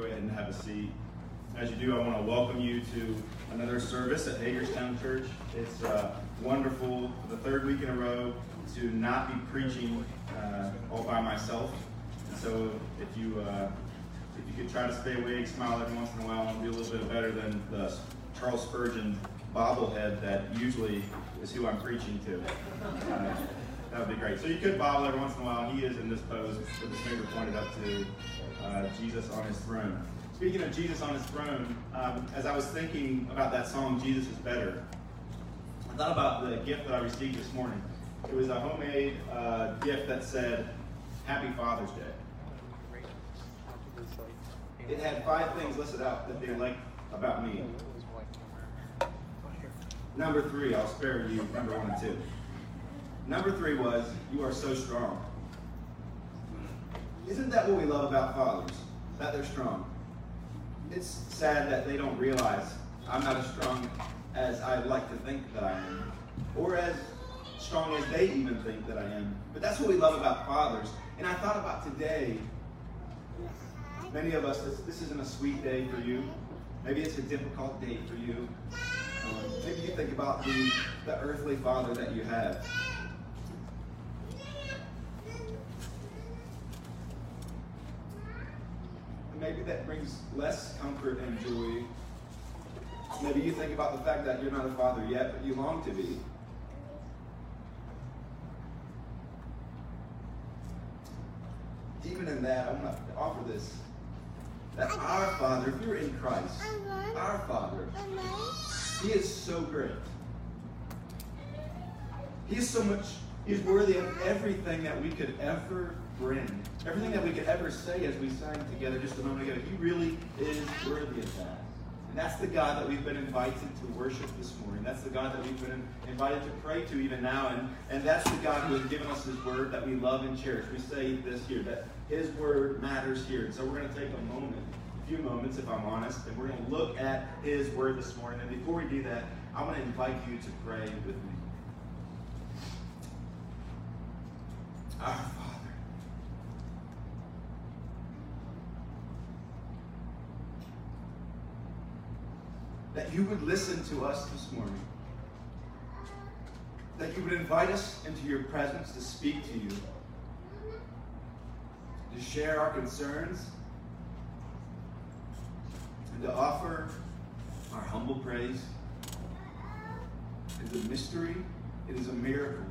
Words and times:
go 0.00 0.06
ahead 0.06 0.22
and 0.22 0.30
have 0.30 0.48
a 0.48 0.52
seat. 0.52 0.90
As 1.58 1.70
you 1.70 1.76
do, 1.76 1.94
I 1.94 1.98
want 1.98 2.16
to 2.16 2.22
welcome 2.22 2.58
you 2.58 2.80
to 2.80 3.16
another 3.52 3.78
service 3.78 4.26
at 4.28 4.40
Hagerstown 4.40 4.98
Church. 4.98 5.24
It's 5.54 5.82
uh, 5.82 6.18
wonderful 6.42 7.12
the 7.28 7.36
third 7.36 7.66
week 7.66 7.82
in 7.82 7.90
a 7.90 7.94
row 7.94 8.32
to 8.76 8.84
not 8.96 9.28
be 9.28 9.34
preaching 9.52 10.02
uh, 10.38 10.70
all 10.90 11.02
by 11.02 11.20
myself. 11.20 11.70
And 12.30 12.38
so 12.38 12.70
if 12.98 13.08
you 13.20 13.40
uh, 13.42 13.70
if 14.38 14.56
you 14.56 14.62
could 14.62 14.72
try 14.72 14.86
to 14.86 15.00
stay 15.02 15.20
awake, 15.20 15.46
smile 15.46 15.82
every 15.82 15.94
once 15.94 16.08
in 16.14 16.22
a 16.22 16.26
while, 16.26 16.48
and 16.48 16.62
be 16.62 16.68
a 16.68 16.70
little 16.70 16.96
bit 16.96 17.06
better 17.10 17.30
than 17.30 17.62
the 17.70 17.94
Charles 18.38 18.62
Spurgeon 18.62 19.20
bobblehead 19.54 20.22
that 20.22 20.44
usually 20.58 21.02
is 21.42 21.52
who 21.52 21.66
I'm 21.66 21.78
preaching 21.78 22.18
to. 22.24 22.42
That 23.90 24.00
would 24.00 24.08
be 24.08 24.14
great. 24.14 24.38
So 24.38 24.46
you 24.46 24.58
could 24.58 24.78
bobble 24.78 25.06
every 25.06 25.18
once 25.18 25.34
in 25.34 25.42
a 25.42 25.44
while. 25.44 25.70
He 25.70 25.84
is 25.84 25.96
in 25.98 26.08
this 26.08 26.20
pose 26.22 26.56
with 26.56 26.90
his 26.90 27.00
finger 27.00 27.26
pointed 27.34 27.56
up 27.56 27.66
to 27.82 28.06
uh, 28.64 28.86
Jesus 29.00 29.28
on 29.30 29.44
his 29.44 29.56
throne. 29.58 30.06
Speaking 30.36 30.62
of 30.62 30.74
Jesus 30.74 31.02
on 31.02 31.12
his 31.14 31.22
throne, 31.24 31.76
um, 31.94 32.26
as 32.34 32.46
I 32.46 32.54
was 32.54 32.64
thinking 32.66 33.28
about 33.32 33.50
that 33.52 33.66
song, 33.66 34.00
Jesus 34.00 34.26
is 34.26 34.38
Better, 34.38 34.84
I 35.92 35.96
thought 35.96 36.12
about 36.12 36.48
the 36.48 36.56
gift 36.58 36.86
that 36.86 36.94
I 36.94 37.00
received 37.00 37.38
this 37.38 37.52
morning. 37.52 37.82
It 38.24 38.34
was 38.34 38.48
a 38.48 38.60
homemade 38.60 39.16
uh, 39.32 39.74
gift 39.80 40.06
that 40.08 40.22
said, 40.22 40.68
Happy 41.26 41.52
Father's 41.56 41.90
Day. 41.90 43.02
It 44.88 44.98
had 44.98 45.24
five 45.24 45.54
things 45.56 45.76
listed 45.76 46.00
out 46.00 46.28
that 46.28 46.40
they 46.40 46.54
liked 46.54 46.78
about 47.12 47.46
me. 47.46 47.64
Number 50.16 50.48
three, 50.48 50.74
I'll 50.74 50.88
spare 50.88 51.26
you 51.28 51.46
number 51.54 51.76
one 51.76 51.90
and 51.90 52.00
two. 52.00 52.16
Number 53.30 53.52
three 53.52 53.76
was, 53.76 54.04
You 54.32 54.42
are 54.42 54.50
so 54.50 54.74
strong. 54.74 55.24
Isn't 57.28 57.48
that 57.50 57.68
what 57.68 57.80
we 57.80 57.84
love 57.84 58.10
about 58.10 58.34
fathers? 58.34 58.76
That 59.20 59.32
they're 59.32 59.44
strong. 59.44 59.88
It's 60.90 61.06
sad 61.06 61.70
that 61.70 61.86
they 61.86 61.96
don't 61.96 62.18
realize 62.18 62.74
I'm 63.08 63.22
not 63.22 63.36
as 63.36 63.46
strong 63.52 63.88
as 64.34 64.60
I'd 64.62 64.86
like 64.86 65.08
to 65.10 65.16
think 65.18 65.42
that 65.54 65.62
I 65.62 65.78
am, 65.78 66.12
or 66.56 66.76
as 66.76 66.96
strong 67.60 67.94
as 67.94 68.04
they 68.10 68.30
even 68.30 68.60
think 68.64 68.84
that 68.88 68.98
I 68.98 69.04
am. 69.04 69.36
But 69.52 69.62
that's 69.62 69.78
what 69.78 69.90
we 69.90 69.94
love 69.94 70.18
about 70.18 70.44
fathers. 70.44 70.88
And 71.16 71.24
I 71.24 71.34
thought 71.34 71.56
about 71.56 71.84
today, 71.84 72.36
many 74.12 74.32
of 74.32 74.44
us, 74.44 74.58
this, 74.62 74.80
this 74.80 75.02
isn't 75.02 75.20
a 75.20 75.24
sweet 75.24 75.62
day 75.62 75.86
for 75.86 76.00
you. 76.00 76.24
Maybe 76.84 77.02
it's 77.02 77.18
a 77.18 77.22
difficult 77.22 77.80
day 77.80 77.98
for 78.08 78.16
you. 78.16 78.48
Um, 78.72 79.44
maybe 79.64 79.82
you 79.82 79.94
think 79.94 80.10
about 80.10 80.44
the, 80.44 80.72
the 81.06 81.16
earthly 81.20 81.54
father 81.54 81.94
that 81.94 82.12
you 82.12 82.24
have. 82.24 82.66
Maybe 89.40 89.62
that 89.62 89.86
brings 89.86 90.18
less 90.36 90.76
comfort 90.78 91.20
and 91.20 91.40
joy. 91.40 91.84
Maybe 93.22 93.40
you 93.40 93.52
think 93.52 93.72
about 93.72 93.96
the 93.98 94.04
fact 94.04 94.24
that 94.26 94.42
you're 94.42 94.52
not 94.52 94.66
a 94.66 94.72
father 94.72 95.04
yet, 95.08 95.32
but 95.32 95.44
you 95.44 95.54
long 95.54 95.82
to 95.84 95.90
be. 95.90 96.18
Even 102.04 102.28
in 102.28 102.42
that, 102.42 102.68
I 102.68 102.72
want 102.72 102.96
to 102.96 103.14
offer 103.16 103.48
this 103.48 103.74
that 104.76 104.90
our 104.92 105.26
Father, 105.36 105.74
if 105.74 105.86
you're 105.86 105.96
in 105.96 106.12
Christ, 106.18 106.60
uh-huh. 106.60 107.18
our 107.18 107.38
Father, 107.46 107.88
uh-huh. 107.94 109.06
He 109.06 109.12
is 109.12 109.32
so 109.32 109.62
great. 109.62 109.90
He 112.48 112.56
is 112.56 112.68
so 112.68 112.82
much, 112.84 113.06
He's 113.46 113.60
worthy 113.60 113.96
of 113.96 114.22
everything 114.22 114.84
that 114.84 115.00
we 115.02 115.10
could 115.10 115.34
ever 115.40 115.94
Everything 116.86 117.12
that 117.12 117.24
we 117.24 117.30
could 117.30 117.46
ever 117.46 117.70
say 117.70 118.04
as 118.04 118.14
we 118.16 118.28
sang 118.28 118.58
together 118.72 118.98
just 118.98 119.18
a 119.18 119.22
moment 119.22 119.48
ago, 119.48 119.60
He 119.60 119.76
really 119.76 120.18
is 120.38 120.58
worthy 120.86 121.20
of 121.20 121.36
that. 121.38 121.62
And 122.10 122.18
that's 122.18 122.36
the 122.40 122.46
God 122.46 122.78
that 122.78 122.88
we've 122.88 123.04
been 123.04 123.16
invited 123.16 123.54
to 123.54 123.86
worship 123.98 124.26
this 124.38 124.52
morning. 124.64 124.82
That's 124.82 125.02
the 125.02 125.10
God 125.10 125.32
that 125.32 125.42
we've 125.42 125.60
been 125.62 125.82
invited 126.08 126.42
to 126.42 126.50
pray 126.62 126.84
to 126.84 127.00
even 127.00 127.22
now. 127.22 127.48
And, 127.48 127.68
and 127.88 128.02
that's 128.02 128.28
the 128.28 128.36
God 128.38 128.62
who 128.64 128.74
has 128.74 128.84
given 128.90 129.06
us 129.06 129.24
His 129.24 129.42
word 129.44 129.70
that 129.72 129.86
we 129.86 129.94
love 129.94 130.24
and 130.24 130.38
cherish. 130.38 130.66
We 130.72 130.78
say 130.78 131.14
this 131.14 131.46
here, 131.46 131.62
that 131.62 131.84
His 132.08 132.30
word 132.32 132.82
matters 132.82 133.24
here. 133.26 133.44
And 133.44 133.54
so 133.54 133.64
we're 133.64 133.78
going 133.78 133.88
to 133.88 133.94
take 133.94 134.08
a 134.08 134.34
moment, 134.34 134.56
a 135.02 135.06
few 135.06 135.18
moments 135.18 135.56
if 135.58 135.68
I'm 135.68 135.84
honest, 135.86 136.26
and 136.26 136.36
we're 136.36 136.48
going 136.48 136.64
to 136.64 136.70
look 136.70 137.00
at 137.00 137.28
His 137.42 137.70
word 137.70 137.96
this 137.96 138.16
morning. 138.16 138.40
And 138.40 138.50
before 138.50 138.74
we 138.74 138.84
do 138.84 139.02
that, 139.04 139.24
I 139.54 139.62
want 139.62 139.76
to 139.76 139.82
invite 139.82 140.16
you 140.28 140.36
to 140.38 140.48
pray 140.66 140.82
with 141.06 141.16
me. 141.16 141.32
Our 145.00 145.39
that 152.94 153.12
you 153.12 153.24
would 153.24 153.42
listen 153.42 153.82
to 153.84 154.04
us 154.04 154.26
this 154.26 154.50
morning. 154.52 154.80
That 156.98 157.16
you 157.16 157.22
would 157.22 157.32
invite 157.32 157.70
us 157.70 158.04
into 158.06 158.26
your 158.26 158.44
presence 158.44 158.92
to 158.92 159.00
speak 159.00 159.44
to 159.50 159.58
you, 159.58 159.70
to 162.14 162.20
share 162.20 162.60
our 162.60 162.70
concerns, 162.70 163.46
and 166.12 166.22
to 166.24 166.34
offer 166.34 166.88
our 167.72 167.80
humble 167.80 168.16
praise. 168.16 168.60
It 170.62 170.76
is 170.76 170.84
a 170.84 170.88
mystery, 170.88 171.36
it 171.88 171.96
is 171.96 172.08
a 172.08 172.12
miracle, 172.12 172.64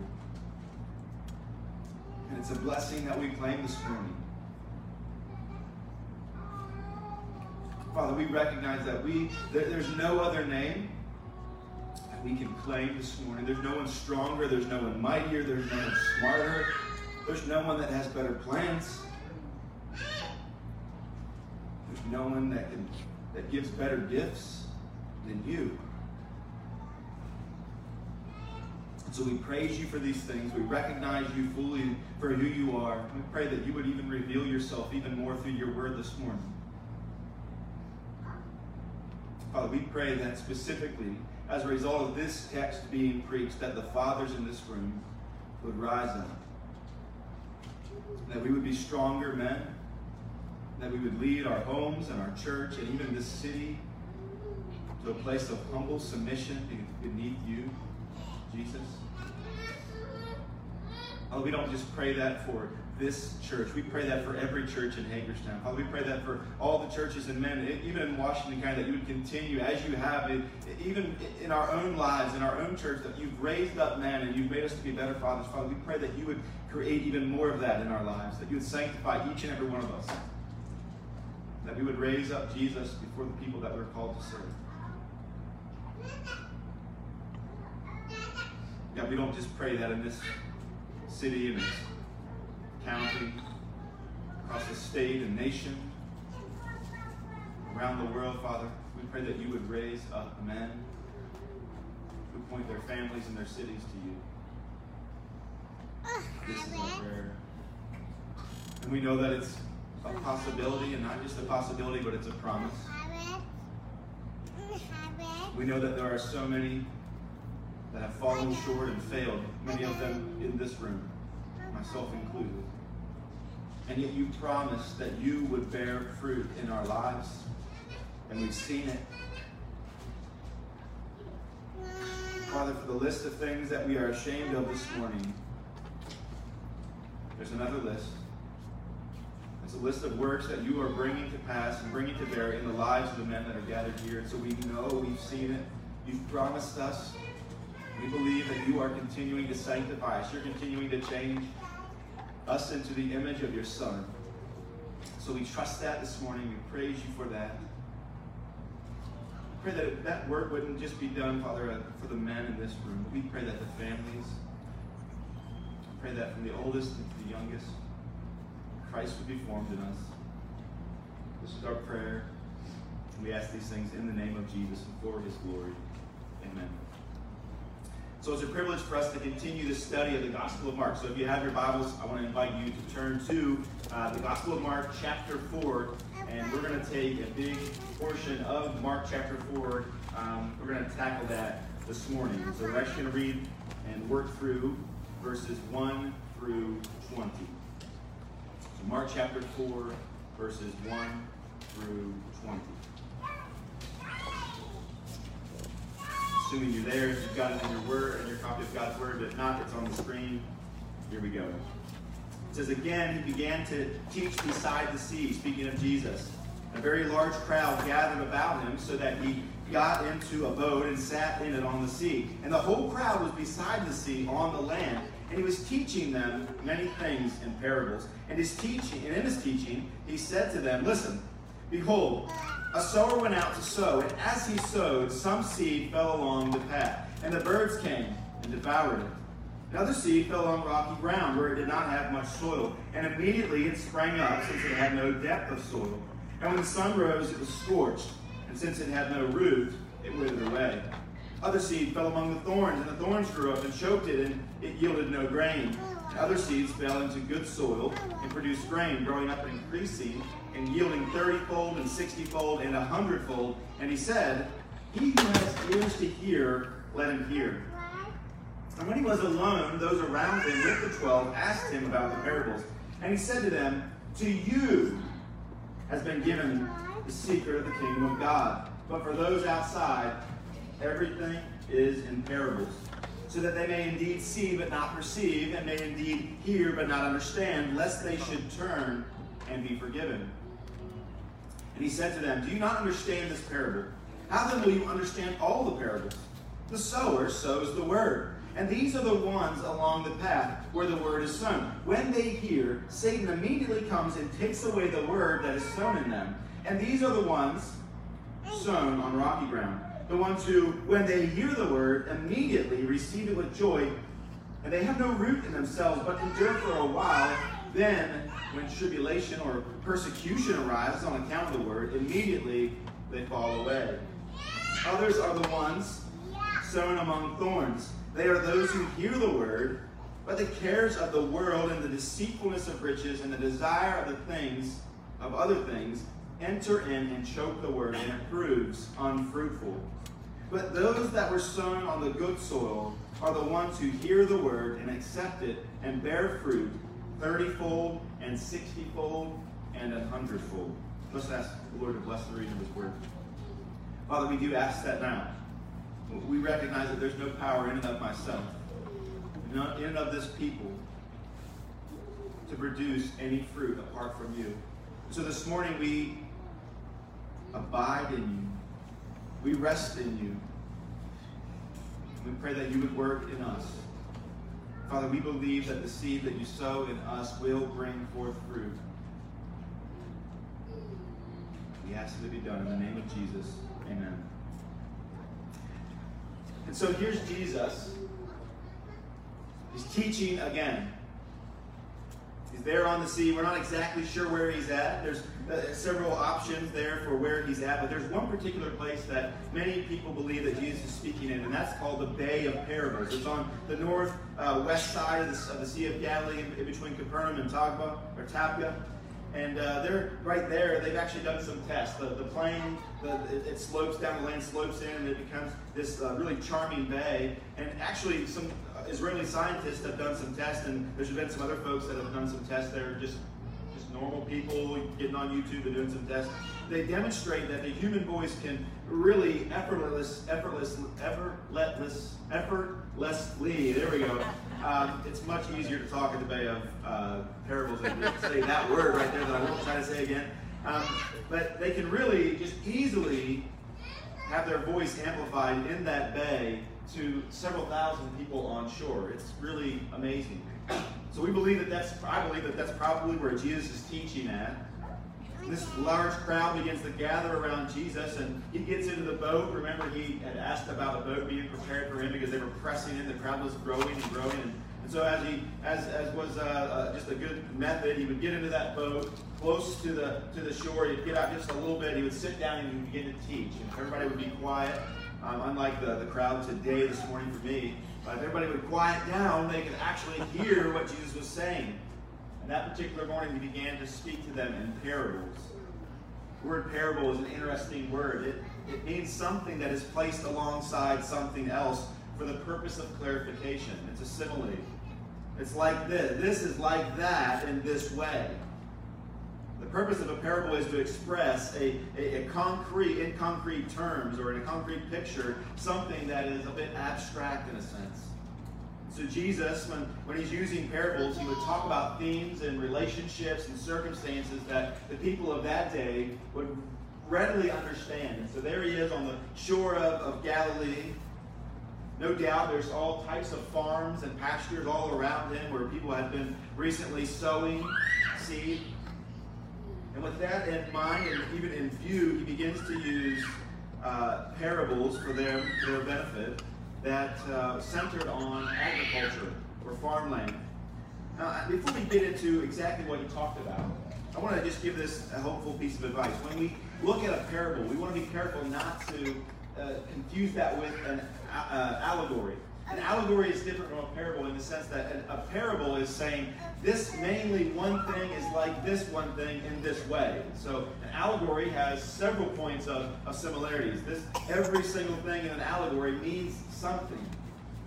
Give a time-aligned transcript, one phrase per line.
[2.29, 4.18] and it's a blessing that we claim this morning.
[7.93, 10.89] Father, we recognize that we there, there's no other name
[12.11, 13.45] that we can claim this morning.
[13.45, 16.65] There's no one stronger, there's no one mightier, there's no one smarter,
[17.25, 18.99] there's no one that has better plans.
[19.91, 20.01] There's
[22.11, 22.87] no one that can
[23.33, 24.65] that gives better gifts
[25.25, 25.77] than you.
[29.05, 30.53] And so we praise you for these things.
[30.53, 33.03] We recognize you fully for who you are.
[33.15, 36.43] We pray that you would even reveal yourself even more through your word this morning.
[39.51, 41.15] Father, we pray that specifically,
[41.49, 45.01] as a result of this text being preached, that the fathers in this room
[45.63, 46.39] would rise up.
[48.29, 49.61] That we would be stronger men.
[50.79, 53.79] That we would lead our homes and our church and even this city
[55.03, 57.69] to a place of humble submission beneath you,
[58.55, 58.81] Jesus.
[61.31, 63.73] Oh, we don't just pray that for this church.
[63.73, 65.61] We pray that for every church in Hagerstown.
[65.61, 68.87] Father, we pray that for all the churches and men, even in Washington County, that
[68.87, 70.41] you would continue as you have it,
[70.83, 74.35] even in our own lives, in our own church, that you've raised up men and
[74.35, 75.47] you've made us to be better fathers.
[75.51, 78.49] Father, we pray that you would create even more of that in our lives, that
[78.49, 80.07] you would sanctify each and every one of us,
[81.65, 84.41] that we would raise up Jesus before the people that we're called to serve.
[88.95, 90.19] God, we don't just pray that in this
[91.07, 91.65] city and this
[92.85, 93.33] county,
[94.45, 95.75] across the state and nation,
[97.75, 98.69] around the world, Father.
[98.95, 100.71] We pray that you would raise up men
[102.33, 104.15] who point their families and their cities to you.
[106.47, 107.31] This is our prayer.
[108.81, 109.55] And we know that it's
[110.05, 112.73] a possibility, and not just a possibility, but it's a promise.
[115.57, 116.85] We know that there are so many
[117.93, 121.09] that have fallen short and failed, many of them in this room,
[121.73, 122.63] myself included.
[123.89, 127.27] And yet you promised that you would bear fruit in our lives.
[128.29, 128.99] And we've seen it.
[132.51, 135.33] Father, for the list of things that we are ashamed of this morning,
[137.37, 138.07] there's another list.
[139.63, 142.53] It's a list of works that you are bringing to pass and bringing to bear
[142.53, 144.19] in the lives of the men that are gathered here.
[144.19, 145.61] And so we know we've seen it.
[146.07, 147.13] You've promised us.
[148.01, 150.33] We believe that you are continuing to sanctify us.
[150.33, 151.43] You're continuing to change
[152.49, 154.05] us into the image of your Son.
[155.19, 156.49] So we trust that this morning.
[156.49, 157.57] We praise you for that.
[159.63, 162.73] Pray that that work wouldn't just be done, Father, uh, for the men in this
[162.85, 163.05] room.
[163.13, 164.25] We pray that the families,
[166.01, 167.67] pray that from the oldest to the youngest,
[168.91, 169.95] Christ would be formed in us.
[171.43, 172.23] This is our prayer.
[173.21, 175.73] We ask these things in the name of Jesus and for his glory.
[176.45, 176.69] Amen.
[178.29, 180.97] So it's a privilege for us to continue the study of the Gospel of Mark.
[180.97, 183.59] So if you have your Bibles, I want to invite you to turn to
[183.91, 185.95] uh, the Gospel of Mark, chapter 4.
[186.27, 187.57] And we're going to take a big
[187.97, 189.83] portion of Mark chapter 4.
[190.15, 192.39] Um, we're going to tackle that this morning.
[192.59, 193.47] So we're actually going to read
[193.91, 194.77] and work through
[195.23, 196.79] verses 1 through
[197.15, 197.31] 20.
[197.31, 199.85] So Mark chapter 4,
[200.37, 201.27] verses 1
[201.73, 202.59] through 20.
[206.49, 209.21] Assuming you're there, you've got it in your word, in your copy of God's word,
[209.21, 210.41] if not, it's on the screen.
[211.11, 211.43] Here we go.
[211.43, 216.31] It says, Again, he began to teach beside the sea, speaking of Jesus.
[216.73, 220.97] A very large crowd gathered about him so that he got into a boat and
[220.97, 222.31] sat in it on the sea.
[222.43, 225.07] And the whole crowd was beside the sea on the land.
[225.29, 228.07] And he was teaching them many things in parables.
[228.27, 231.21] And his teaching, and in his teaching, he said to them, Listen,
[231.69, 232.31] behold,
[232.73, 236.59] a sower went out to sow, and as he sowed, some seed fell along the
[236.61, 238.13] path, and the birds came
[238.43, 239.07] and devoured it.
[239.71, 243.65] Another seed fell on rocky ground where it did not have much soil, and immediately
[243.65, 245.99] it sprang up since it had no depth of soil.
[246.41, 248.09] And when the sun rose, it was scorched,
[248.47, 249.73] and since it had no root,
[250.03, 250.81] it withered away.
[251.41, 254.43] Other seed fell among the thorns, and the thorns grew up and choked it, and
[254.61, 255.77] it yielded no grain.
[256.09, 260.21] And other seeds fell into good soil and produced grain, growing up and increasing,
[260.59, 263.55] and yielding thirtyfold and sixtyfold and a hundredfold.
[263.79, 264.47] And he said,
[264.91, 267.63] He who has ears to hear, let him hear.
[268.77, 272.21] And when he was alone, those around him with the twelve asked him about the
[272.23, 272.63] parables.
[273.01, 274.99] And he said to them, To you
[275.89, 276.69] has been given
[277.05, 278.69] the secret of the kingdom of God.
[278.89, 280.13] But for those outside,
[280.83, 281.39] everything
[281.71, 282.73] is in parables,
[283.29, 287.05] so that they may indeed see but not perceive, and may indeed hear but not
[287.05, 289.05] understand, lest they should turn
[289.49, 290.29] and be forgiven.
[291.79, 293.85] And he said to them, Do you not understand this parable?
[294.27, 296.13] How then will you understand all the parables?
[296.69, 298.35] The sower sows the word.
[298.57, 301.71] And these are the ones along the path where the word is sown.
[301.85, 306.09] When they hear, Satan immediately comes and takes away the word that is sown in
[306.09, 306.35] them.
[306.65, 307.71] And these are the ones
[308.61, 309.79] sown on rocky ground.
[310.09, 313.89] The ones who, when they hear the word, immediately receive it with joy,
[314.65, 317.37] and they have no root in themselves, but endure for a while.
[317.73, 322.73] Then, when tribulation or persecution arises on account of the word, immediately
[323.11, 323.97] they fall away.
[324.87, 326.01] Others are the ones
[326.63, 327.89] sown among thorns.
[328.13, 329.81] They are those who hear the word,
[330.25, 334.09] but the cares of the world and the deceitfulness of riches and the desire of
[334.09, 334.79] the things
[335.19, 336.03] of other things
[336.41, 339.75] enter in and choke the word, and it proves unfruitful.
[340.49, 344.37] But those that were sown on the good soil are the ones who hear the
[344.37, 346.71] word and accept it and bear fruit
[347.19, 349.37] thirtyfold and sixtyfold
[349.75, 350.75] and a hundredfold.
[351.13, 352.93] Let's ask the Lord to bless the reading of his word.
[354.07, 355.27] Father, we do ask that now.
[356.27, 358.43] We recognize that there's no power in and of myself,
[359.53, 360.71] in and of this people,
[362.49, 364.57] to produce any fruit apart from you.
[365.11, 366.17] So this morning we
[367.53, 369.51] abide in you.
[369.51, 370.35] We rest in you.
[372.25, 373.65] We pray that you would work in us.
[374.89, 378.75] Father, we believe that the seed that you sow in us will bring forth fruit.
[381.87, 383.51] We ask it to be done in the name of Jesus.
[383.85, 384.23] Amen.
[386.65, 387.93] And so here's Jesus.
[389.73, 390.91] He's teaching again.
[392.59, 393.31] He's there on the sea.
[393.31, 395.01] We're not exactly sure where he's at.
[395.01, 399.31] There's uh, several options there for where he's at, but there's one particular place that
[399.53, 403.13] many people believe that Jesus is speaking in, and that's called the Bay of Parables.
[403.13, 406.65] It's on the north uh, west side of the, of the, Sea of Galilee, in,
[406.65, 408.75] between Capernaum and Tabgha or Tapia.
[409.33, 410.81] And uh, they're right there.
[410.81, 411.97] They've actually done some tests.
[411.97, 415.53] The, the plane, the, it, it, slopes down, the land slopes in, and it becomes
[415.75, 417.37] this uh, really charming bay.
[417.55, 418.51] And actually, some
[418.89, 422.27] Israeli scientists have done some tests, and there's been some other folks that have done
[422.27, 423.17] some tests there just
[423.75, 426.31] just normal people getting on YouTube and doing some tests.
[426.69, 433.73] They demonstrate that the human voice can really effortless, effortless, effortless, effortlessly.
[433.73, 434.23] There we go.
[434.63, 438.41] Um, it's much easier to talk in the Bay of uh, parables than to say
[438.41, 440.29] that word right there that I won't try to say again.
[440.65, 440.83] Um,
[441.29, 443.43] but they can really just easily
[444.25, 446.59] have their voice amplified in that bay
[446.95, 449.11] to several thousand people on shore.
[449.13, 450.41] It's really amazing.
[451.11, 454.55] So we believe that that's, I believe that that's probably where Jesus is teaching at.
[455.47, 459.51] This large crowd begins to gather around Jesus, and he gets into the boat.
[459.51, 462.97] Remember, he had asked about a boat being prepared for him because they were pressing
[462.99, 463.07] in.
[463.07, 464.53] The crowd was growing and growing, and,
[464.87, 468.33] so as he, as, as was uh, uh, just a good method, he would get
[468.33, 470.87] into that boat close to the to the shore.
[470.87, 471.95] He'd get out just a little bit.
[471.95, 474.79] He would sit down and he would begin to teach, and everybody would be quiet.
[475.23, 479.05] Um, unlike the, the crowd today, this morning for me, but if everybody would quiet
[479.07, 481.77] down, they could actually hear what Jesus was saying.
[482.41, 485.35] And that particular morning, he began to speak to them in parables.
[486.41, 488.27] The word parable is an interesting word.
[488.27, 488.35] It,
[488.73, 491.85] it means something that is placed alongside something else
[492.17, 493.73] for the purpose of clarification.
[493.91, 494.53] It's a simile.
[495.37, 496.21] It's like this.
[496.21, 498.29] This is like that in this way.
[499.59, 504.19] The purpose of a parable is to express a, a, a, concrete, in concrete terms
[504.19, 508.05] or in a concrete picture, something that is a bit abstract in a sense.
[508.95, 513.57] So Jesus, when, when he's using parables, he would talk about themes and relationships and
[513.57, 516.57] circumstances that the people of that day would
[517.07, 518.19] readily understand.
[518.19, 520.93] And so there he is on the shore of, of Galilee.
[521.99, 526.11] No doubt there's all types of farms and pastures all around him where people had
[526.11, 527.67] been recently sowing
[528.19, 528.61] seed.
[529.99, 533.21] And with that in mind and even in view, he begins to use
[533.83, 536.41] uh, parables for their, their benefit
[536.83, 539.33] that uh, centered on agriculture
[539.65, 540.33] or farmland.
[541.17, 543.59] Now, before we get into exactly what he talked about,
[544.15, 546.13] I want to just give this a hopeful piece of advice.
[546.23, 549.15] When we look at a parable, we want to be careful not to
[549.59, 552.37] uh, confuse that with an uh, allegory.
[552.71, 556.31] An allegory is different from a parable in the sense that a parable is saying
[556.61, 560.21] this mainly one thing is like this one thing in this way.
[560.35, 563.81] So an allegory has several points of, of similarities.
[563.83, 567.03] This every single thing in an allegory means something.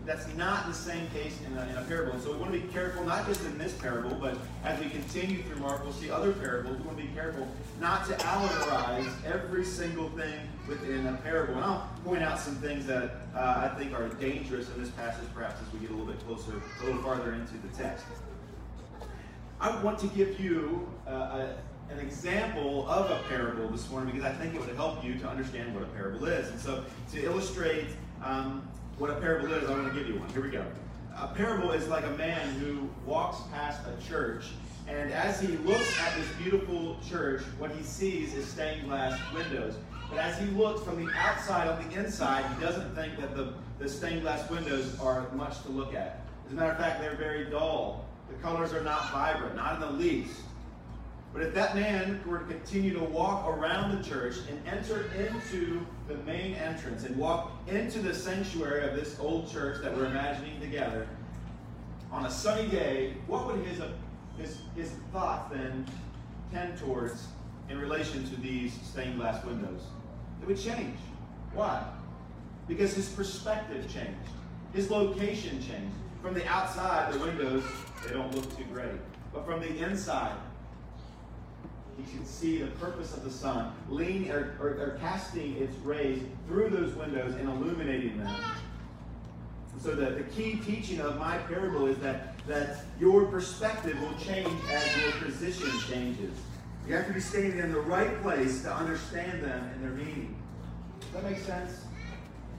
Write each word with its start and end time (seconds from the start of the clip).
That's 0.05 0.27
not 0.35 0.67
the 0.67 0.75
same 0.75 1.07
case 1.11 1.39
in 1.47 1.57
a, 1.57 1.63
in 1.69 1.77
a 1.77 1.83
parable. 1.83 2.19
So 2.19 2.33
we 2.33 2.39
want 2.39 2.53
to 2.53 2.59
be 2.59 2.67
careful, 2.73 3.05
not 3.05 3.25
just 3.27 3.45
in 3.45 3.57
this 3.57 3.73
parable, 3.73 4.17
but 4.21 4.37
as 4.65 4.81
we 4.81 4.91
continue 4.91 5.43
through 5.45 5.61
Mark, 5.61 5.85
we'll 5.85 5.93
see 5.93 6.11
other 6.11 6.33
parables. 6.33 6.77
We 6.79 6.83
want 6.85 6.99
to 6.99 7.05
be 7.05 7.11
careful 7.11 7.47
not 7.81 8.07
to 8.07 8.15
allegorize 8.15 9.13
every 9.25 9.65
single 9.65 10.09
thing 10.11 10.41
within 10.69 11.07
a 11.07 11.13
parable. 11.19 11.55
And 11.55 11.65
I'll 11.65 11.89
point 12.05 12.23
out 12.23 12.41
some 12.41 12.57
things 12.57 12.85
that 12.87 13.13
uh, 13.35 13.71
I 13.71 13.79
think 13.79 13.95
are 13.95 14.09
dangerous 14.09 14.69
in 14.75 14.83
this 14.83 14.91
passage, 14.91 15.25
perhaps 15.35 15.61
as 15.61 15.73
we 15.73 15.79
get 15.79 15.91
a 15.91 15.95
little 15.95 16.13
bit 16.13 16.25
closer, 16.27 16.61
a 16.81 16.85
little 16.85 17.03
farther 17.03 17.35
into 17.35 17.55
the 17.59 17.69
text. 17.81 18.05
I 19.61 19.81
want 19.85 20.01
to 20.01 20.09
give 20.09 20.41
you 20.41 20.89
uh, 21.07 21.11
a, 21.13 21.57
an 21.93 22.01
example 22.01 22.89
of 22.89 23.09
a 23.13 23.23
parable 23.29 23.69
this 23.69 23.89
morning 23.89 24.17
because 24.17 24.29
I 24.29 24.35
think 24.35 24.57
it 24.57 24.61
would 24.61 24.75
help 24.75 25.05
you 25.05 25.15
to 25.21 25.29
understand 25.29 25.73
what 25.73 25.85
a 25.85 25.87
parable 25.87 26.25
is. 26.27 26.49
And 26.49 26.59
so, 26.59 26.85
to 27.13 27.25
illustrate 27.25 27.87
um, 28.25 28.67
what 29.03 29.11
a 29.11 29.15
parable 29.15 29.53
is, 29.53 29.69
I 29.69 29.73
want 29.73 29.93
to 29.93 29.99
give 29.99 30.07
you 30.07 30.21
one. 30.21 30.29
Here 30.29 30.41
we 30.41 30.49
go. 30.49 30.65
A 31.19 31.27
parable 31.27 31.73
is 31.73 31.89
like 31.89 32.05
a 32.05 32.11
man 32.11 32.49
who 32.61 32.89
walks 33.05 33.39
past 33.53 33.81
a 33.85 34.09
church, 34.09 34.51
and 34.87 35.11
as 35.11 35.41
he 35.41 35.49
looks 35.49 35.99
at 35.99 36.15
this 36.17 36.29
beautiful 36.41 37.01
church, 37.11 37.43
what 37.59 37.73
he 37.73 37.83
sees 37.83 38.33
is 38.33 38.47
stained 38.47 38.87
glass 38.87 39.19
windows. 39.35 39.75
But 40.09 40.21
as 40.21 40.39
he 40.39 40.47
looks 40.53 40.85
from 40.85 41.05
the 41.05 41.13
outside 41.15 41.67
on 41.67 41.85
the 41.89 41.99
inside, 41.99 42.45
he 42.55 42.63
doesn't 42.63 42.95
think 42.95 43.17
that 43.19 43.35
the, 43.35 43.55
the 43.81 43.89
stained 43.89 44.23
glass 44.23 44.49
windows 44.49 44.97
are 45.01 45.29
much 45.33 45.61
to 45.63 45.71
look 45.71 45.95
at. 45.95 46.25
As 46.47 46.53
a 46.53 46.55
matter 46.55 46.71
of 46.71 46.79
fact, 46.79 47.01
they're 47.01 47.17
very 47.17 47.51
dull. 47.51 48.07
The 48.29 48.37
colors 48.37 48.73
are 48.73 48.85
not 48.85 49.11
vibrant, 49.11 49.57
not 49.57 49.75
in 49.75 49.81
the 49.81 49.91
least. 49.91 50.43
But 51.33 51.43
if 51.43 51.55
that 51.55 51.75
man 51.75 52.21
were 52.27 52.41
to 52.41 52.45
continue 52.45 52.93
to 52.93 53.05
walk 53.05 53.47
around 53.47 53.97
the 53.97 54.07
church 54.07 54.37
and 54.51 54.61
enter 54.67 55.11
into 55.17 55.85
the 56.07 56.17
main 56.19 56.55
entrance 56.55 57.05
and 57.05 57.17
walk 57.17 57.53
into 57.69 58.01
the 58.01 58.15
sanctuary 58.15 58.87
of 58.87 58.95
this 58.95 59.19
old 59.19 59.51
church 59.51 59.83
that 59.83 59.97
we're 59.97 60.07
imagining 60.07 60.61
together, 60.61 61.09
on 62.11 62.27
a 62.27 62.31
sunny 62.31 62.69
day, 62.69 63.15
what 63.27 63.47
would 63.47 63.65
his, 63.65 63.81
his, 64.37 64.59
his 64.77 64.91
thoughts 65.11 65.51
then 65.55 65.87
tend 66.53 66.77
towards 66.79 67.29
in 67.71 67.79
relation 67.79 68.29
to 68.29 68.37
these 68.43 68.79
stained 68.83 69.17
glass 69.17 69.43
windows? 69.45 69.81
It 70.43 70.49
would 70.49 70.61
change. 70.61 70.99
Why? 71.55 71.83
Because 72.69 72.95
his 72.95 73.09
perspective 73.09 73.91
changed. 73.91 74.19
His 74.75 74.91
location 74.91 75.63
changed. 75.63 75.95
From 76.21 76.35
the 76.35 76.47
outside, 76.47 77.13
the 77.15 77.19
windows, 77.21 77.65
they 78.07 78.13
don't 78.13 78.35
look 78.35 78.57
too 78.57 78.65
great. 78.73 78.93
But 79.33 79.47
from 79.47 79.61
the 79.61 79.79
inside, 79.79 80.37
he 81.97 82.17
can 82.17 82.25
see 82.25 82.59
the 82.59 82.71
purpose 82.73 83.15
of 83.17 83.25
the 83.25 83.31
sun, 83.31 83.73
leaning 83.89 84.31
or, 84.31 84.57
or, 84.61 84.69
or, 84.69 84.99
casting 85.01 85.57
its 85.57 85.77
rays 85.79 86.23
through 86.47 86.71
those 86.71 86.95
windows 86.95 87.35
and 87.35 87.49
illuminating 87.49 88.19
them. 88.19 88.35
So 89.81 89.95
the, 89.95 90.11
the 90.11 90.23
key 90.23 90.61
teaching 90.65 91.01
of 91.01 91.19
my 91.19 91.39
parable 91.39 91.87
is 91.87 91.99
that, 91.99 92.39
that 92.47 92.85
your 93.01 93.27
perspective 93.27 94.01
will 94.01 94.19
change 94.19 94.49
as 94.71 95.03
your 95.03 95.13
position 95.13 95.71
changes. 95.89 96.33
You 96.87 96.95
have 96.95 97.07
to 97.07 97.13
be 97.13 97.21
standing 97.21 97.59
in 97.59 97.73
the 97.73 97.81
right 97.81 98.21
place 98.23 98.63
to 98.63 98.73
understand 98.73 99.43
them 99.43 99.71
and 99.75 99.85
their 99.85 99.91
meaning. 99.91 100.37
Does 101.01 101.11
that 101.11 101.31
make 101.31 101.41
sense? 101.41 101.85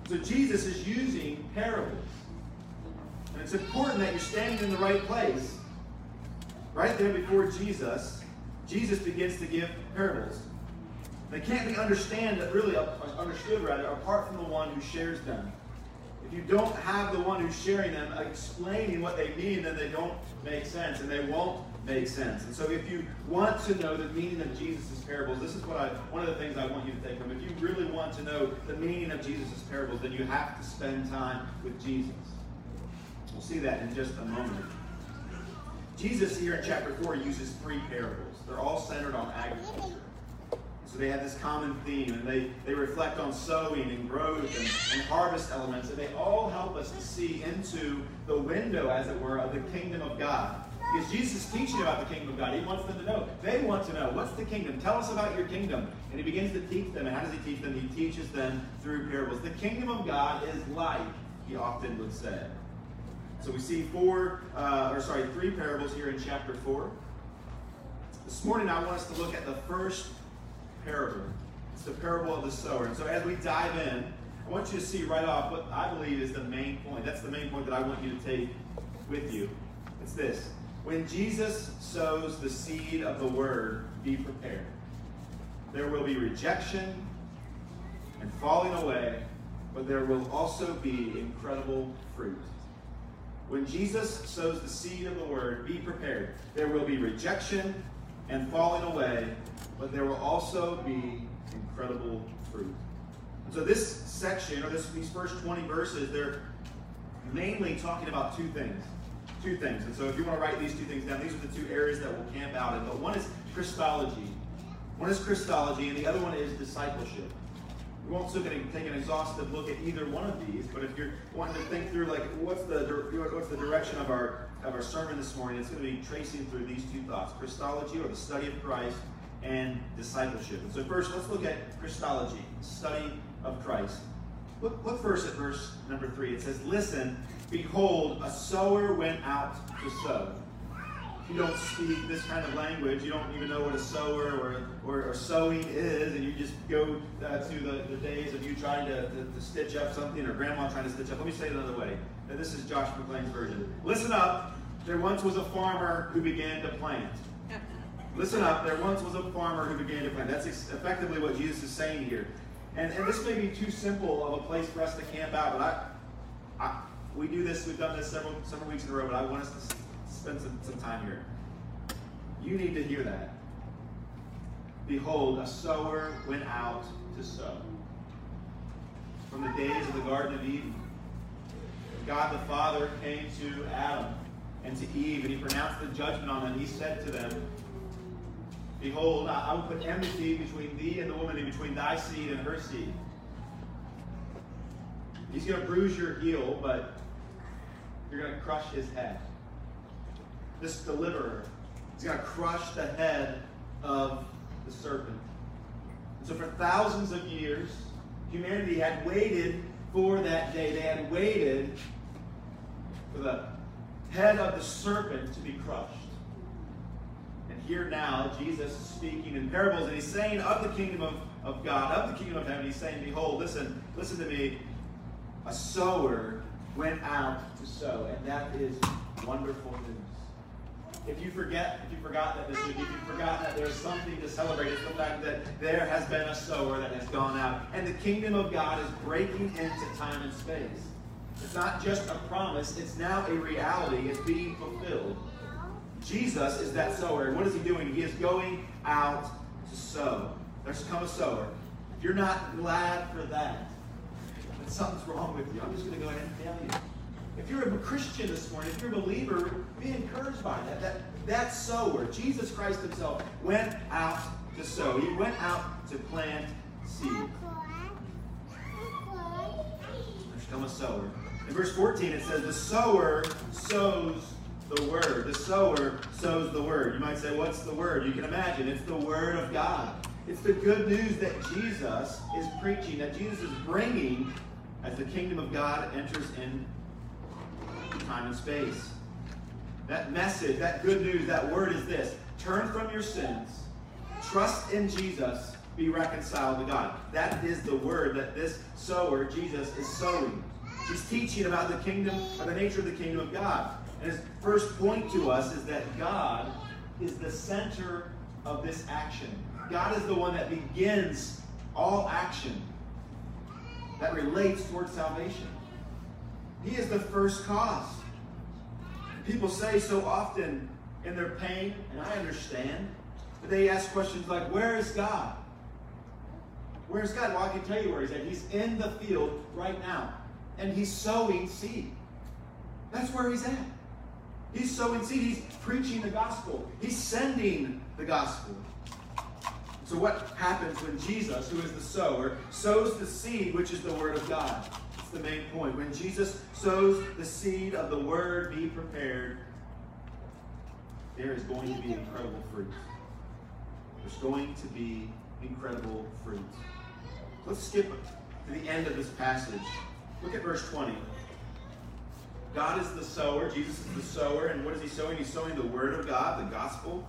So 0.08 0.18
Jesus 0.18 0.66
is 0.66 0.88
using 0.88 1.50
parables. 1.56 2.06
And 3.34 3.42
it's 3.42 3.54
important 3.54 4.00
that 4.00 4.12
you're 4.12 4.20
standing 4.20 4.60
in 4.66 4.70
the 4.70 4.78
right 4.78 5.02
place. 5.06 5.58
Right 6.74 6.98
there 6.98 7.14
before 7.14 7.48
Jesus, 7.48 8.23
Jesus 8.68 9.00
begins 9.00 9.40
to 9.40 9.46
give 9.46 9.70
parables. 9.96 10.40
They 11.32 11.40
can't 11.40 11.68
be 11.68 11.76
understand 11.76 12.40
really 12.54 12.76
uh, 12.76 12.86
understood 13.18 13.62
rather 13.62 13.88
apart 13.88 14.28
from 14.28 14.38
the 14.38 14.44
one 14.44 14.70
who 14.70 14.82
shares 14.82 15.20
them. 15.22 15.52
If 16.28 16.34
you 16.34 16.44
don't 16.44 16.74
have 16.78 17.12
the 17.12 17.20
one 17.20 17.42
who's 17.42 17.60
sharing 17.60 17.92
them 17.92 18.14
explaining 18.18 19.02
what 19.02 19.18
they 19.18 19.34
mean, 19.36 19.64
then 19.64 19.76
they 19.76 19.90
don't 19.90 20.14
make 20.44 20.66
sense 20.66 21.00
and 21.00 21.10
they 21.10 21.26
won't 21.26 21.66
make 21.86 22.08
sense. 22.08 22.44
And 22.44 22.56
so 22.56 22.70
if 22.70 22.90
you 22.90 23.06
want 23.28 23.62
to 23.66 23.76
know 23.76 23.98
the 23.98 24.10
meaning 24.14 24.42
of 24.42 24.58
Jesus' 24.58 25.00
parables, 25.06 25.40
this 25.40 25.56
is 25.56 25.66
what 25.66 25.78
I 25.78 25.88
one 26.12 26.24
of 26.24 26.30
the 26.30 26.36
things 26.36 26.58
I 26.58 26.66
want 26.66 26.86
you 26.86 26.94
to 26.94 27.00
take 27.00 27.20
from. 27.20 27.32
If 27.32 27.42
you 27.42 27.50
really 27.60 27.86
want 27.86 28.14
to 28.14 28.24
know 28.24 28.52
the 28.68 28.76
meaning 28.76 29.12
of 29.12 29.26
Jesus' 29.26 29.62
parables, 29.70 30.02
then 30.02 30.12
you 30.12 30.24
have 30.24 30.60
to 30.60 30.66
spend 30.66 31.10
time 31.10 31.48
with 31.64 31.84
Jesus. 31.84 32.14
We'll 33.34 33.42
see 33.42 33.60
that 33.60 33.82
in 33.82 33.94
just 33.96 34.14
a 34.20 34.26
moment. 34.26 34.66
Jesus 35.98 36.38
here 36.38 36.56
in 36.56 36.64
chapter 36.66 36.94
4 37.04 37.16
uses 37.16 37.52
three 37.64 37.80
parables. 37.90 38.33
They're 38.48 38.60
all 38.60 38.80
centered 38.80 39.16
on 39.16 39.32
agriculture. 39.32 40.02
So 40.86 41.00
they 41.00 41.10
have 41.10 41.24
this 41.24 41.38
common 41.40 41.74
theme, 41.86 42.14
and 42.14 42.28
they, 42.28 42.52
they 42.66 42.76
reflect 42.76 43.20
on 43.20 43.34
sowing 43.34 43.90
and 43.90 44.08
growth 44.08 44.44
and, 44.58 45.00
and 45.00 45.10
harvest 45.10 45.52
elements, 45.52 45.90
and 45.90 45.98
they 45.98 46.14
all 46.14 46.50
help 46.50 46.76
us 46.76 46.92
to 46.92 47.02
see 47.02 47.44
into 47.44 48.04
the 48.28 48.38
window, 48.38 48.90
as 48.90 49.08
it 49.08 49.20
were, 49.20 49.40
of 49.40 49.54
the 49.54 49.60
kingdom 49.78 50.04
of 50.04 50.20
God. 50.20 50.64
Because 50.94 51.12
Jesus 51.12 51.46
is 51.46 51.52
teaching 51.52 51.82
about 51.82 52.08
the 52.08 52.14
kingdom 52.14 52.34
of 52.34 52.38
God. 52.38 52.54
He 52.54 52.64
wants 52.64 52.86
them 52.86 53.00
to 53.00 53.06
know. 53.06 53.28
They 53.42 53.62
want 53.62 53.88
to 53.88 53.94
know. 53.94 54.12
What's 54.14 54.34
the 54.34 54.46
kingdom? 54.46 54.80
Tell 54.80 54.96
us 54.96 55.12
about 55.12 55.36
your 55.36 55.48
kingdom. 55.48 55.88
And 56.12 56.20
he 56.20 56.24
begins 56.24 56.52
to 56.54 56.62
teach 56.68 56.94
them. 56.94 57.08
And 57.08 57.16
how 57.16 57.24
does 57.24 57.34
he 57.34 57.40
teach 57.40 57.64
them? 57.64 57.74
He 57.74 57.88
teaches 57.96 58.30
them 58.30 58.64
through 58.82 59.10
parables. 59.10 59.42
The 59.42 59.50
kingdom 59.52 59.90
of 59.90 60.06
God 60.06 60.48
is 60.50 60.68
like, 60.76 61.02
he 61.48 61.56
often 61.56 61.98
would 61.98 62.14
say. 62.14 62.46
So 63.42 63.52
we 63.52 63.60
see 63.60 63.84
four, 63.84 64.42
uh, 64.56 64.92
or 64.94 65.02
sorry, 65.02 65.24
three 65.34 65.52
parables 65.52 65.96
here 65.96 66.10
in 66.10 66.22
chapter 66.22 66.54
four. 66.54 66.92
This 68.26 68.46
morning 68.46 68.70
I 68.70 68.80
want 68.80 68.94
us 68.94 69.08
to 69.08 69.22
look 69.22 69.36
at 69.36 69.46
the 69.46 69.54
first 69.68 70.08
parable. 70.86 71.26
It's 71.74 71.84
the 71.84 71.92
parable 71.92 72.34
of 72.34 72.46
the 72.46 72.52
sower. 72.52 72.86
And 72.86 72.96
so 72.96 73.06
as 73.06 73.24
we 73.26 73.36
dive 73.36 73.76
in, 73.88 74.06
I 74.46 74.50
want 74.50 74.72
you 74.72 74.80
to 74.80 74.86
see 74.86 75.04
right 75.04 75.26
off 75.26 75.52
what 75.52 75.66
I 75.72 75.94
believe 75.94 76.22
is 76.22 76.32
the 76.32 76.44
main 76.46 76.78
point. 76.78 77.06
That's 77.06 77.22
the 77.22 77.32
main 77.32 77.50
point 77.50 77.66
that 77.66 77.74
I 77.74 77.82
want 77.82 78.02
you 78.02 78.12
to 78.12 78.20
take 78.20 78.50
with 79.10 79.34
you. 79.34 79.50
It's 80.02 80.14
this. 80.14 80.50
When 80.86 81.06
Jesus 81.08 81.72
sows 81.82 82.40
the 82.40 82.50
seed 82.50 83.02
of 83.04 83.20
the 83.20 83.28
word, 83.28 83.88
be 84.04 84.16
prepared. 84.16 84.66
There 85.74 85.88
will 85.88 86.04
be 86.04 86.16
rejection 86.16 87.06
and 88.22 88.32
falling 88.36 88.74
away, 88.74 89.22
but 89.76 89.86
there 89.86 90.06
will 90.06 90.30
also 90.32 90.74
be 90.76 91.20
incredible 91.20 91.92
fruit. 92.16 92.40
When 93.50 93.66
Jesus 93.66 94.30
sows 94.30 94.62
the 94.62 94.70
seed 94.70 95.08
of 95.08 95.18
the 95.18 95.26
word, 95.26 95.68
be 95.68 95.80
prepared. 95.80 96.36
There 96.56 96.70
will 96.70 96.86
be 96.86 96.98
rejection 96.98 97.84
and 98.30 98.50
falling 98.52 98.84
away, 98.84 99.28
but 99.80 99.92
there 99.92 100.06
will 100.06 100.18
also 100.18 100.78
be 100.78 101.24
incredible 101.54 102.24
fruit. 102.52 102.74
And 103.46 103.54
so 103.54 103.64
this 103.64 104.02
section, 104.04 104.64
or 104.64 104.70
this, 104.70 104.90
these 104.92 105.10
first 105.10 105.40
20 105.44 105.68
verses, 105.68 106.12
they're 106.12 106.42
mainly 107.34 107.76
talking 107.76 108.10
about 108.10 108.38
two 108.38 108.48
things. 108.50 108.84
Two 109.44 109.58
things. 109.58 109.84
And 109.86 109.96
so 109.96 110.06
if 110.06 110.18
you 110.18 110.24
want 110.24 110.40
to 110.40 110.42
write 110.42 110.60
these 110.60 110.74
two 110.74 110.86
things 110.86 111.06
down, 111.06 111.22
these 111.22 111.34
are 111.34 111.38
the 111.38 111.54
two 111.54 111.68
areas 111.72 112.00
that 112.00 112.12
we'll 112.12 112.32
camp 112.32 112.56
out 112.56 112.78
in. 112.78 112.86
But 112.86 113.00
one 113.00 113.16
is 113.16 113.28
Christology. 113.54 114.28
One 114.98 115.10
is 115.10 115.20
Christology, 115.20 115.90
and 115.90 115.98
the 115.98 116.08
other 116.08 116.20
one 116.20 116.34
is 116.34 116.54
discipleship. 116.54 117.30
We 118.08 118.14
won't 118.14 118.34
take 118.34 118.86
an 118.86 118.94
exhaustive 118.94 119.52
look 119.54 119.70
at 119.70 119.78
either 119.84 120.06
one 120.06 120.26
of 120.26 120.40
these, 120.46 120.68
but 120.68 120.84
if 120.84 120.98
you're 120.98 121.12
wanting 121.34 121.56
to 121.56 121.62
think 121.70 121.90
through 121.92 122.08
like 122.08 122.24
what's 122.42 122.64
the 122.64 122.80
what's 123.34 123.48
the 123.48 123.58
direction 123.58 123.98
of 124.00 124.12
our 124.12 124.50
of 124.64 124.74
our 124.74 124.82
sermon 124.82 125.18
this 125.18 125.36
morning, 125.36 125.60
it's 125.60 125.70
going 125.70 125.84
to 125.84 125.92
be 125.92 126.02
tracing 126.06 126.46
through 126.48 126.66
these 126.66 126.84
two 126.92 127.02
thoughts: 127.04 127.34
Christology, 127.40 128.00
or 128.00 128.08
the 128.08 128.16
study 128.16 128.48
of 128.48 128.64
Christ, 128.64 128.98
and 129.44 129.80
discipleship. 129.98 130.62
And 130.62 130.72
so 130.72 130.84
first, 130.84 131.14
let's 131.14 131.28
look 131.30 131.46
at 131.46 131.80
Christology, 131.80 132.44
study 132.62 133.12
of 133.44 133.64
Christ. 133.64 134.00
Look, 134.62 134.84
look 134.86 135.02
first 135.02 135.28
at 135.28 135.34
verse 135.34 135.76
number 135.90 136.10
three. 136.12 136.34
It 136.34 136.42
says, 136.42 136.64
"Listen, 136.66 137.18
behold, 137.52 138.22
a 138.24 138.32
sower 138.32 138.94
went 138.94 139.24
out 139.26 139.56
to 139.82 139.90
sow." 140.04 140.34
If 141.24 141.30
you 141.30 141.38
don't 141.38 141.58
speak 141.58 142.06
this 142.10 142.22
kind 142.24 142.46
of 142.46 142.54
language, 142.54 143.02
you 143.02 143.10
don't 143.10 143.34
even 143.34 143.50
know 143.50 143.62
what 143.62 143.74
a 143.74 143.80
sower 143.80 144.38
or, 144.38 144.68
or, 144.86 145.04
or 145.04 145.14
is, 145.14 146.14
and 146.14 146.24
you 146.24 146.34
just 146.34 146.54
go 146.68 147.02
uh, 147.26 147.38
to 147.38 147.60
the, 147.60 147.84
the 147.90 147.96
days 147.98 148.34
of 148.34 148.46
you 148.46 148.56
trying 148.56 148.88
to, 148.88 149.04
to, 149.04 149.24
to, 149.34 149.42
stitch 149.42 149.78
up 149.78 149.94
something 149.94 150.26
or 150.26 150.34
grandma 150.34 150.70
trying 150.70 150.84
to 150.84 150.90
stitch 150.90 151.12
up. 151.12 151.20
Let 151.20 151.28
me 151.28 151.32
say 151.32 151.46
it 151.46 151.54
another 151.54 151.78
way. 151.78 151.98
And 152.30 152.40
this 152.40 152.54
is 152.54 152.66
Josh 152.66 152.90
McLean's 152.98 153.30
version. 153.30 153.74
Listen 153.84 154.12
up. 154.12 154.56
There 154.86 154.98
once 154.98 155.24
was 155.24 155.38
a 155.38 155.44
farmer 155.46 156.10
who 156.14 156.22
began 156.22 156.62
to 156.62 156.70
plant. 156.70 157.12
Listen 158.16 158.42
up. 158.44 158.66
There 158.66 158.76
once 158.78 159.02
was 159.02 159.16
a 159.16 159.24
farmer 159.32 159.66
who 159.66 159.84
began 159.84 160.04
to 160.04 160.10
plant. 160.10 160.30
That's 160.30 160.46
effectively 160.46 161.20
what 161.20 161.38
Jesus 161.38 161.64
is 161.64 161.70
saying 161.70 162.06
here. 162.06 162.28
And, 162.76 162.92
and 162.94 163.08
this 163.08 163.24
may 163.26 163.34
be 163.34 163.50
too 163.50 163.72
simple 163.72 164.26
of 164.26 164.40
a 164.40 164.44
place 164.44 164.68
for 164.68 164.82
us 164.82 164.96
to 164.96 165.04
camp 165.06 165.34
out, 165.34 165.58
but 165.58 165.62
I, 166.60 166.64
I 166.64 166.82
we 167.16 167.28
do 167.28 167.44
this, 167.44 167.68
we've 167.68 167.78
done 167.78 167.96
this 167.96 168.10
several, 168.10 168.34
several 168.44 168.72
weeks 168.72 168.86
in 168.86 168.90
a 168.90 168.94
row, 168.94 169.06
but 169.06 169.16
I 169.16 169.24
want 169.24 169.44
us 169.44 169.52
to 169.52 169.76
spend 170.12 170.42
some, 170.42 170.60
some 170.64 170.78
time 170.80 171.06
here. 171.06 171.24
You 172.44 172.58
need 172.58 172.74
to 172.76 172.84
hear 172.84 173.04
that. 173.04 173.34
Behold, 174.88 175.40
a 175.40 175.48
sower 175.48 176.14
went 176.28 176.44
out 176.46 176.84
to 177.18 177.24
sow. 177.24 177.58
From 179.30 179.44
the 179.44 179.50
days 179.56 179.88
of 179.88 179.94
the 179.94 180.02
Garden 180.02 180.34
of 180.34 180.44
Eden, 180.44 180.74
God 182.06 182.34
the 182.34 182.46
Father 182.46 182.92
came 183.02 183.26
to 183.40 183.66
Adam 183.74 184.14
and 184.64 184.78
to 184.78 184.86
Eve, 184.98 185.26
and 185.26 185.34
he 185.34 185.40
pronounced 185.40 185.80
the 185.80 185.88
judgment 185.88 186.30
on 186.30 186.44
them. 186.44 186.60
He 186.60 186.66
said 186.66 187.06
to 187.06 187.12
them, 187.12 187.30
Behold, 188.82 189.30
I 189.30 189.54
will 189.54 189.64
put 189.64 189.86
enmity 189.86 190.38
between 190.38 190.78
thee 190.78 191.00
and 191.00 191.10
the 191.10 191.16
woman, 191.16 191.38
and 191.38 191.50
between 191.50 191.74
thy 191.74 191.96
seed 191.96 192.32
and 192.32 192.40
her 192.40 192.60
seed. 192.60 192.94
He's 195.32 195.46
going 195.46 195.62
to 195.62 195.66
bruise 195.66 195.98
your 195.98 196.20
heel, 196.20 196.60
but 196.62 196.94
you're 198.12 198.22
going 198.22 198.34
to 198.34 198.42
crush 198.42 198.66
his 198.72 198.90
head 198.92 199.20
this 200.62 200.82
deliverer. 200.82 201.44
He's 201.96 202.04
going 202.04 202.18
to 202.18 202.24
crush 202.24 202.72
the 202.72 202.88
head 202.88 203.42
of 203.84 204.26
the 204.66 204.72
serpent. 204.72 205.20
And 206.20 206.28
so 206.28 206.36
for 206.36 206.48
thousands 206.58 207.12
of 207.12 207.24
years, 207.26 207.70
humanity 208.32 208.80
had 208.80 209.06
waited 209.06 209.64
for 209.92 210.20
that 210.20 210.54
day. 210.54 210.74
They 210.74 210.82
had 210.82 211.12
waited 211.12 211.78
for 213.14 213.20
the 213.20 213.46
head 214.10 214.38
of 214.38 214.56
the 214.56 214.64
serpent 214.64 215.34
to 215.34 215.40
be 215.40 215.54
crushed. 215.66 215.94
And 217.50 217.62
here 217.64 217.86
now, 217.86 218.32
Jesus 218.40 218.72
is 218.72 218.78
speaking 218.78 219.36
in 219.36 219.50
parables, 219.50 219.88
and 219.88 219.96
he's 219.96 220.08
saying 220.08 220.42
of 220.42 220.64
the 220.64 220.70
kingdom 220.76 221.02
of, 221.02 221.14
of 221.44 221.64
God, 221.64 221.98
of 221.98 222.12
the 222.12 222.18
kingdom 222.18 222.42
of 222.42 222.48
heaven, 222.48 222.66
he's 222.66 222.76
saying, 222.76 223.04
Behold, 223.04 223.40
listen, 223.40 223.82
listen 223.96 224.18
to 224.20 224.26
me. 224.26 224.60
A 225.46 225.54
sower 225.54 226.42
went 226.76 227.02
out 227.04 227.58
to 227.58 227.66
sow, 227.66 228.08
and 228.10 228.26
that 228.26 228.56
is 228.56 228.76
wonderful 229.26 229.72
news 229.88 230.04
if 231.08 231.22
you 231.22 231.32
forget, 231.32 231.82
if 231.86 231.92
you 231.92 232.02
forgot 232.02 232.36
that 232.38 232.48
this 232.48 232.66
week, 232.66 232.78
if 232.80 232.90
you 232.90 232.98
forgot 233.06 233.42
that 233.42 233.58
there's 233.58 233.74
something 233.74 234.20
to 234.22 234.30
celebrate, 234.30 234.70
it's 234.70 234.82
the 234.84 234.94
fact 234.94 235.22
that 235.24 235.60
there 235.60 235.86
has 235.86 236.08
been 236.08 236.22
a 236.22 236.36
sower 236.36 236.80
that 236.80 236.92
has 236.94 237.08
gone 237.10 237.38
out. 237.38 237.64
And 237.74 237.86
the 237.86 237.94
kingdom 237.94 238.36
of 238.36 238.52
God 238.52 238.80
is 238.80 238.90
breaking 239.04 239.54
into 239.58 239.98
time 239.98 240.22
and 240.22 240.34
space. 240.34 240.70
It's 241.44 241.54
not 241.54 241.84
just 241.84 242.10
a 242.10 242.16
promise, 242.30 242.78
it's 242.78 242.98
now 242.98 243.26
a 243.28 243.34
reality. 243.34 244.10
It's 244.10 244.20
being 244.22 244.56
fulfilled. 244.56 245.18
Jesus 246.04 246.60
is 246.60 246.74
that 246.74 246.98
sower. 246.98 247.28
And 247.28 247.38
what 247.38 247.46
is 247.46 247.54
he 247.54 247.60
doing? 247.60 247.94
He 247.94 248.02
is 248.02 248.14
going 248.16 248.66
out 248.86 249.30
to 249.70 249.76
sow. 249.76 250.32
There's 250.66 250.84
come 250.86 251.04
a 251.04 251.08
sower. 251.08 251.48
If 251.98 252.04
you're 252.04 252.14
not 252.14 252.58
glad 252.58 253.10
for 253.12 253.24
that, 253.24 253.70
then 254.60 254.68
something's 254.68 255.08
wrong 255.08 255.36
with 255.36 255.54
you. 255.54 255.62
I'm 255.62 255.74
just 255.74 255.86
going 255.86 256.00
to 256.00 256.06
go 256.06 256.10
ahead 256.10 256.22
and 256.22 256.44
tell 256.44 256.56
you. 256.64 256.82
If 257.38 257.50
you're 257.50 257.64
a 257.64 257.78
Christian 257.80 258.28
this 258.28 258.52
morning, 258.52 258.72
if 258.72 258.82
you're 258.82 258.94
a 258.94 259.02
believer, 259.02 259.66
be 259.82 259.90
encouraged 259.90 260.44
by 260.44 260.60
that. 260.68 260.82
That, 260.82 261.02
that 261.26 261.54
sower, 261.54 262.06
Jesus 262.06 262.52
Christ 262.52 262.82
himself, 262.82 263.24
went 263.44 263.76
out 263.92 264.20
to 264.58 264.64
sow. 264.64 264.98
He 265.00 265.14
went 265.14 265.42
out 265.42 265.88
to 265.90 265.98
plant 265.98 266.48
seed. 266.86 267.12
There's 270.32 270.46
come 270.52 270.64
a 270.64 270.70
sower. 270.70 271.10
In 271.48 271.54
verse 271.54 271.76
14 271.76 272.12
it 272.12 272.24
says, 272.24 272.42
The 272.44 272.54
sower 272.54 273.24
sows 273.52 274.24
the 274.70 274.84
word. 274.84 275.26
The 275.28 275.34
sower 275.34 276.00
sows 276.14 276.52
the 276.52 276.62
word. 276.62 276.96
You 276.96 277.00
might 277.00 277.18
say, 277.18 277.36
What's 277.38 277.60
the 277.60 277.74
word? 277.74 278.06
You 278.06 278.14
can 278.14 278.24
imagine 278.24 278.68
it's 278.68 278.84
the 278.84 278.96
word 278.96 279.36
of 279.36 279.52
God. 279.52 279.94
It's 280.28 280.42
the 280.42 280.54
good 280.54 280.88
news 280.88 281.18
that 281.18 281.34
Jesus 281.54 282.22
is 282.38 282.46
preaching, 282.62 282.98
that 283.00 283.18
Jesus 283.18 283.40
is 283.40 283.52
bringing 283.66 284.32
as 284.84 284.98
the 284.98 285.04
kingdom 285.06 285.40
of 285.40 285.52
God 285.52 285.94
enters 285.96 286.26
in 286.42 286.66
time 288.08 288.28
and 288.28 288.36
space. 288.36 288.90
That 289.88 290.14
message, 290.14 290.60
that 290.60 290.82
good 290.82 291.02
news, 291.02 291.28
that 291.28 291.52
word 291.52 291.74
is 291.74 291.86
this 291.86 292.16
turn 292.40 292.72
from 292.72 292.92
your 292.92 293.02
sins, 293.02 293.64
trust 294.30 294.72
in 294.72 294.90
Jesus, 294.90 295.56
be 295.76 295.90
reconciled 295.90 296.60
to 296.60 296.66
God. 296.66 296.96
That 297.12 297.44
is 297.44 297.62
the 297.64 297.76
word 297.76 298.16
that 298.16 298.36
this 298.36 298.60
sower, 298.76 299.26
Jesus, 299.26 299.76
is 299.78 299.88
sowing. 299.88 300.44
He's 300.90 301.08
teaching 301.10 301.46
about 301.46 301.70
the 301.70 301.78
kingdom, 301.90 302.16
or 302.40 302.46
the 302.46 302.56
nature 302.56 302.80
of 302.80 302.86
the 302.86 302.92
kingdom 302.92 303.20
of 303.20 303.34
God. 303.34 303.72
And 304.02 304.12
his 304.12 304.22
first 304.42 304.78
point 304.78 305.12
to 305.14 305.32
us 305.32 305.56
is 305.56 305.64
that 305.66 305.98
God 305.98 306.52
is 307.02 307.18
the 307.18 307.32
center 307.32 308.12
of 308.46 308.66
this 308.66 308.86
action. 308.90 309.30
God 309.70 309.98
is 309.98 310.06
the 310.06 310.16
one 310.16 310.34
that 310.34 310.50
begins 310.50 311.42
all 311.76 312.08
action 312.10 312.62
that 314.00 314.14
relates 314.14 314.64
towards 314.66 314.92
salvation. 314.92 315.48
He 316.64 316.76
is 316.76 316.90
the 316.90 317.00
first 317.00 317.46
cause. 317.46 317.88
People 319.26 319.48
say 319.48 319.80
so 319.80 320.04
often 320.06 320.68
in 321.06 321.16
their 321.16 321.32
pain, 321.32 321.74
and 321.92 322.02
I 322.02 322.12
understand, 322.18 322.90
but 323.42 323.50
they 323.50 323.70
ask 323.70 323.92
questions 323.92 324.28
like, 324.28 324.54
Where 324.54 324.78
is 324.78 324.92
God? 324.92 325.36
Where's 326.90 327.14
God? 327.14 327.34
Well, 327.34 327.44
I 327.44 327.50
can 327.50 327.62
tell 327.64 327.82
you 327.82 327.92
where 327.92 328.02
He's 328.02 328.12
at. 328.12 328.24
He's 328.26 328.50
in 328.52 328.78
the 328.78 328.92
field 328.92 329.44
right 329.56 329.80
now, 329.82 330.14
and 330.58 330.74
He's 330.74 330.92
sowing 330.92 331.48
seed. 331.48 331.92
That's 332.92 333.12
where 333.14 333.30
He's 333.30 333.46
at. 333.46 333.58
He's 334.54 334.76
sowing 334.76 335.04
seed. 335.04 335.22
He's 335.22 335.42
preaching 335.62 336.02
the 336.02 336.10
gospel. 336.10 336.70
He's 336.82 336.98
sending 336.98 337.82
the 337.98 338.06
gospel. 338.06 338.56
So, 339.86 339.98
what 339.98 340.30
happens 340.38 340.82
when 340.82 340.98
Jesus, 341.00 341.50
who 341.50 341.60
is 341.60 341.72
the 341.72 341.82
sower, 341.82 342.38
sows 342.52 342.98
the 342.98 343.06
seed, 343.06 343.54
which 343.54 343.72
is 343.72 343.82
the 343.82 343.94
word 343.94 344.16
of 344.16 344.28
God? 344.30 344.66
It's 344.98 345.10
the 345.10 345.20
main 345.20 345.42
point. 345.54 345.76
When 345.76 345.94
Jesus 345.94 346.42
sows 346.54 347.04
the 347.18 347.26
seed 347.26 347.76
of 347.76 347.90
the 347.90 348.00
word, 348.00 348.56
be 348.56 348.68
prepared. 348.68 349.40
there 351.18 351.34
is 351.34 351.44
going 351.44 351.76
to 351.76 351.82
be 351.82 351.94
incredible 351.94 352.44
fruit. 352.52 352.72
There's 354.00 354.18
going 354.18 354.54
to 354.56 354.68
be 354.68 355.10
incredible 355.42 356.06
fruit. 356.24 356.44
Let's 357.46 357.64
skip 357.64 357.92
to 358.48 358.60
the 358.60 358.70
end 358.70 358.88
of 358.88 358.96
this 358.96 359.10
passage. 359.10 359.62
Look 360.24 360.36
at 360.36 360.42
verse 360.42 360.68
20. 360.70 360.96
God 362.56 362.82
is 362.82 362.92
the 362.94 363.04
sower, 363.04 363.50
Jesus 363.50 363.80
is 363.80 363.94
the 363.96 364.02
sower, 364.02 364.48
and 364.48 364.64
what 364.64 364.76
is 364.76 364.82
he 364.82 364.88
sowing? 364.88 365.18
He's 365.18 365.32
sowing 365.32 365.56
the 365.56 365.68
word 365.68 365.96
of 365.96 366.08
God, 366.08 366.40
the 366.40 366.52
gospel. 366.56 367.06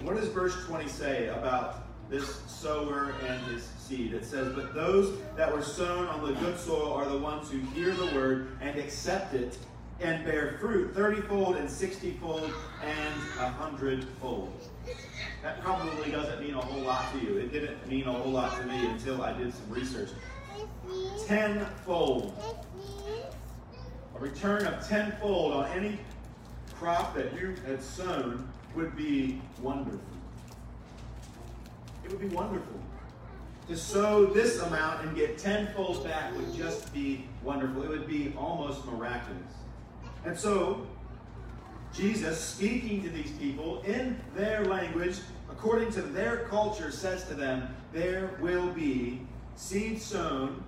What 0.00 0.16
does 0.16 0.28
verse 0.28 0.64
20 0.66 0.88
say 0.88 1.28
about 1.28 1.84
this 2.10 2.42
sower 2.48 3.14
and 3.26 3.40
his 3.46 3.62
seed? 3.78 4.12
It 4.12 4.24
says, 4.24 4.52
But 4.54 4.74
those 4.74 5.18
that 5.36 5.52
were 5.52 5.62
sown 5.62 6.08
on 6.08 6.26
the 6.26 6.32
good 6.40 6.58
soil 6.58 6.92
are 6.92 7.08
the 7.08 7.18
ones 7.18 7.50
who 7.50 7.58
hear 7.58 7.92
the 7.92 8.06
word 8.14 8.48
and 8.60 8.78
accept 8.78 9.34
it 9.34 9.56
and 10.00 10.24
bear 10.24 10.56
fruit 10.60 10.94
thirtyfold 10.94 11.58
and 11.58 11.70
sixtyfold 11.70 12.52
and 12.84 13.14
a 13.38 13.48
hundredfold. 13.50 14.52
That 15.42 15.60
probably 15.62 16.10
doesn't 16.10 16.40
mean 16.40 16.54
a 16.54 16.60
whole 16.60 16.82
lot 16.82 17.12
to 17.12 17.20
you. 17.20 17.36
It 17.36 17.52
didn't 17.52 17.86
mean 17.88 18.08
a 18.08 18.12
whole 18.12 18.32
lot 18.32 18.60
to 18.60 18.66
me 18.66 18.86
until 18.86 19.22
I 19.22 19.32
did 19.32 19.54
some 19.54 19.70
research. 19.70 20.08
Tenfold. 21.26 22.34
A 24.14 24.18
return 24.18 24.66
of 24.66 24.86
tenfold 24.86 25.52
on 25.52 25.70
any 25.70 25.98
crop 26.74 27.14
that 27.14 27.32
you 27.34 27.54
had 27.66 27.82
sown 27.82 28.48
would 28.74 28.96
be 28.96 29.40
wonderful. 29.60 30.00
It 32.04 32.10
would 32.10 32.20
be 32.20 32.28
wonderful. 32.28 32.80
To 33.68 33.76
sow 33.76 34.26
this 34.26 34.60
amount 34.60 35.06
and 35.06 35.16
get 35.16 35.38
tenfold 35.38 36.04
back 36.04 36.36
would 36.36 36.54
just 36.54 36.92
be 36.92 37.26
wonderful. 37.42 37.84
It 37.84 37.88
would 37.88 38.08
be 38.08 38.34
almost 38.36 38.84
miraculous. 38.86 39.54
And 40.24 40.38
so, 40.38 40.86
Jesus, 41.94 42.40
speaking 42.40 43.02
to 43.02 43.10
these 43.10 43.30
people 43.32 43.82
in 43.82 44.20
their 44.34 44.64
language, 44.64 45.18
according 45.50 45.92
to 45.92 46.02
their 46.02 46.38
culture, 46.48 46.90
says 46.90 47.24
to 47.28 47.34
them, 47.34 47.74
There 47.92 48.30
will 48.40 48.68
be 48.68 49.20
seed 49.56 50.02
sown 50.02 50.64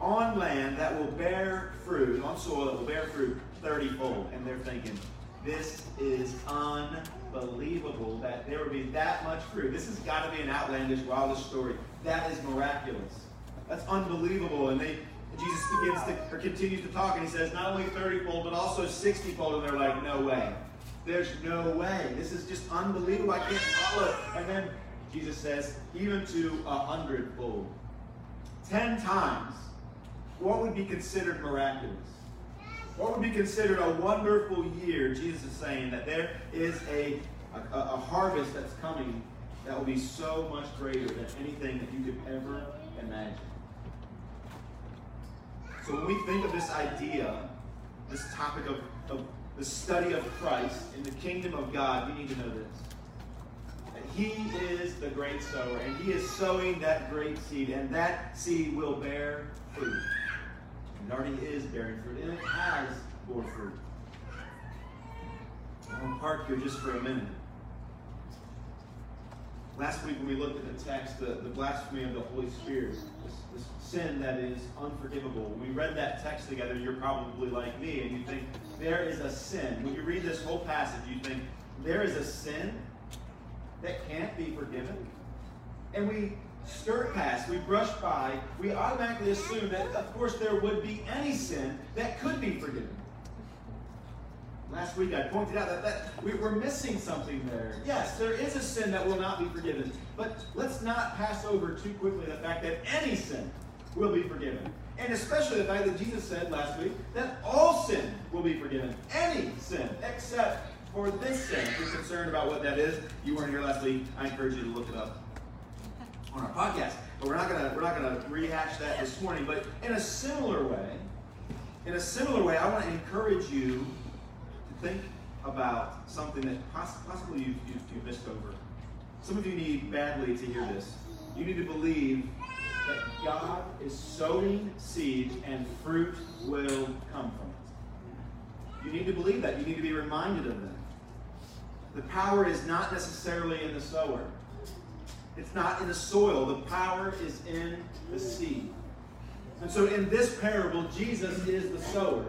on 0.00 0.38
land 0.38 0.78
that 0.78 0.98
will 0.98 1.10
bear 1.12 1.72
fruit, 1.84 2.22
on 2.24 2.38
soil 2.38 2.66
that 2.66 2.78
will 2.78 2.86
bear 2.86 3.06
fruit 3.08 3.38
30 3.62 3.88
fold. 3.90 4.30
And 4.32 4.46
they're 4.46 4.58
thinking, 4.58 4.98
This 5.44 5.82
is 5.98 6.34
unbelievable 6.46 8.18
that 8.18 8.48
there 8.48 8.60
would 8.60 8.72
be 8.72 8.84
that 8.84 9.24
much 9.24 9.42
fruit. 9.44 9.72
This 9.72 9.86
has 9.86 9.98
got 10.00 10.30
to 10.30 10.36
be 10.36 10.42
an 10.42 10.50
outlandish, 10.50 11.00
wildest 11.00 11.46
story. 11.46 11.74
That 12.04 12.30
is 12.32 12.42
miraculous. 12.44 13.20
That's 13.68 13.86
unbelievable. 13.86 14.70
And 14.70 14.80
they 14.80 14.98
Jesus 15.38 15.60
begins 15.80 16.02
to 16.04 16.36
or 16.36 16.38
continues 16.38 16.82
to 16.82 16.88
talk 16.88 17.16
and 17.16 17.24
he 17.24 17.30
says 17.30 17.52
not 17.52 17.72
only 17.72 17.84
30 17.84 18.24
fold 18.24 18.44
but 18.44 18.52
also 18.52 18.86
60 18.86 19.30
fold 19.32 19.54
and 19.54 19.64
they're 19.64 19.78
like 19.78 20.02
no 20.02 20.20
way 20.20 20.52
there's 21.06 21.28
no 21.42 21.70
way 21.70 22.12
this 22.16 22.32
is 22.32 22.46
just 22.46 22.70
unbelievable 22.70 23.32
i 23.32 23.38
can't 23.38 23.56
follow 23.56 24.08
it 24.08 24.14
and 24.36 24.48
then 24.48 24.68
jesus 25.12 25.36
says 25.36 25.76
even 25.94 26.26
to 26.26 26.62
a 26.66 26.78
hundredfold 26.78 27.66
ten 28.68 29.00
times 29.00 29.54
what 30.40 30.60
would 30.60 30.74
be 30.74 30.84
considered 30.84 31.40
miraculous 31.40 31.96
what 32.96 33.12
would 33.12 33.22
be 33.22 33.30
considered 33.30 33.78
a 33.78 33.90
wonderful 34.00 34.66
year 34.84 35.14
jesus 35.14 35.44
is 35.44 35.52
saying 35.52 35.90
that 35.90 36.06
there 36.06 36.30
is 36.52 36.80
a, 36.90 37.18
a, 37.54 37.78
a 37.78 37.96
harvest 37.96 38.52
that's 38.54 38.74
coming 38.74 39.22
that 39.66 39.76
will 39.76 39.84
be 39.84 39.98
so 39.98 40.48
much 40.52 40.66
greater 40.78 41.06
than 41.06 41.26
anything 41.40 41.78
that 41.78 41.92
you 41.92 42.04
could 42.04 42.34
ever 42.34 42.66
imagine 43.00 43.38
so 45.86 45.96
when 45.96 46.06
we 46.06 46.14
think 46.26 46.44
of 46.44 46.52
this 46.52 46.70
idea, 46.70 47.48
this 48.10 48.24
topic 48.34 48.66
of, 48.66 48.80
of 49.10 49.24
the 49.56 49.64
study 49.64 50.12
of 50.12 50.24
Christ 50.40 50.82
in 50.94 51.02
the 51.02 51.10
kingdom 51.12 51.54
of 51.54 51.72
God, 51.72 52.08
we 52.08 52.22
need 52.22 52.28
to 52.30 52.38
know 52.38 52.50
this. 52.50 52.68
That 53.94 54.04
he 54.14 54.28
is 54.72 54.94
the 54.96 55.08
great 55.08 55.42
sower, 55.42 55.78
and 55.78 55.96
he 55.96 56.12
is 56.12 56.28
sowing 56.30 56.78
that 56.80 57.10
great 57.10 57.38
seed, 57.38 57.70
and 57.70 57.92
that 57.94 58.38
seed 58.38 58.76
will 58.76 58.94
bear 58.94 59.48
fruit. 59.74 60.00
It 61.10 61.14
already 61.14 61.44
is 61.44 61.64
bearing 61.64 62.00
fruit, 62.02 62.22
and 62.22 62.32
it 62.34 62.38
has 62.38 62.88
bore 63.28 63.42
fruit. 63.42 63.72
I 65.90 66.04
want 66.04 66.14
to 66.14 66.20
park 66.20 66.46
here 66.46 66.56
just 66.56 66.78
for 66.78 66.96
a 66.96 67.02
minute. 67.02 67.26
Last 69.76 70.06
week 70.06 70.18
when 70.18 70.28
we 70.28 70.36
looked 70.36 70.64
at 70.64 70.78
the 70.78 70.84
text, 70.84 71.18
the, 71.18 71.26
the 71.26 71.48
blasphemy 71.48 72.04
of 72.04 72.14
the 72.14 72.20
Holy 72.20 72.48
Spirit, 72.50 72.92
this, 73.24 73.34
this 73.52 73.64
sin 73.80 74.20
that 74.20 74.38
is 74.38 74.58
unforgivable. 74.80 75.58
We 75.60 75.70
read 75.70 75.96
that 75.96 76.22
text 76.22 76.48
together, 76.48 76.76
you're 76.76 76.92
probably 76.92 77.50
like 77.50 77.80
me, 77.80 78.02
and 78.02 78.16
you 78.16 78.24
think, 78.24 78.44
there 78.78 79.02
is 79.02 79.18
a 79.18 79.32
sin. 79.32 79.82
When 79.82 79.94
you 79.94 80.02
read 80.02 80.22
this 80.22 80.44
whole 80.44 80.60
passage, 80.60 81.00
you 81.12 81.18
think, 81.22 81.42
there 81.82 82.02
is 82.02 82.14
a 82.14 82.24
sin 82.24 82.72
that 83.82 84.08
can't 84.08 84.36
be 84.36 84.54
forgiven. 84.54 85.08
And 85.92 86.08
we 86.08 86.34
skirt 86.70 87.14
past, 87.14 87.48
we 87.48 87.58
brush 87.58 87.90
by, 88.00 88.38
we 88.58 88.72
automatically 88.72 89.30
assume 89.32 89.68
that, 89.70 89.86
of 89.94 90.12
course, 90.14 90.34
there 90.36 90.56
would 90.56 90.82
be 90.82 91.02
any 91.12 91.34
sin 91.34 91.78
that 91.94 92.20
could 92.20 92.40
be 92.40 92.52
forgiven. 92.52 92.88
Last 94.72 94.96
week 94.96 95.12
I 95.12 95.22
pointed 95.22 95.56
out 95.56 95.68
that, 95.68 95.82
that 95.82 96.24
we, 96.24 96.32
are 96.32 96.52
missing 96.52 96.98
something 96.98 97.44
there. 97.50 97.74
Yes, 97.84 98.16
there 98.18 98.32
is 98.32 98.54
a 98.54 98.62
sin 98.62 98.92
that 98.92 99.04
will 99.04 99.18
not 99.18 99.40
be 99.40 99.46
forgiven. 99.46 99.90
But 100.16 100.38
let's 100.54 100.80
not 100.80 101.16
pass 101.16 101.44
over 101.44 101.74
too 101.74 101.92
quickly 101.94 102.26
the 102.26 102.36
fact 102.36 102.62
that 102.62 102.78
any 103.02 103.16
sin 103.16 103.50
will 103.96 104.12
be 104.12 104.22
forgiven. 104.22 104.72
And 104.96 105.12
especially 105.12 105.58
the 105.58 105.64
fact 105.64 105.86
that 105.86 105.98
Jesus 105.98 106.22
said 106.22 106.52
last 106.52 106.78
week 106.78 106.92
that 107.14 107.38
all 107.44 107.82
sin 107.82 108.14
will 108.32 108.42
be 108.42 108.60
forgiven. 108.60 108.94
Any 109.12 109.50
sin, 109.58 109.88
except 110.04 110.70
for 110.94 111.10
this 111.10 111.48
sin. 111.48 111.60
If 111.60 111.80
you're 111.80 111.90
concerned 111.90 112.28
about 112.28 112.48
what 112.48 112.62
that 112.62 112.78
is, 112.78 113.00
you 113.24 113.34
weren't 113.34 113.50
here 113.50 113.62
last 113.62 113.82
week, 113.82 114.04
I 114.18 114.28
encourage 114.28 114.54
you 114.54 114.62
to 114.62 114.68
look 114.68 114.88
it 114.88 114.94
up 114.94 115.20
on 116.34 116.42
our 116.42 116.52
podcast. 116.52 116.92
But 117.18 117.28
we're 117.28 117.36
not 117.36 117.48
gonna 117.48 117.72
we're 117.74 117.82
not 117.82 117.96
gonna 117.96 118.24
rehash 118.28 118.78
that 118.78 119.00
this 119.00 119.20
morning. 119.20 119.44
But 119.44 119.66
in 119.82 119.92
a 119.92 120.00
similar 120.00 120.66
way, 120.66 120.90
in 121.86 121.94
a 121.94 122.00
similar 122.00 122.42
way, 122.42 122.56
I 122.56 122.68
want 122.70 122.84
to 122.84 122.90
encourage 122.90 123.48
you 123.50 123.86
to 124.68 124.88
think 124.88 125.02
about 125.44 126.08
something 126.08 126.42
that 126.42 126.58
possibly 126.72 127.38
you've, 127.38 127.56
you've, 127.66 127.82
you've 127.94 128.04
missed 128.04 128.26
over. 128.28 128.54
Some 129.22 129.38
of 129.38 129.46
you 129.46 129.54
need 129.54 129.90
badly 129.90 130.36
to 130.36 130.46
hear 130.46 130.64
this. 130.66 130.92
You 131.36 131.44
need 131.44 131.56
to 131.56 131.64
believe 131.64 132.28
that 132.86 132.98
God 133.24 133.62
is 133.84 133.96
sowing 133.96 134.72
seeds 134.78 135.34
and 135.46 135.66
fruit 135.84 136.14
will 136.44 136.88
come 137.12 137.30
from 137.30 137.50
it. 137.50 138.86
You 138.86 138.92
need 138.92 139.06
to 139.06 139.12
believe 139.12 139.42
that. 139.42 139.58
You 139.58 139.66
need 139.66 139.76
to 139.76 139.82
be 139.82 139.92
reminded 139.92 140.46
of 140.46 140.60
that. 140.60 140.70
The 141.96 142.02
power 142.02 142.46
is 142.46 142.64
not 142.66 142.92
necessarily 142.92 143.62
in 143.62 143.74
the 143.74 143.80
sower. 143.80 144.24
It's 145.36 145.54
not 145.54 145.80
in 145.80 145.88
the 145.88 145.94
soil. 145.94 146.46
The 146.46 146.62
power 146.66 147.14
is 147.22 147.40
in 147.46 147.82
the 148.12 148.18
seed. 148.18 148.68
And 149.62 149.70
so 149.70 149.86
in 149.86 150.08
this 150.08 150.38
parable, 150.40 150.84
Jesus 150.96 151.46
is 151.46 151.70
the 151.70 151.80
sower. 151.92 152.24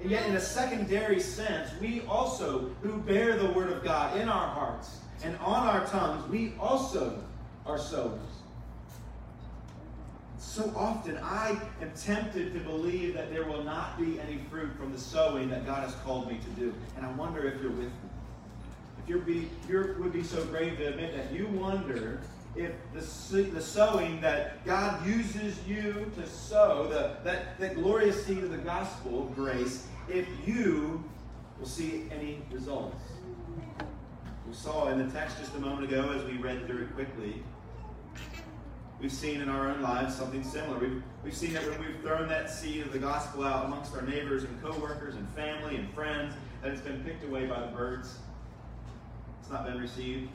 And 0.00 0.10
yet, 0.10 0.26
in 0.26 0.36
a 0.36 0.40
secondary 0.40 1.20
sense, 1.20 1.70
we 1.80 2.02
also, 2.02 2.70
who 2.82 2.98
bear 2.98 3.36
the 3.36 3.50
Word 3.52 3.70
of 3.70 3.84
God 3.84 4.20
in 4.20 4.28
our 4.28 4.48
hearts 4.48 4.98
and 5.22 5.36
on 5.38 5.66
our 5.66 5.86
tongues, 5.86 6.28
we 6.28 6.52
also 6.60 7.22
are 7.64 7.78
sowers. 7.78 8.20
So 10.38 10.72
often, 10.76 11.18
I 11.22 11.58
am 11.80 11.90
tempted 11.96 12.52
to 12.52 12.60
believe 12.60 13.14
that 13.14 13.32
there 13.32 13.44
will 13.44 13.64
not 13.64 13.98
be 13.98 14.20
any 14.20 14.38
fruit 14.50 14.76
from 14.76 14.92
the 14.92 14.98
sowing 14.98 15.48
that 15.50 15.64
God 15.64 15.82
has 15.82 15.94
called 16.04 16.28
me 16.30 16.38
to 16.38 16.60
do. 16.60 16.74
And 16.96 17.06
I 17.06 17.10
wonder 17.12 17.44
if 17.46 17.60
you're 17.62 17.70
with 17.70 17.86
me. 17.86 18.03
You're 19.06 19.18
be, 19.18 19.50
you 19.68 19.96
would 19.98 20.12
be 20.12 20.22
so 20.22 20.44
brave 20.46 20.78
to 20.78 20.88
admit 20.88 21.14
that 21.14 21.30
you 21.32 21.46
wonder 21.46 22.20
if 22.56 22.72
the, 22.94 23.42
the 23.42 23.60
sowing 23.60 24.20
that 24.20 24.64
God 24.64 25.06
uses 25.06 25.58
you 25.66 26.10
to 26.16 26.26
sow, 26.26 26.88
the, 26.88 27.16
that, 27.24 27.58
that 27.58 27.74
glorious 27.74 28.24
seed 28.24 28.38
of 28.38 28.50
the 28.50 28.58
gospel 28.58 29.30
grace, 29.34 29.86
if 30.08 30.26
you 30.46 31.04
will 31.58 31.66
see 31.66 32.04
any 32.10 32.40
results. 32.50 32.96
We 34.46 34.54
saw 34.54 34.88
in 34.88 35.04
the 35.04 35.12
text 35.12 35.38
just 35.38 35.54
a 35.54 35.58
moment 35.58 35.90
ago 35.90 36.12
as 36.12 36.24
we 36.24 36.38
read 36.38 36.66
through 36.66 36.84
it 36.84 36.94
quickly, 36.94 37.42
we've 39.00 39.12
seen 39.12 39.40
in 39.40 39.48
our 39.48 39.68
own 39.68 39.82
lives 39.82 40.14
something 40.14 40.44
similar. 40.44 40.78
We've, 40.78 41.02
we've 41.24 41.36
seen 41.36 41.52
that 41.54 41.68
when 41.68 41.80
we've 41.80 42.00
thrown 42.00 42.28
that 42.28 42.50
seed 42.50 42.86
of 42.86 42.92
the 42.92 42.98
gospel 42.98 43.44
out 43.44 43.66
amongst 43.66 43.94
our 43.94 44.02
neighbors 44.02 44.44
and 44.44 44.62
coworkers 44.62 45.16
and 45.16 45.28
family 45.30 45.76
and 45.76 45.92
friends, 45.92 46.34
that 46.62 46.72
it's 46.72 46.80
been 46.80 47.02
picked 47.04 47.24
away 47.24 47.46
by 47.46 47.60
the 47.60 47.66
birds. 47.66 48.16
It's 49.44 49.52
not 49.52 49.66
been 49.66 49.78
received. 49.78 50.30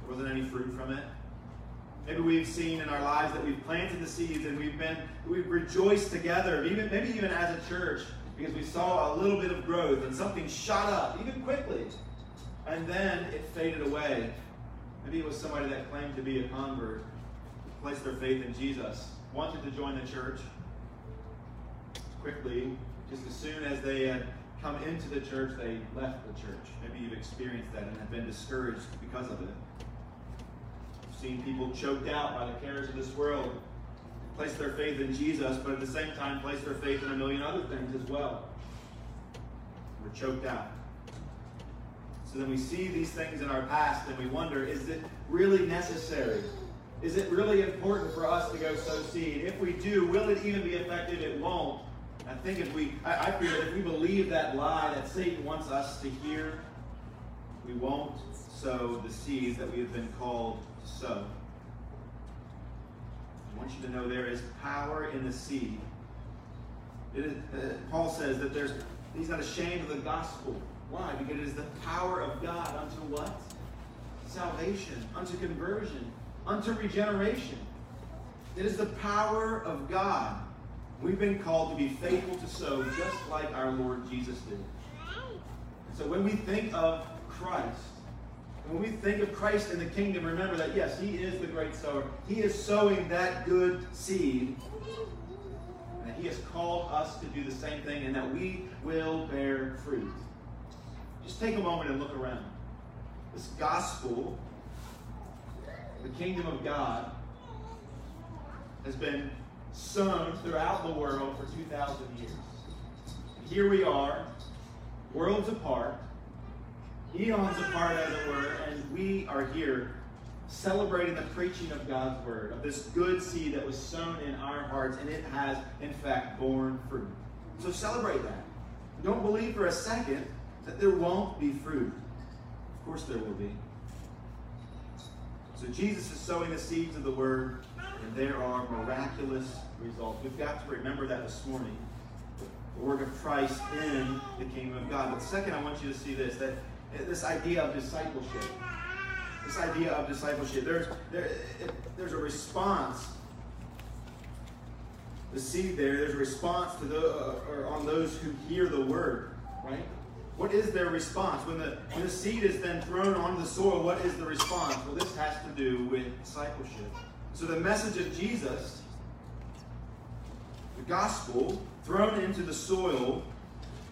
There 0.00 0.16
wasn't 0.16 0.30
any 0.30 0.42
fruit 0.48 0.74
from 0.74 0.96
it. 0.96 1.04
Maybe 2.06 2.22
we've 2.22 2.46
seen 2.46 2.80
in 2.80 2.88
our 2.88 3.02
lives 3.02 3.34
that 3.34 3.44
we've 3.44 3.62
planted 3.66 4.00
the 4.00 4.06
seeds 4.06 4.46
and 4.46 4.58
we've 4.58 4.78
been 4.78 4.96
we've 5.28 5.46
rejoiced 5.46 6.10
together, 6.10 6.64
even 6.64 6.88
maybe 6.90 7.10
even 7.10 7.26
as 7.26 7.54
a 7.54 7.68
church, 7.68 8.00
because 8.38 8.54
we 8.54 8.62
saw 8.62 9.12
a 9.12 9.16
little 9.16 9.38
bit 9.38 9.50
of 9.50 9.66
growth 9.66 10.04
and 10.04 10.16
something 10.16 10.48
shot 10.48 10.90
up, 10.90 11.20
even 11.20 11.42
quickly, 11.42 11.84
and 12.66 12.86
then 12.86 13.24
it 13.24 13.44
faded 13.54 13.86
away. 13.86 14.32
Maybe 15.04 15.18
it 15.18 15.26
was 15.26 15.36
somebody 15.36 15.68
that 15.68 15.90
claimed 15.90 16.16
to 16.16 16.22
be 16.22 16.40
a 16.40 16.48
convert, 16.48 17.04
placed 17.82 18.04
their 18.04 18.14
faith 18.14 18.42
in 18.42 18.54
Jesus, 18.54 19.06
wanted 19.34 19.62
to 19.64 19.70
join 19.72 20.00
the 20.00 20.10
church. 20.10 20.40
Quickly, 22.22 22.74
just 23.10 23.26
as 23.26 23.34
soon 23.34 23.64
as 23.64 23.82
they 23.82 24.06
had 24.06 24.26
come 24.62 24.76
into 24.84 25.08
the 25.08 25.20
church, 25.20 25.52
they 25.58 25.78
left 25.98 26.26
the 26.26 26.40
church. 26.40 26.66
Maybe 26.82 27.04
you've 27.04 27.12
experienced 27.12 27.72
that 27.72 27.84
and 27.84 27.96
have 27.96 28.10
been 28.10 28.26
discouraged 28.26 28.82
because 29.00 29.30
of 29.30 29.40
it. 29.42 29.48
You've 31.06 31.20
seen 31.20 31.42
people 31.42 31.70
choked 31.72 32.08
out 32.08 32.34
by 32.34 32.46
the 32.46 32.52
cares 32.64 32.88
of 32.88 32.96
this 32.96 33.10
world, 33.14 33.60
place 34.36 34.52
their 34.54 34.72
faith 34.72 35.00
in 35.00 35.14
Jesus, 35.14 35.56
but 35.58 35.72
at 35.72 35.80
the 35.80 35.86
same 35.86 36.12
time 36.12 36.40
place 36.40 36.60
their 36.60 36.74
faith 36.74 37.02
in 37.02 37.10
a 37.10 37.16
million 37.16 37.42
other 37.42 37.62
things 37.64 37.94
as 37.94 38.08
well. 38.08 38.48
We're 40.02 40.12
choked 40.12 40.46
out. 40.46 40.72
So 42.30 42.38
then 42.38 42.48
we 42.48 42.58
see 42.58 42.88
these 42.88 43.10
things 43.10 43.40
in 43.40 43.50
our 43.50 43.62
past 43.62 44.08
and 44.08 44.16
we 44.18 44.26
wonder, 44.26 44.64
is 44.64 44.88
it 44.88 45.02
really 45.28 45.66
necessary? 45.66 46.42
Is 47.02 47.16
it 47.16 47.30
really 47.30 47.62
important 47.62 48.14
for 48.14 48.30
us 48.30 48.52
to 48.52 48.58
go 48.58 48.76
sow 48.76 49.02
seed? 49.02 49.44
If 49.44 49.58
we 49.58 49.72
do, 49.72 50.06
will 50.06 50.28
it 50.28 50.44
even 50.44 50.62
be 50.62 50.74
effective? 50.74 51.20
It 51.22 51.40
won't. 51.40 51.82
I 52.28 52.34
think 52.44 52.58
if 52.58 52.72
we, 52.74 52.92
I, 53.04 53.28
I 53.28 53.30
that 53.30 53.68
if 53.68 53.74
we 53.74 53.80
believe 53.80 54.30
that 54.30 54.56
lie 54.56 54.92
that 54.94 55.08
Satan 55.08 55.44
wants 55.44 55.70
us 55.70 56.00
to 56.02 56.08
hear, 56.08 56.60
we 57.66 57.74
won't 57.74 58.12
sow 58.54 59.02
the 59.06 59.12
seeds 59.12 59.58
that 59.58 59.72
we 59.72 59.80
have 59.80 59.92
been 59.92 60.08
called 60.18 60.58
to 60.84 60.90
sow. 60.90 61.24
I 63.54 63.58
want 63.58 63.70
you 63.72 63.86
to 63.86 63.92
know 63.92 64.08
there 64.08 64.26
is 64.26 64.42
power 64.62 65.10
in 65.10 65.24
the 65.24 65.32
seed. 65.32 65.78
Uh, 67.16 67.22
Paul 67.90 68.10
says 68.10 68.38
that 68.38 68.54
there's, 68.54 68.72
he's 69.16 69.28
not 69.28 69.40
ashamed 69.40 69.82
of 69.82 69.88
the 69.88 69.96
gospel. 69.96 70.60
Why? 70.90 71.12
Because 71.18 71.40
it 71.40 71.46
is 71.46 71.54
the 71.54 71.66
power 71.84 72.20
of 72.20 72.42
God 72.42 72.74
unto 72.76 73.00
what? 73.14 73.40
Salvation, 74.26 75.04
unto 75.16 75.36
conversion, 75.38 76.10
unto 76.46 76.72
regeneration. 76.72 77.58
It 78.56 78.64
is 78.64 78.76
the 78.76 78.86
power 78.86 79.62
of 79.64 79.88
God. 79.90 80.40
We've 81.02 81.18
been 81.18 81.38
called 81.38 81.70
to 81.70 81.76
be 81.76 81.88
faithful 81.88 82.36
to 82.36 82.46
sow 82.46 82.84
just 82.84 83.16
like 83.30 83.52
our 83.54 83.72
Lord 83.72 84.08
Jesus 84.10 84.38
did. 84.40 84.58
So 85.96 86.06
when 86.06 86.24
we 86.24 86.32
think 86.32 86.72
of 86.74 87.06
Christ, 87.28 87.80
when 88.68 88.82
we 88.82 88.88
think 88.88 89.22
of 89.22 89.32
Christ 89.32 89.72
in 89.72 89.78
the 89.78 89.86
kingdom, 89.86 90.24
remember 90.24 90.56
that 90.56 90.76
yes, 90.76 91.00
He 91.00 91.16
is 91.16 91.40
the 91.40 91.46
great 91.46 91.74
sower. 91.74 92.04
He 92.28 92.40
is 92.40 92.54
sowing 92.54 93.08
that 93.08 93.46
good 93.46 93.84
seed. 93.92 94.56
And 96.06 96.14
He 96.16 96.26
has 96.28 96.38
called 96.52 96.90
us 96.92 97.18
to 97.18 97.26
do 97.26 97.44
the 97.44 97.50
same 97.50 97.82
thing, 97.82 98.04
and 98.04 98.14
that 98.14 98.32
we 98.32 98.66
will 98.84 99.26
bear 99.26 99.76
fruit. 99.84 100.12
Just 101.24 101.40
take 101.40 101.56
a 101.56 101.60
moment 101.60 101.90
and 101.90 101.98
look 101.98 102.14
around. 102.16 102.44
This 103.34 103.48
gospel 103.58 104.38
the 106.02 106.08
kingdom 106.10 106.46
of 106.46 106.64
God 106.64 107.10
has 108.84 108.96
been 108.96 109.30
sown 109.72 110.36
throughout 110.42 110.86
the 110.86 110.92
world 110.92 111.36
for 111.38 111.44
2,000 111.56 112.18
years. 112.18 112.32
And 113.38 113.48
here 113.48 113.68
we 113.70 113.82
are, 113.82 114.26
worlds 115.12 115.48
apart, 115.48 115.94
eons 117.18 117.58
apart, 117.58 117.96
as 117.96 118.12
it 118.12 118.28
were, 118.28 118.52
and 118.68 118.90
we 118.92 119.26
are 119.26 119.46
here 119.46 119.92
celebrating 120.48 121.14
the 121.14 121.22
preaching 121.22 121.70
of 121.70 121.88
God's 121.88 122.24
word, 122.26 122.52
of 122.52 122.62
this 122.62 122.82
good 122.94 123.22
seed 123.22 123.54
that 123.54 123.64
was 123.64 123.78
sown 123.78 124.18
in 124.26 124.34
our 124.36 124.64
hearts, 124.64 124.98
and 124.98 125.08
it 125.08 125.24
has, 125.26 125.56
in 125.80 125.92
fact, 125.94 126.38
borne 126.38 126.78
fruit. 126.88 127.08
So 127.60 127.70
celebrate 127.70 128.22
that. 128.24 128.44
Don't 129.04 129.22
believe 129.22 129.54
for 129.54 129.66
a 129.66 129.72
second 129.72 130.26
that 130.66 130.80
there 130.80 130.90
won't 130.90 131.38
be 131.38 131.52
fruit. 131.52 131.92
Of 132.80 132.84
course, 132.84 133.04
there 133.04 133.18
will 133.18 133.34
be. 133.34 133.50
So 135.56 135.66
Jesus 135.68 136.10
is 136.10 136.18
sowing 136.18 136.50
the 136.50 136.58
seeds 136.58 136.96
of 136.96 137.04
the 137.04 137.10
word, 137.10 137.64
and 138.02 138.16
there 138.16 138.36
are 138.36 138.68
miraculous 138.70 139.56
results. 139.82 140.22
We've 140.22 140.38
got 140.38 140.64
to 140.64 140.70
remember 140.74 141.06
that 141.06 141.24
this 141.24 141.44
morning. 141.46 141.76
The 142.76 142.84
work 142.84 143.02
of 143.02 143.14
Christ 143.22 143.60
in 143.82 144.20
the 144.38 144.44
kingdom 144.46 144.78
of 144.78 144.90
God. 144.90 145.12
But 145.12 145.22
second, 145.22 145.54
I 145.54 145.62
want 145.62 145.82
you 145.82 145.92
to 145.92 145.98
see 145.98 146.14
this 146.14 146.36
that 146.36 146.54
this 147.06 147.24
idea 147.24 147.62
of 147.62 147.74
discipleship. 147.74 148.44
This 149.46 149.58
idea 149.58 149.92
of 149.92 150.08
discipleship. 150.08 150.64
There's 150.64 150.86
there, 151.10 151.30
there's 151.96 152.12
a 152.12 152.18
response. 152.18 153.08
The 155.32 155.40
seed 155.40 155.76
there. 155.76 155.96
There's 155.96 156.14
a 156.14 156.18
response 156.18 156.74
to 156.80 156.86
the 156.86 157.00
uh, 157.00 157.34
or 157.50 157.66
on 157.66 157.86
those 157.86 158.16
who 158.18 158.32
hear 158.48 158.68
the 158.68 158.84
word, 158.84 159.30
right? 159.64 159.84
What 160.40 160.54
is 160.54 160.72
their 160.72 160.88
response? 160.88 161.46
When 161.46 161.58
the, 161.58 161.76
when 161.92 162.02
the 162.02 162.10
seed 162.10 162.44
is 162.44 162.62
then 162.62 162.80
thrown 162.82 163.12
onto 163.14 163.42
the 163.42 163.46
soil, 163.46 163.82
what 163.82 164.00
is 164.06 164.16
the 164.16 164.24
response? 164.24 164.74
Well, 164.86 164.94
this 164.94 165.14
has 165.16 165.34
to 165.44 165.50
do 165.54 165.84
with 165.88 166.06
discipleship. 166.24 166.86
So 167.34 167.46
the 167.46 167.60
message 167.60 168.04
of 168.04 168.16
Jesus, 168.18 168.82
the 170.76 170.82
gospel, 170.82 171.60
thrown 171.84 172.20
into 172.20 172.42
the 172.42 172.52
soil, 172.52 173.22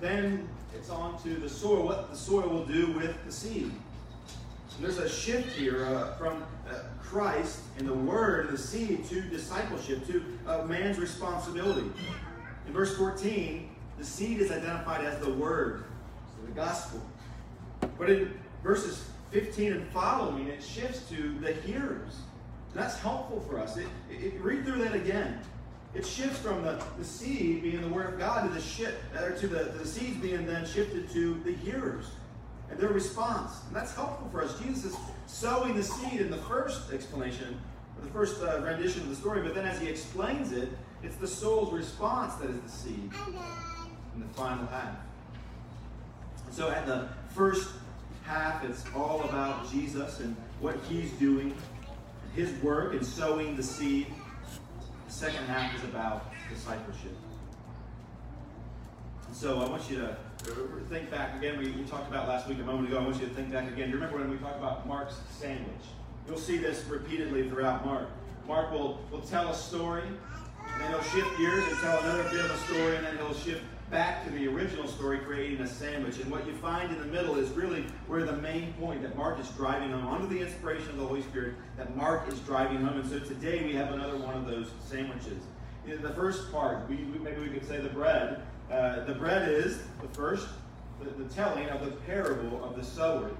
then 0.00 0.48
it's 0.74 0.90
onto 0.90 1.40
the 1.40 1.48
soil, 1.48 1.84
what 1.84 2.10
the 2.10 2.16
soil 2.16 2.48
will 2.48 2.66
do 2.66 2.92
with 2.92 3.24
the 3.24 3.32
seed. 3.32 3.64
And 3.64 4.84
there's 4.86 4.98
a 4.98 5.08
shift 5.08 5.56
here 5.56 5.86
uh, 5.86 6.14
from 6.14 6.44
uh, 6.70 6.74
Christ 7.02 7.60
and 7.78 7.88
the 7.88 7.94
Word 7.94 8.46
and 8.46 8.56
the 8.56 8.62
seed 8.62 9.04
to 9.06 9.22
discipleship, 9.22 10.06
to 10.06 10.22
uh, 10.46 10.64
man's 10.64 10.98
responsibility. 10.98 11.90
In 12.66 12.72
verse 12.72 12.96
14, 12.96 13.70
the 13.98 14.04
seed 14.04 14.40
is 14.40 14.52
identified 14.52 15.04
as 15.04 15.18
the 15.18 15.32
Word 15.32 15.84
the 16.48 16.52
gospel. 16.52 17.00
But 17.98 18.10
in 18.10 18.38
verses 18.62 19.04
15 19.30 19.72
and 19.72 19.88
following, 19.88 20.48
it 20.48 20.62
shifts 20.62 21.08
to 21.10 21.38
the 21.40 21.52
hearers. 21.52 22.20
That's 22.74 22.98
helpful 22.98 23.44
for 23.48 23.58
us. 23.58 23.76
It, 23.76 23.86
it, 24.10 24.40
read 24.40 24.64
through 24.64 24.84
that 24.84 24.94
again. 24.94 25.40
It 25.94 26.06
shifts 26.06 26.38
from 26.38 26.62
the, 26.62 26.82
the 26.98 27.04
seed 27.04 27.62
being 27.62 27.80
the 27.80 27.88
word 27.88 28.12
of 28.12 28.18
God 28.18 28.46
to 28.46 28.54
the 28.54 28.60
shift, 28.60 28.96
or 29.16 29.32
to 29.32 29.46
the, 29.48 29.64
the 29.78 29.86
seeds 29.86 30.18
being 30.18 30.46
then 30.46 30.66
shifted 30.66 31.10
to 31.10 31.40
the 31.44 31.52
hearers 31.52 32.06
and 32.70 32.78
their 32.78 32.90
response. 32.90 33.52
And 33.66 33.74
that's 33.74 33.94
helpful 33.94 34.28
for 34.30 34.42
us. 34.42 34.58
Jesus 34.60 34.92
is 34.92 34.96
sowing 35.26 35.74
the 35.74 35.82
seed 35.82 36.20
in 36.20 36.30
the 36.30 36.36
first 36.36 36.92
explanation, 36.92 37.58
the 38.02 38.10
first 38.10 38.42
uh, 38.42 38.60
rendition 38.62 39.02
of 39.02 39.08
the 39.08 39.16
story, 39.16 39.42
but 39.42 39.54
then 39.54 39.64
as 39.64 39.80
he 39.80 39.88
explains 39.88 40.52
it, 40.52 40.68
it's 41.02 41.16
the 41.16 41.26
soul's 41.26 41.72
response 41.72 42.34
that 42.34 42.50
is 42.50 42.60
the 42.60 42.68
seed 42.68 43.10
in 44.14 44.20
the 44.20 44.34
final 44.34 44.66
half. 44.66 44.96
And 46.46 46.54
So 46.54 46.70
at 46.70 46.86
the 46.86 47.08
first 47.30 47.70
half, 48.24 48.64
it's 48.64 48.84
all 48.94 49.22
about 49.22 49.70
Jesus 49.70 50.20
and 50.20 50.36
what 50.60 50.76
he's 50.88 51.10
doing, 51.12 51.54
his 52.38 52.52
work 52.62 52.92
and 52.94 53.04
sowing 53.04 53.56
the 53.56 53.62
seed. 53.62 54.06
The 55.08 55.12
second 55.12 55.44
half 55.46 55.74
is 55.74 55.82
about 55.82 56.32
discipleship. 56.48 57.16
So 59.32 59.60
I 59.60 59.68
want 59.68 59.90
you 59.90 59.96
to 59.98 60.10
uh, 60.10 60.14
think 60.88 61.10
back 61.10 61.36
again. 61.36 61.58
We, 61.58 61.72
we 61.72 61.82
talked 61.82 62.08
about 62.08 62.28
last 62.28 62.48
week 62.48 62.58
a 62.60 62.62
moment 62.62 62.88
ago. 62.88 63.00
I 63.00 63.02
want 63.02 63.20
you 63.20 63.26
to 63.26 63.34
think 63.34 63.50
back 63.50 63.68
again. 63.68 63.88
You 63.88 63.96
remember 63.96 64.18
when 64.18 64.30
we 64.30 64.36
talked 64.36 64.56
about 64.56 64.86
Mark's 64.86 65.16
sandwich? 65.36 65.84
You'll 66.28 66.38
see 66.38 66.58
this 66.58 66.84
repeatedly 66.84 67.48
throughout 67.50 67.84
Mark. 67.84 68.08
Mark 68.46 68.70
will, 68.70 69.00
will 69.10 69.20
tell 69.20 69.50
a 69.50 69.54
story, 69.54 70.04
and 70.04 70.80
then 70.80 70.90
he'll 70.90 71.02
shift 71.02 71.36
gears 71.38 71.64
and 71.66 71.76
tell 71.78 71.98
another 71.98 72.22
bit 72.30 72.44
of 72.44 72.52
a 72.52 72.58
story, 72.72 72.96
and 72.96 73.04
then 73.04 73.16
he'll 73.16 73.34
shift 73.34 73.64
back 73.90 74.24
to 74.24 74.30
the 74.30 74.46
original 74.48 74.86
story, 74.86 75.18
creating 75.18 75.60
a 75.60 75.66
sandwich. 75.66 76.18
And 76.18 76.30
what 76.30 76.46
you 76.46 76.54
find 76.54 76.92
in 76.92 76.98
the 76.98 77.06
middle 77.06 77.36
is 77.36 77.50
really 77.50 77.84
where 78.06 78.24
the 78.24 78.36
main 78.36 78.72
point 78.74 79.02
that 79.02 79.16
Mark 79.16 79.40
is 79.40 79.48
driving 79.50 79.90
home, 79.90 80.06
under 80.06 80.26
the 80.26 80.40
inspiration 80.40 80.90
of 80.90 80.98
the 80.98 81.06
Holy 81.06 81.22
Spirit, 81.22 81.54
that 81.76 81.96
Mark 81.96 82.28
is 82.28 82.38
driving 82.40 82.78
home. 82.78 83.00
And 83.00 83.08
so 83.08 83.18
today 83.18 83.64
we 83.64 83.74
have 83.74 83.92
another 83.92 84.18
one 84.18 84.34
of 84.34 84.46
those 84.46 84.70
sandwiches. 84.84 85.42
In 85.86 86.02
the 86.02 86.10
first 86.10 86.52
part, 86.52 86.88
we, 86.88 86.96
maybe 86.96 87.40
we 87.40 87.48
could 87.48 87.66
say 87.66 87.78
the 87.78 87.88
bread. 87.88 88.42
Uh, 88.70 89.04
the 89.04 89.14
bread 89.14 89.48
is 89.48 89.78
the 90.02 90.08
first, 90.12 90.46
the, 91.02 91.10
the 91.22 91.34
telling 91.34 91.66
of 91.68 91.82
the 91.84 91.92
parable 91.92 92.62
of 92.62 92.76
the 92.76 92.84
sower. 92.84 93.30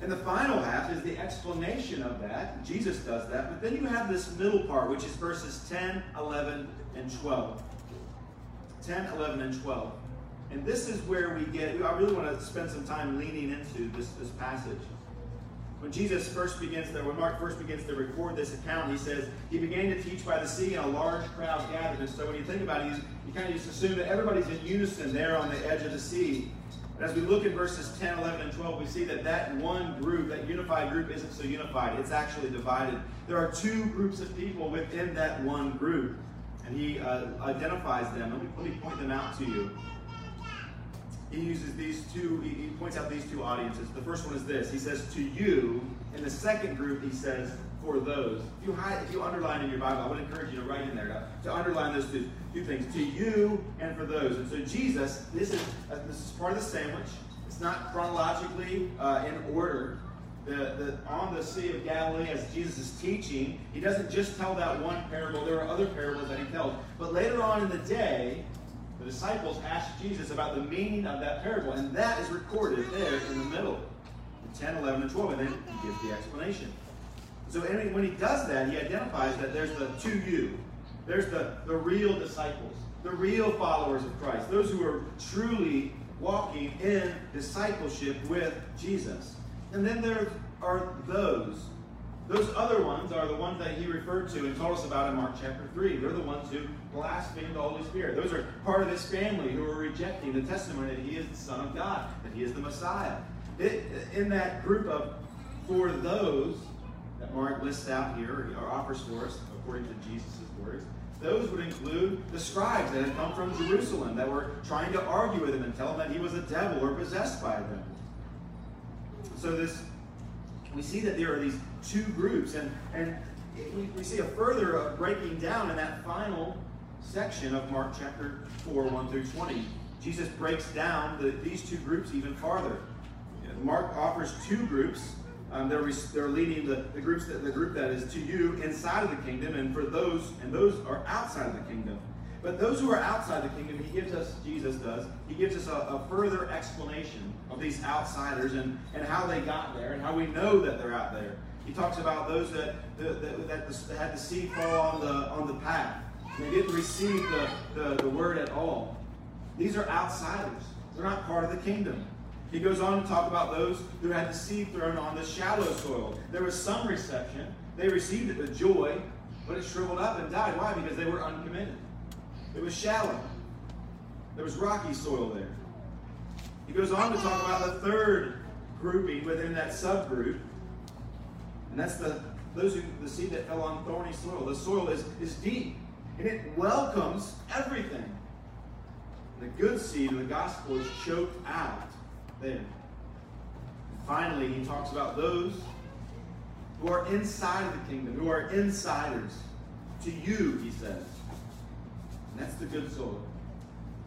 And 0.00 0.10
the 0.10 0.16
final 0.18 0.60
half 0.60 0.90
is 0.90 1.00
the 1.02 1.16
explanation 1.16 2.02
of 2.02 2.20
that. 2.22 2.64
Jesus 2.64 2.98
does 2.98 3.30
that. 3.30 3.50
But 3.50 3.62
then 3.62 3.80
you 3.80 3.86
have 3.86 4.08
this 4.08 4.36
middle 4.36 4.64
part, 4.64 4.90
which 4.90 5.04
is 5.04 5.12
verses 5.12 5.64
10, 5.68 6.02
11, 6.18 6.68
and 6.96 7.20
12. 7.20 7.62
10, 8.82 9.12
11, 9.14 9.40
and 9.40 9.62
12. 9.62 9.92
And 10.50 10.66
this 10.66 10.88
is 10.88 11.00
where 11.02 11.34
we 11.34 11.44
get, 11.46 11.80
I 11.82 11.96
really 11.96 12.12
want 12.12 12.28
to 12.28 12.44
spend 12.44 12.70
some 12.70 12.84
time 12.84 13.18
leaning 13.18 13.50
into 13.50 13.88
this, 13.96 14.08
this 14.20 14.28
passage. 14.30 14.78
When 15.80 15.90
Jesus 15.90 16.28
first 16.28 16.60
begins 16.60 16.90
to, 16.92 17.02
when 17.02 17.18
Mark 17.18 17.40
first 17.40 17.58
begins 17.58 17.84
to 17.86 17.94
record 17.94 18.36
this 18.36 18.54
account, 18.54 18.92
he 18.92 18.98
says, 18.98 19.28
he 19.50 19.58
began 19.58 19.86
to 19.86 20.00
teach 20.02 20.24
by 20.24 20.38
the 20.38 20.46
sea 20.46 20.74
and 20.74 20.84
a 20.84 20.88
large 20.88 21.24
crowd 21.32 21.60
gathered. 21.72 22.00
And 22.00 22.08
so 22.08 22.26
when 22.26 22.36
you 22.36 22.44
think 22.44 22.62
about 22.62 22.86
it, 22.86 22.92
you 23.26 23.32
kind 23.32 23.48
of 23.48 23.54
just 23.54 23.68
assume 23.68 23.96
that 23.98 24.08
everybody's 24.08 24.46
in 24.46 24.64
unison 24.64 25.12
there 25.12 25.36
on 25.36 25.48
the 25.48 25.66
edge 25.66 25.82
of 25.82 25.92
the 25.92 25.98
sea. 25.98 26.50
But 26.98 27.08
as 27.08 27.16
we 27.16 27.22
look 27.22 27.44
at 27.44 27.52
verses 27.52 27.98
10, 27.98 28.18
11, 28.18 28.42
and 28.42 28.52
12, 28.52 28.78
we 28.78 28.86
see 28.86 29.04
that 29.04 29.24
that 29.24 29.56
one 29.56 30.00
group, 30.00 30.28
that 30.28 30.46
unified 30.46 30.92
group, 30.92 31.10
isn't 31.10 31.32
so 31.32 31.42
unified. 31.42 31.98
It's 31.98 32.12
actually 32.12 32.50
divided. 32.50 33.00
There 33.26 33.38
are 33.38 33.50
two 33.50 33.86
groups 33.86 34.20
of 34.20 34.36
people 34.36 34.68
within 34.68 35.14
that 35.14 35.42
one 35.42 35.78
group 35.78 36.16
and 36.66 36.78
he 36.78 36.98
uh, 36.98 37.26
identifies 37.42 38.12
them. 38.16 38.32
Let 38.32 38.42
me, 38.42 38.48
let 38.56 38.66
me 38.66 38.80
point 38.80 38.98
them 38.98 39.10
out 39.10 39.36
to 39.38 39.44
you. 39.44 39.70
He 41.30 41.40
uses 41.40 41.74
these 41.76 42.04
two, 42.12 42.40
he, 42.42 42.50
he 42.50 42.68
points 42.78 42.96
out 42.96 43.08
these 43.08 43.24
two 43.30 43.42
audiences. 43.42 43.88
The 43.90 44.02
first 44.02 44.26
one 44.26 44.34
is 44.36 44.44
this 44.44 44.70
He 44.70 44.78
says, 44.78 45.12
To 45.14 45.22
you. 45.22 45.84
In 46.14 46.22
the 46.22 46.30
second 46.30 46.76
group, 46.76 47.02
he 47.02 47.10
says, 47.10 47.50
for 47.84 47.98
those. 47.98 48.42
If 48.60 48.68
you, 48.68 48.78
if 49.06 49.12
you 49.12 49.22
underline 49.22 49.62
in 49.62 49.70
your 49.70 49.78
Bible, 49.78 50.02
I 50.02 50.06
would 50.08 50.18
encourage 50.20 50.52
you 50.52 50.60
to 50.60 50.66
write 50.66 50.82
in 50.82 50.94
there 50.94 51.08
to, 51.08 51.48
to 51.48 51.54
underline 51.54 51.92
those 51.94 52.10
two, 52.10 52.28
two 52.54 52.64
things 52.64 52.92
to 52.94 53.02
you 53.02 53.62
and 53.80 53.96
for 53.96 54.06
those. 54.06 54.36
And 54.36 54.50
so 54.50 54.58
Jesus, 54.58 55.26
this 55.34 55.52
is 55.52 55.60
uh, 55.90 55.98
this 56.06 56.16
is 56.16 56.30
part 56.38 56.52
of 56.52 56.58
the 56.58 56.64
sandwich. 56.64 57.08
It's 57.46 57.60
not 57.60 57.92
chronologically 57.92 58.90
uh, 58.98 59.24
in 59.26 59.54
order. 59.54 59.98
The, 60.44 60.54
the, 60.54 60.98
on 61.06 61.34
the 61.34 61.42
Sea 61.42 61.70
of 61.70 61.84
Galilee, 61.84 62.28
as 62.28 62.52
Jesus 62.52 62.78
is 62.78 63.00
teaching, 63.00 63.60
he 63.72 63.80
doesn't 63.80 64.10
just 64.10 64.36
tell 64.38 64.54
that 64.56 64.82
one 64.82 65.02
parable. 65.08 65.44
There 65.44 65.60
are 65.60 65.68
other 65.68 65.86
parables 65.86 66.28
that 66.28 66.38
he 66.38 66.44
tells. 66.46 66.74
But 66.98 67.12
later 67.12 67.40
on 67.42 67.62
in 67.62 67.68
the 67.68 67.78
day, 67.78 68.44
the 68.98 69.04
disciples 69.04 69.58
ask 69.64 69.88
Jesus 70.00 70.30
about 70.30 70.54
the 70.54 70.62
meaning 70.62 71.06
of 71.06 71.20
that 71.20 71.42
parable, 71.42 71.72
and 71.72 71.92
that 71.94 72.18
is 72.20 72.28
recorded 72.30 72.90
there 72.92 73.20
in 73.30 73.38
the 73.38 73.44
middle, 73.46 73.80
in 74.44 74.60
10, 74.60 74.76
11, 74.76 75.02
and 75.02 75.10
12, 75.10 75.30
and 75.32 75.40
then 75.40 75.46
he 75.48 75.88
gives 75.88 76.02
the 76.02 76.12
explanation. 76.12 76.72
So 77.48 77.60
when 77.60 78.02
he 78.02 78.10
does 78.12 78.48
that, 78.48 78.70
he 78.70 78.78
identifies 78.78 79.36
that 79.36 79.52
there's 79.52 79.76
the 79.78 79.86
to 80.08 80.18
you. 80.20 80.58
There's 81.06 81.26
the, 81.26 81.56
the 81.66 81.76
real 81.76 82.18
disciples, 82.18 82.74
the 83.02 83.10
real 83.10 83.52
followers 83.52 84.04
of 84.04 84.22
Christ, 84.22 84.50
those 84.50 84.70
who 84.70 84.86
are 84.86 85.04
truly 85.32 85.92
walking 86.20 86.72
in 86.80 87.14
discipleship 87.34 88.16
with 88.28 88.54
Jesus. 88.78 89.36
And 89.72 89.86
then 89.86 90.02
there 90.02 90.28
are 90.60 90.94
those. 91.06 91.64
Those 92.28 92.52
other 92.54 92.84
ones 92.84 93.12
are 93.12 93.26
the 93.26 93.36
ones 93.36 93.58
that 93.58 93.76
he 93.76 93.86
referred 93.86 94.28
to 94.30 94.46
and 94.46 94.56
told 94.56 94.78
us 94.78 94.84
about 94.84 95.10
in 95.10 95.16
Mark 95.16 95.32
chapter 95.40 95.68
3. 95.74 95.96
They're 95.96 96.12
the 96.12 96.20
ones 96.20 96.50
who 96.50 96.60
blaspheme 96.94 97.52
the 97.52 97.60
Holy 97.60 97.82
Spirit. 97.84 98.16
Those 98.16 98.32
are 98.32 98.46
part 98.64 98.82
of 98.82 98.90
this 98.90 99.10
family 99.10 99.52
who 99.52 99.64
are 99.64 99.74
rejecting 99.74 100.32
the 100.32 100.42
testimony 100.42 100.94
that 100.94 101.04
he 101.04 101.16
is 101.16 101.26
the 101.26 101.36
Son 101.36 101.60
of 101.60 101.74
God, 101.74 102.08
that 102.22 102.32
he 102.32 102.42
is 102.42 102.52
the 102.54 102.60
Messiah. 102.60 103.16
It, 103.58 103.84
in 104.14 104.28
that 104.30 104.64
group 104.64 104.86
of 104.86 105.14
for 105.66 105.90
those, 105.90 106.56
that 107.20 107.34
Mark 107.34 107.62
lists 107.62 107.88
out 107.88 108.16
here 108.16 108.54
or 108.60 108.68
offers 108.68 109.00
for 109.02 109.26
us, 109.26 109.38
according 109.58 109.86
to 109.88 109.94
Jesus' 110.08 110.26
words, 110.62 110.84
those 111.20 111.48
would 111.50 111.60
include 111.60 112.20
the 112.32 112.40
scribes 112.40 112.90
that 112.92 113.04
had 113.04 113.16
come 113.16 113.32
from 113.32 113.56
Jerusalem 113.56 114.16
that 114.16 114.28
were 114.28 114.56
trying 114.66 114.92
to 114.92 115.02
argue 115.04 115.40
with 115.40 115.54
him 115.54 115.62
and 115.62 115.76
tell 115.76 115.92
him 115.92 115.98
that 115.98 116.10
he 116.10 116.18
was 116.18 116.34
a 116.34 116.42
devil 116.42 116.84
or 116.84 116.94
possessed 116.94 117.40
by 117.42 117.56
them. 117.56 117.84
So 119.36 119.52
this, 119.52 119.82
we 120.74 120.82
see 120.82 121.00
that 121.00 121.16
there 121.16 121.34
are 121.34 121.38
these 121.38 121.56
two 121.86 122.04
groups, 122.04 122.54
and 122.54 122.70
and 122.94 123.16
we, 123.76 123.82
we 123.96 124.02
see 124.02 124.18
a 124.18 124.24
further 124.24 124.94
breaking 124.96 125.38
down 125.38 125.70
in 125.70 125.76
that 125.76 126.04
final 126.04 126.56
section 127.00 127.54
of 127.54 127.70
Mark 127.70 127.92
chapter 127.98 128.40
4, 128.64 128.84
1 128.84 129.08
through 129.08 129.24
20. 129.24 129.64
Jesus 130.02 130.28
breaks 130.28 130.66
down 130.72 131.20
the, 131.20 131.30
these 131.48 131.68
two 131.68 131.76
groups 131.78 132.14
even 132.14 132.34
farther. 132.36 132.78
Mark 133.62 133.94
offers 133.96 134.32
two 134.48 134.66
groups 134.66 135.14
um, 135.52 135.68
they're, 135.68 135.84
they're 136.14 136.28
leading 136.28 136.66
the, 136.66 136.86
the 136.94 137.00
groups 137.00 137.26
that 137.26 137.44
the 137.44 137.50
group 137.50 137.74
that 137.74 137.90
is 137.90 138.10
to 138.14 138.20
you 138.20 138.54
inside 138.62 139.04
of 139.04 139.10
the 139.10 139.30
kingdom, 139.30 139.54
and 139.54 139.74
for 139.74 139.82
those 139.82 140.32
and 140.42 140.52
those 140.52 140.74
are 140.86 141.04
outside 141.06 141.46
of 141.46 141.54
the 141.54 141.70
kingdom. 141.70 141.98
But 142.42 142.58
those 142.58 142.80
who 142.80 142.90
are 142.90 142.98
outside 142.98 143.44
the 143.44 143.50
kingdom, 143.50 143.84
he 143.84 144.00
gives 144.00 144.14
us, 144.14 144.34
Jesus 144.44 144.76
does, 144.76 145.06
he 145.28 145.34
gives 145.34 145.54
us 145.54 145.68
a, 145.68 145.72
a 145.72 146.06
further 146.08 146.48
explanation 146.50 147.32
of 147.54 147.60
these 147.60 147.82
outsiders 147.84 148.54
and, 148.54 148.78
and 148.94 149.04
how 149.04 149.26
they 149.26 149.40
got 149.40 149.76
there 149.76 149.92
and 149.92 150.02
how 150.02 150.14
we 150.14 150.26
know 150.26 150.60
that 150.60 150.78
they're 150.78 150.94
out 150.94 151.12
there. 151.12 151.36
He 151.66 151.72
talks 151.72 151.98
about 151.98 152.28
those 152.28 152.50
that, 152.52 152.74
that, 152.98 153.20
that, 153.48 153.96
had 153.96 154.14
the 154.14 154.18
seed 154.18 154.52
fall 154.52 154.80
on 154.80 155.00
the, 155.00 155.30
on 155.30 155.46
the 155.46 155.54
path. 155.54 156.02
They 156.38 156.50
didn't 156.50 156.74
receive 156.74 157.22
the, 157.30 157.48
the, 157.74 158.02
the 158.02 158.08
word 158.08 158.38
at 158.38 158.50
all. 158.50 158.96
These 159.58 159.76
are 159.76 159.88
outsiders. 159.88 160.62
They're 160.94 161.04
not 161.04 161.26
part 161.26 161.44
of 161.44 161.50
the 161.50 161.58
kingdom. 161.58 162.04
He 162.50 162.58
goes 162.58 162.80
on 162.80 163.02
to 163.02 163.08
talk 163.08 163.28
about 163.28 163.52
those 163.52 163.80
who 164.02 164.10
had 164.10 164.28
the 164.28 164.34
seed 164.34 164.72
thrown 164.72 164.96
on 164.98 165.14
the 165.14 165.24
shallow 165.24 165.70
soil. 165.72 166.18
There 166.32 166.42
was 166.42 166.60
some 166.60 166.86
reception. 166.86 167.46
They 167.76 167.88
received 167.88 168.30
it 168.30 168.38
with 168.38 168.56
joy, 168.56 169.00
but 169.46 169.56
it 169.56 169.64
shriveled 169.64 169.98
up 169.98 170.18
and 170.18 170.30
died. 170.30 170.56
Why? 170.58 170.74
Because 170.74 170.96
they 170.96 171.06
were 171.06 171.22
uncommitted. 171.22 171.76
It 172.54 172.62
was 172.62 172.76
shallow. 172.76 173.18
There 174.36 174.44
was 174.44 174.56
rocky 174.56 174.92
soil 174.92 175.30
there. 175.30 175.48
He 176.66 176.72
goes 176.72 176.92
on 176.92 177.12
to 177.12 177.18
talk 177.18 177.44
about 177.44 177.66
the 177.66 177.90
third 177.90 178.34
grouping 178.80 179.24
within 179.24 179.54
that 179.54 179.70
subgroup, 179.70 180.38
and 181.70 181.78
that's 181.78 181.96
the 181.96 182.22
those 182.54 182.74
who 182.74 182.82
the 183.02 183.08
seed 183.08 183.30
that 183.30 183.46
fell 183.46 183.62
on 183.62 183.84
thorny 183.84 184.12
soil. 184.12 184.44
The 184.44 184.54
soil 184.54 184.88
is, 184.88 185.04
is 185.20 185.34
deep, 185.36 185.76
and 186.18 186.26
it 186.26 186.40
welcomes 186.56 187.34
everything. 187.54 188.04
The 189.40 189.46
good 189.60 189.80
seed 189.80 190.12
of 190.12 190.18
the 190.18 190.24
gospel 190.24 190.78
is 190.78 190.86
choked 191.04 191.34
out 191.48 191.90
there. 192.40 192.58
And 192.58 192.66
finally, 194.06 194.52
he 194.52 194.64
talks 194.64 194.92
about 194.92 195.16
those 195.16 195.54
who 196.80 196.88
are 196.88 197.06
inside 197.14 197.64
of 197.66 197.72
the 197.72 197.92
kingdom, 197.92 198.14
who 198.18 198.28
are 198.28 198.50
insiders. 198.50 199.32
To 200.04 200.10
you, 200.10 200.58
he 200.58 200.70
says. 200.72 201.04
And 202.32 202.38
that's 202.38 202.54
the 202.54 202.66
good 202.66 202.92
soil. 202.92 203.22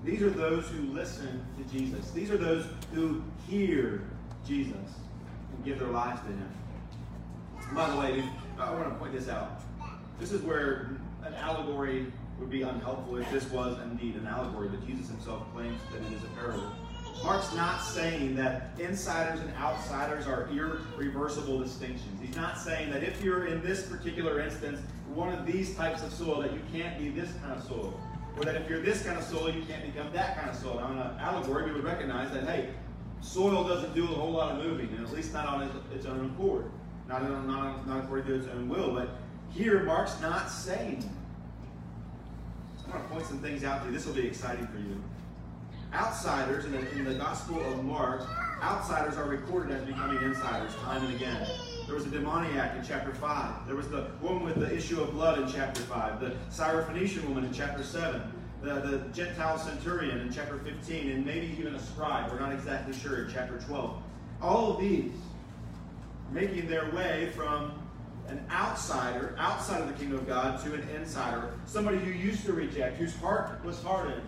These 0.05 0.21
are 0.21 0.29
those 0.29 0.67
who 0.67 0.93
listen 0.93 1.43
to 1.57 1.73
Jesus. 1.73 2.11
These 2.11 2.29
are 2.29 2.37
those 2.37 2.67
who 2.93 3.23
hear 3.49 4.03
Jesus 4.47 4.75
and 4.75 5.65
give 5.65 5.79
their 5.79 5.87
lives 5.87 6.21
to 6.21 6.27
him. 6.27 6.49
By 7.73 7.89
the 7.89 7.97
way, 7.97 8.23
I 8.59 8.71
want 8.71 8.87
to 8.87 8.95
point 8.99 9.13
this 9.13 9.27
out. 9.27 9.61
This 10.19 10.31
is 10.31 10.43
where 10.43 10.91
an 11.23 11.33
allegory 11.33 12.05
would 12.39 12.51
be 12.51 12.61
unhelpful 12.61 13.17
if 13.17 13.31
this 13.31 13.49
was 13.49 13.79
indeed 13.81 14.15
an 14.15 14.27
allegory, 14.27 14.67
but 14.69 14.85
Jesus 14.85 15.07
himself 15.07 15.51
claims 15.55 15.79
that 15.91 16.01
it 16.05 16.13
is 16.15 16.23
a 16.23 16.27
parable. 16.39 16.71
Mark's 17.23 17.55
not 17.55 17.79
saying 17.79 18.35
that 18.35 18.71
insiders 18.77 19.39
and 19.39 19.51
outsiders 19.55 20.27
are 20.27 20.47
irreversible 20.51 21.57
distinctions. 21.57 22.21
He's 22.21 22.35
not 22.35 22.59
saying 22.59 22.91
that 22.91 23.03
if 23.03 23.23
you're 23.23 23.47
in 23.47 23.63
this 23.63 23.87
particular 23.87 24.39
instance, 24.39 24.79
one 25.15 25.33
of 25.33 25.47
these 25.47 25.75
types 25.75 26.03
of 26.03 26.13
soil, 26.13 26.41
that 26.41 26.53
you 26.53 26.61
can't 26.71 26.99
be 26.99 27.09
this 27.09 27.31
kind 27.41 27.53
of 27.53 27.63
soil. 27.63 27.99
Or 28.37 28.43
that 28.43 28.55
if 28.55 28.69
you're 28.69 28.81
this 28.81 29.03
kind 29.03 29.17
of 29.17 29.23
soil, 29.23 29.49
you 29.49 29.63
can't 29.63 29.83
become 29.85 30.11
that 30.13 30.37
kind 30.37 30.49
of 30.49 30.55
soil. 30.55 30.75
Now, 30.75 30.91
in 30.91 30.97
an 30.97 31.19
allegory, 31.19 31.65
we 31.65 31.71
would 31.73 31.83
recognize 31.83 32.31
that, 32.31 32.43
hey, 32.43 32.69
soil 33.21 33.63
doesn't 33.63 33.95
do 33.95 34.03
a 34.03 34.07
whole 34.07 34.31
lot 34.31 34.51
of 34.51 34.63
moving, 34.63 34.89
and 34.89 35.05
at 35.05 35.13
least 35.13 35.33
not 35.33 35.47
on 35.47 35.69
its 35.93 36.05
own 36.05 36.25
accord, 36.25 36.69
not, 37.07 37.23
not, 37.47 37.87
not 37.87 38.03
according 38.03 38.27
to 38.27 38.35
its 38.35 38.47
own 38.47 38.67
will. 38.67 38.93
But 38.93 39.09
here, 39.51 39.83
Mark's 39.83 40.19
not 40.21 40.49
saying. 40.49 41.09
I'm 42.85 42.91
going 42.91 43.03
to 43.03 43.09
point 43.09 43.25
some 43.25 43.39
things 43.39 43.63
out 43.63 43.81
to 43.81 43.87
you. 43.87 43.93
This 43.93 44.05
will 44.05 44.13
be 44.13 44.27
exciting 44.27 44.67
for 44.67 44.77
you 44.77 45.01
outsiders 45.95 46.65
in 46.65 46.71
the, 46.71 46.91
in 46.91 47.05
the 47.05 47.13
Gospel 47.13 47.63
of 47.71 47.83
Mark, 47.83 48.21
outsiders 48.61 49.17
are 49.17 49.25
recorded 49.25 49.75
as 49.75 49.85
becoming 49.85 50.21
insiders 50.21 50.73
time 50.75 51.05
and 51.05 51.15
again. 51.15 51.47
There 51.85 51.95
was 51.95 52.05
a 52.05 52.09
demoniac 52.09 52.75
in 52.75 52.83
chapter 52.85 53.13
5. 53.13 53.67
There 53.67 53.75
was 53.75 53.87
the 53.89 54.07
woman 54.21 54.43
with 54.43 54.59
the 54.59 54.73
issue 54.75 55.01
of 55.01 55.11
blood 55.11 55.39
in 55.39 55.51
chapter 55.51 55.81
5. 55.81 56.19
The 56.19 56.35
Syrophoenician 56.51 57.27
woman 57.27 57.45
in 57.45 57.53
chapter 57.53 57.83
7. 57.83 58.21
The, 58.61 58.73
the 58.73 58.97
Gentile 59.13 59.57
centurion 59.57 60.19
in 60.19 60.33
chapter 60.33 60.57
15. 60.57 61.11
And 61.11 61.25
maybe 61.25 61.55
even 61.59 61.75
a 61.75 61.79
scribe. 61.79 62.31
We're 62.31 62.39
not 62.39 62.53
exactly 62.53 62.93
sure 62.93 63.25
in 63.25 63.31
chapter 63.31 63.59
12. 63.67 64.01
All 64.41 64.73
of 64.73 64.79
these 64.79 65.11
making 66.31 66.67
their 66.67 66.89
way 66.91 67.31
from 67.35 67.73
an 68.27 68.43
outsider, 68.49 69.35
outside 69.37 69.81
of 69.81 69.87
the 69.87 69.93
kingdom 69.93 70.17
of 70.17 70.27
God, 70.27 70.63
to 70.65 70.73
an 70.73 70.87
insider. 70.95 71.51
Somebody 71.65 71.99
who 71.99 72.11
used 72.11 72.45
to 72.45 72.53
reject, 72.53 72.97
whose 72.97 73.15
heart 73.17 73.63
was 73.63 73.81
hardened 73.83 74.23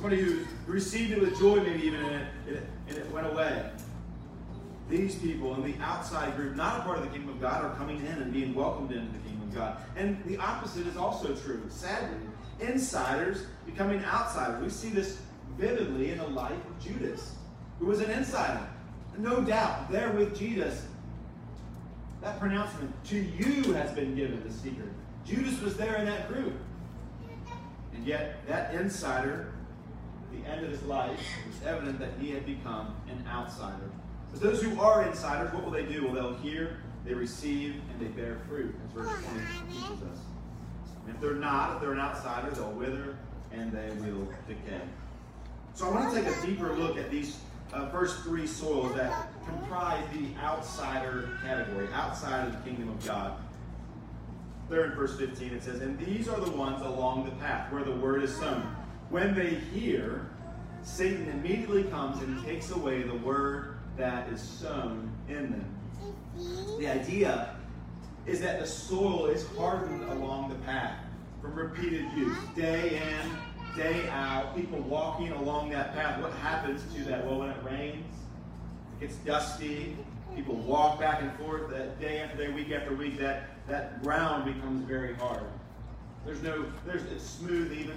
Somebody 0.00 0.22
who 0.22 0.46
received 0.66 1.12
it 1.12 1.20
with 1.20 1.38
joy, 1.38 1.56
maybe 1.56 1.82
even, 1.82 2.00
and 2.02 2.26
it, 2.48 2.62
and 2.88 2.96
it 2.96 3.10
went 3.10 3.26
away. 3.26 3.70
These 4.90 5.14
people 5.14 5.54
in 5.54 5.62
the 5.62 5.78
outside 5.80 6.34
group, 6.34 6.56
not 6.56 6.80
a 6.80 6.82
part 6.82 6.98
of 6.98 7.04
the 7.04 7.10
kingdom 7.10 7.30
of 7.30 7.40
God, 7.40 7.64
are 7.64 7.74
coming 7.76 7.98
in 7.98 8.06
and 8.06 8.32
being 8.32 8.54
welcomed 8.54 8.90
into 8.90 9.12
the 9.12 9.18
kingdom 9.20 9.48
of 9.48 9.54
God. 9.54 9.76
And 9.96 10.22
the 10.24 10.36
opposite 10.36 10.86
is 10.88 10.96
also 10.96 11.34
true. 11.36 11.62
Sadly, 11.68 12.18
insiders 12.58 13.46
becoming 13.64 14.04
outsiders. 14.04 14.60
We 14.60 14.68
see 14.68 14.88
this 14.88 15.18
vividly 15.56 16.10
in 16.10 16.18
the 16.18 16.26
life 16.26 16.52
of 16.52 16.84
Judas, 16.84 17.36
who 17.78 17.86
was 17.86 18.00
an 18.00 18.10
insider. 18.10 18.66
No 19.16 19.40
doubt, 19.40 19.92
there 19.92 20.10
with 20.10 20.36
Jesus, 20.36 20.84
that 22.20 22.40
pronouncement, 22.40 22.92
to 23.06 23.16
you 23.16 23.72
has 23.74 23.92
been 23.92 24.16
given 24.16 24.42
the 24.44 24.52
secret. 24.52 24.88
Judas 25.24 25.60
was 25.60 25.76
there 25.76 25.96
in 25.96 26.06
that 26.06 26.28
group. 26.28 26.54
And 27.94 28.04
yet, 28.04 28.46
that 28.48 28.74
insider 28.74 29.52
at 30.22 30.42
the 30.42 30.50
end 30.50 30.64
of 30.64 30.70
his 30.70 30.82
life, 30.82 31.18
it 31.18 31.48
was 31.48 31.62
evident 31.64 32.00
that 32.00 32.10
he 32.20 32.32
had 32.32 32.44
become 32.44 32.96
an 33.08 33.24
outsider. 33.28 33.90
But 34.32 34.40
those 34.40 34.62
who 34.62 34.80
are 34.80 35.06
insiders, 35.06 35.52
what 35.52 35.64
will 35.64 35.72
they 35.72 35.84
do? 35.84 36.04
Well, 36.04 36.14
they'll 36.14 36.36
hear, 36.36 36.78
they 37.04 37.14
receive, 37.14 37.74
and 37.90 38.00
they 38.00 38.06
bear 38.06 38.38
fruit, 38.48 38.74
as 38.86 38.92
verse 38.92 39.10
20 39.24 39.40
teaches 39.68 40.02
us. 40.02 40.18
And 41.06 41.14
if 41.14 41.20
they're 41.20 41.34
not, 41.34 41.76
if 41.76 41.82
they're 41.82 41.92
an 41.92 42.00
outsider, 42.00 42.50
they'll 42.50 42.72
wither 42.72 43.16
and 43.52 43.72
they 43.72 43.88
will 44.00 44.28
decay. 44.46 44.80
So 45.74 45.88
I 45.88 45.90
want 45.90 46.14
to 46.14 46.22
take 46.22 46.32
a 46.32 46.46
deeper 46.46 46.72
look 46.74 46.96
at 46.96 47.10
these 47.10 47.38
uh, 47.72 47.88
first 47.90 48.22
three 48.22 48.46
soils 48.46 48.94
that 48.96 49.28
comprise 49.44 50.04
the 50.12 50.28
outsider 50.40 51.38
category, 51.42 51.88
outside 51.92 52.46
of 52.46 52.52
the 52.52 52.70
kingdom 52.70 52.90
of 52.90 53.04
God. 53.04 53.34
There 54.68 54.84
in 54.84 54.92
verse 54.92 55.18
15 55.18 55.52
it 55.52 55.62
says, 55.62 55.80
And 55.80 55.98
these 55.98 56.28
are 56.28 56.40
the 56.40 56.50
ones 56.50 56.82
along 56.82 57.24
the 57.24 57.32
path 57.32 57.72
where 57.72 57.82
the 57.82 57.92
word 57.92 58.22
is 58.22 58.34
sown. 58.36 58.62
When 59.08 59.34
they 59.34 59.54
hear, 59.74 60.28
Satan 60.82 61.28
immediately 61.28 61.84
comes 61.84 62.22
and 62.22 62.44
takes 62.44 62.70
away 62.70 63.02
the 63.02 63.16
word 63.16 63.79
that 63.96 64.28
is 64.32 64.40
sown 64.40 65.10
in 65.28 65.50
them. 65.50 65.76
The 66.78 66.88
idea 66.88 67.56
is 68.26 68.40
that 68.40 68.60
the 68.60 68.66
soil 68.66 69.26
is 69.26 69.46
hardened 69.56 70.04
along 70.04 70.48
the 70.50 70.54
path 70.56 70.98
from 71.40 71.54
repeated 71.54 72.06
use, 72.16 72.36
day 72.54 73.00
in, 73.00 73.30
day 73.76 74.08
out. 74.10 74.54
People 74.54 74.80
walking 74.80 75.32
along 75.32 75.70
that 75.70 75.94
path. 75.94 76.20
What 76.20 76.32
happens 76.34 76.82
to 76.94 77.04
that? 77.04 77.24
Well, 77.26 77.38
when 77.38 77.50
it 77.50 77.62
rains, 77.64 78.14
it 79.00 79.06
gets 79.06 79.16
dusty. 79.16 79.96
People 80.36 80.54
walk 80.56 81.00
back 81.00 81.22
and 81.22 81.34
forth 81.38 81.70
that 81.70 82.00
day 82.00 82.20
after 82.20 82.36
day, 82.36 82.52
week 82.52 82.70
after 82.70 82.94
week. 82.94 83.18
That 83.18 83.50
that 83.68 84.02
ground 84.02 84.44
becomes 84.44 84.84
very 84.86 85.14
hard. 85.14 85.44
There's 86.24 86.42
no, 86.42 86.66
there's 86.86 87.02
it's 87.04 87.24
smooth 87.24 87.72
even. 87.72 87.96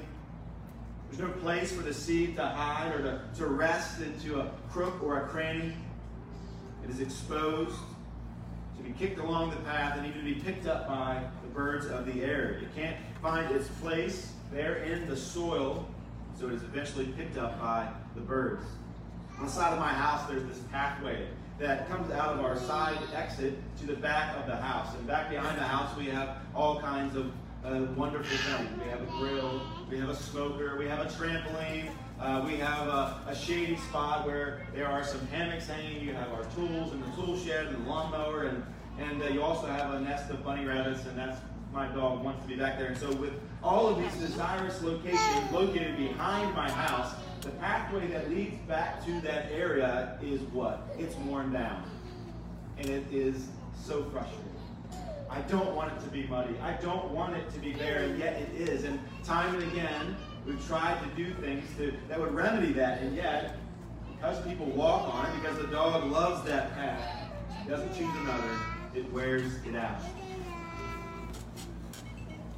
There's 1.10 1.20
no 1.20 1.30
place 1.40 1.72
for 1.72 1.84
the 1.84 1.94
seed 1.94 2.36
to 2.38 2.46
hide 2.46 2.96
or 2.96 3.02
to, 3.04 3.22
to 3.38 3.48
rest 3.48 4.02
into 4.02 4.40
a 4.40 4.50
crook 4.72 5.04
or 5.04 5.22
a 5.22 5.28
cranny. 5.28 5.74
It 6.84 6.90
is 6.90 7.00
exposed 7.00 7.78
to 8.78 8.84
be 8.84 8.92
kicked 8.92 9.20
along 9.20 9.52
the 9.52 9.58
path 9.58 9.98
and 9.98 10.06
even 10.06 10.20
to 10.20 10.26
be 10.26 10.36
picked 10.36 10.68
up 10.68 10.88
by 10.88 11.24
the 11.42 11.50
birds 11.50 11.86
of 11.86 12.06
the 12.06 12.24
air. 12.24 12.60
It 12.62 12.76
can't 12.76 12.98
find 13.22 13.54
its 13.56 13.70
place 13.82 14.34
there 14.52 14.78
in 14.84 15.08
the 15.08 15.16
soil, 15.16 15.88
so 16.38 16.48
it 16.48 16.54
is 16.54 16.64
eventually 16.64 17.06
picked 17.18 17.38
up 17.38 17.60
by 17.60 17.88
the 18.16 18.22
birds. 18.22 18.66
On 19.40 19.46
the 19.46 19.52
side 19.52 19.74
of 19.74 19.80
my 19.80 19.94
house, 19.94 20.28
there's 20.30 20.46
this 20.46 20.60
pathway 20.72 21.28
that 21.60 21.88
comes 21.88 22.12
out 22.12 22.34
of 22.34 22.44
our 22.44 22.58
side 22.58 22.98
exit 23.16 23.54
to 23.80 23.86
the 23.86 23.96
back 23.96 24.38
of 24.38 24.48
the 24.48 24.56
house. 24.56 24.94
And 24.96 25.08
back 25.08 25.30
behind 25.30 25.58
the 25.58 25.64
house, 25.64 25.96
we 25.98 26.06
have 26.06 26.38
all 26.54 26.80
kinds 26.80 27.16
of 27.16 27.32
uh, 27.64 27.86
wonderful 27.96 28.38
things. 28.38 28.70
We 28.84 28.90
have 28.90 29.02
a 29.02 29.06
grill, 29.06 29.62
we 29.90 29.98
have 30.00 30.10
a 30.10 30.16
smoker, 30.16 30.76
we 30.78 30.88
have 30.88 31.00
a 31.00 31.10
trampoline, 31.10 31.90
uh, 32.20 32.44
we 32.46 32.56
have 32.56 32.88
a, 32.88 33.22
a, 33.28 33.36
shady 33.36 33.76
spot 33.78 34.26
where 34.26 34.66
there 34.74 34.88
are 34.88 35.04
some 35.04 35.26
hammocks 35.28 35.68
hanging. 35.68 36.06
You 36.06 36.14
have 36.14 36.32
our 36.32 36.44
tools 36.56 36.94
and 36.94 37.04
the 37.04 37.10
tool 37.16 37.38
shed 37.38 37.68
and 37.68 37.86
the 37.86 37.90
lawnmower, 37.90 38.44
and 38.44 38.64
and 39.00 39.22
uh, 39.22 39.28
you 39.28 39.42
also 39.42 39.68
have 39.68 39.94
a 39.94 40.00
nest 40.00 40.30
of 40.30 40.44
bunny 40.44 40.66
rabbits, 40.66 41.06
and 41.06 41.18
that's 41.18 41.40
my 41.74 41.88
dog 41.88 42.24
wants 42.24 42.44
to 42.44 42.48
be 42.48 42.56
back 42.56 42.78
there. 42.78 42.90
And 42.90 42.98
so, 42.98 43.12
with 43.16 43.34
all 43.64 43.88
of 43.88 43.98
these 43.98 44.14
desirous 44.16 44.82
locations 44.84 45.52
located 45.52 45.98
behind 45.98 46.56
my 46.56 46.70
house, 46.70 47.16
the 47.42 47.50
pathway 47.50 48.08
that 48.08 48.30
leads 48.30 48.56
back 48.68 49.04
to 49.06 49.22
that 49.22 49.52
area 49.52 50.18
is 50.22 50.40
what? 50.52 50.88
It's 50.98 51.16
worn 51.16 51.52
down, 51.52 51.84
and 52.78 52.88
it 52.88 53.04
is 53.12 53.48
so 53.84 54.04
frustrating. 54.06 54.40
I 55.30 55.42
don't 55.42 55.76
want 55.76 55.92
it 55.92 56.00
to 56.04 56.10
be 56.10 56.28
muddy. 56.28 56.56
I 56.62 56.74
don't 56.74 57.10
want 57.12 57.36
it 57.36 57.52
to 57.54 57.60
be 57.60 57.74
bare, 57.74 58.04
and 58.04 58.20
yet 58.20 58.40
it 58.40 58.70
is. 58.70 58.84
And 58.84 59.00
time 59.24 59.56
and 59.56 59.64
again, 59.72 60.16
we've 60.46 60.66
tried 60.68 61.00
to 61.02 61.24
do 61.24 61.34
things 61.36 61.64
to, 61.78 61.94
that 62.10 62.20
would 62.20 62.34
remedy 62.34 62.74
that, 62.74 63.02
and 63.02 63.16
yet, 63.16 63.58
because 64.16 64.46
people 64.46 64.66
walk 64.68 65.14
on 65.14 65.26
it, 65.26 65.42
because 65.42 65.58
the 65.58 65.68
dog 65.68 66.10
loves 66.12 66.48
that 66.48 66.74
path, 66.74 67.30
doesn't 67.68 67.90
choose 67.96 68.14
another, 68.22 68.60
it 68.96 69.12
wears 69.12 69.56
it 69.66 69.76
out. 69.76 70.00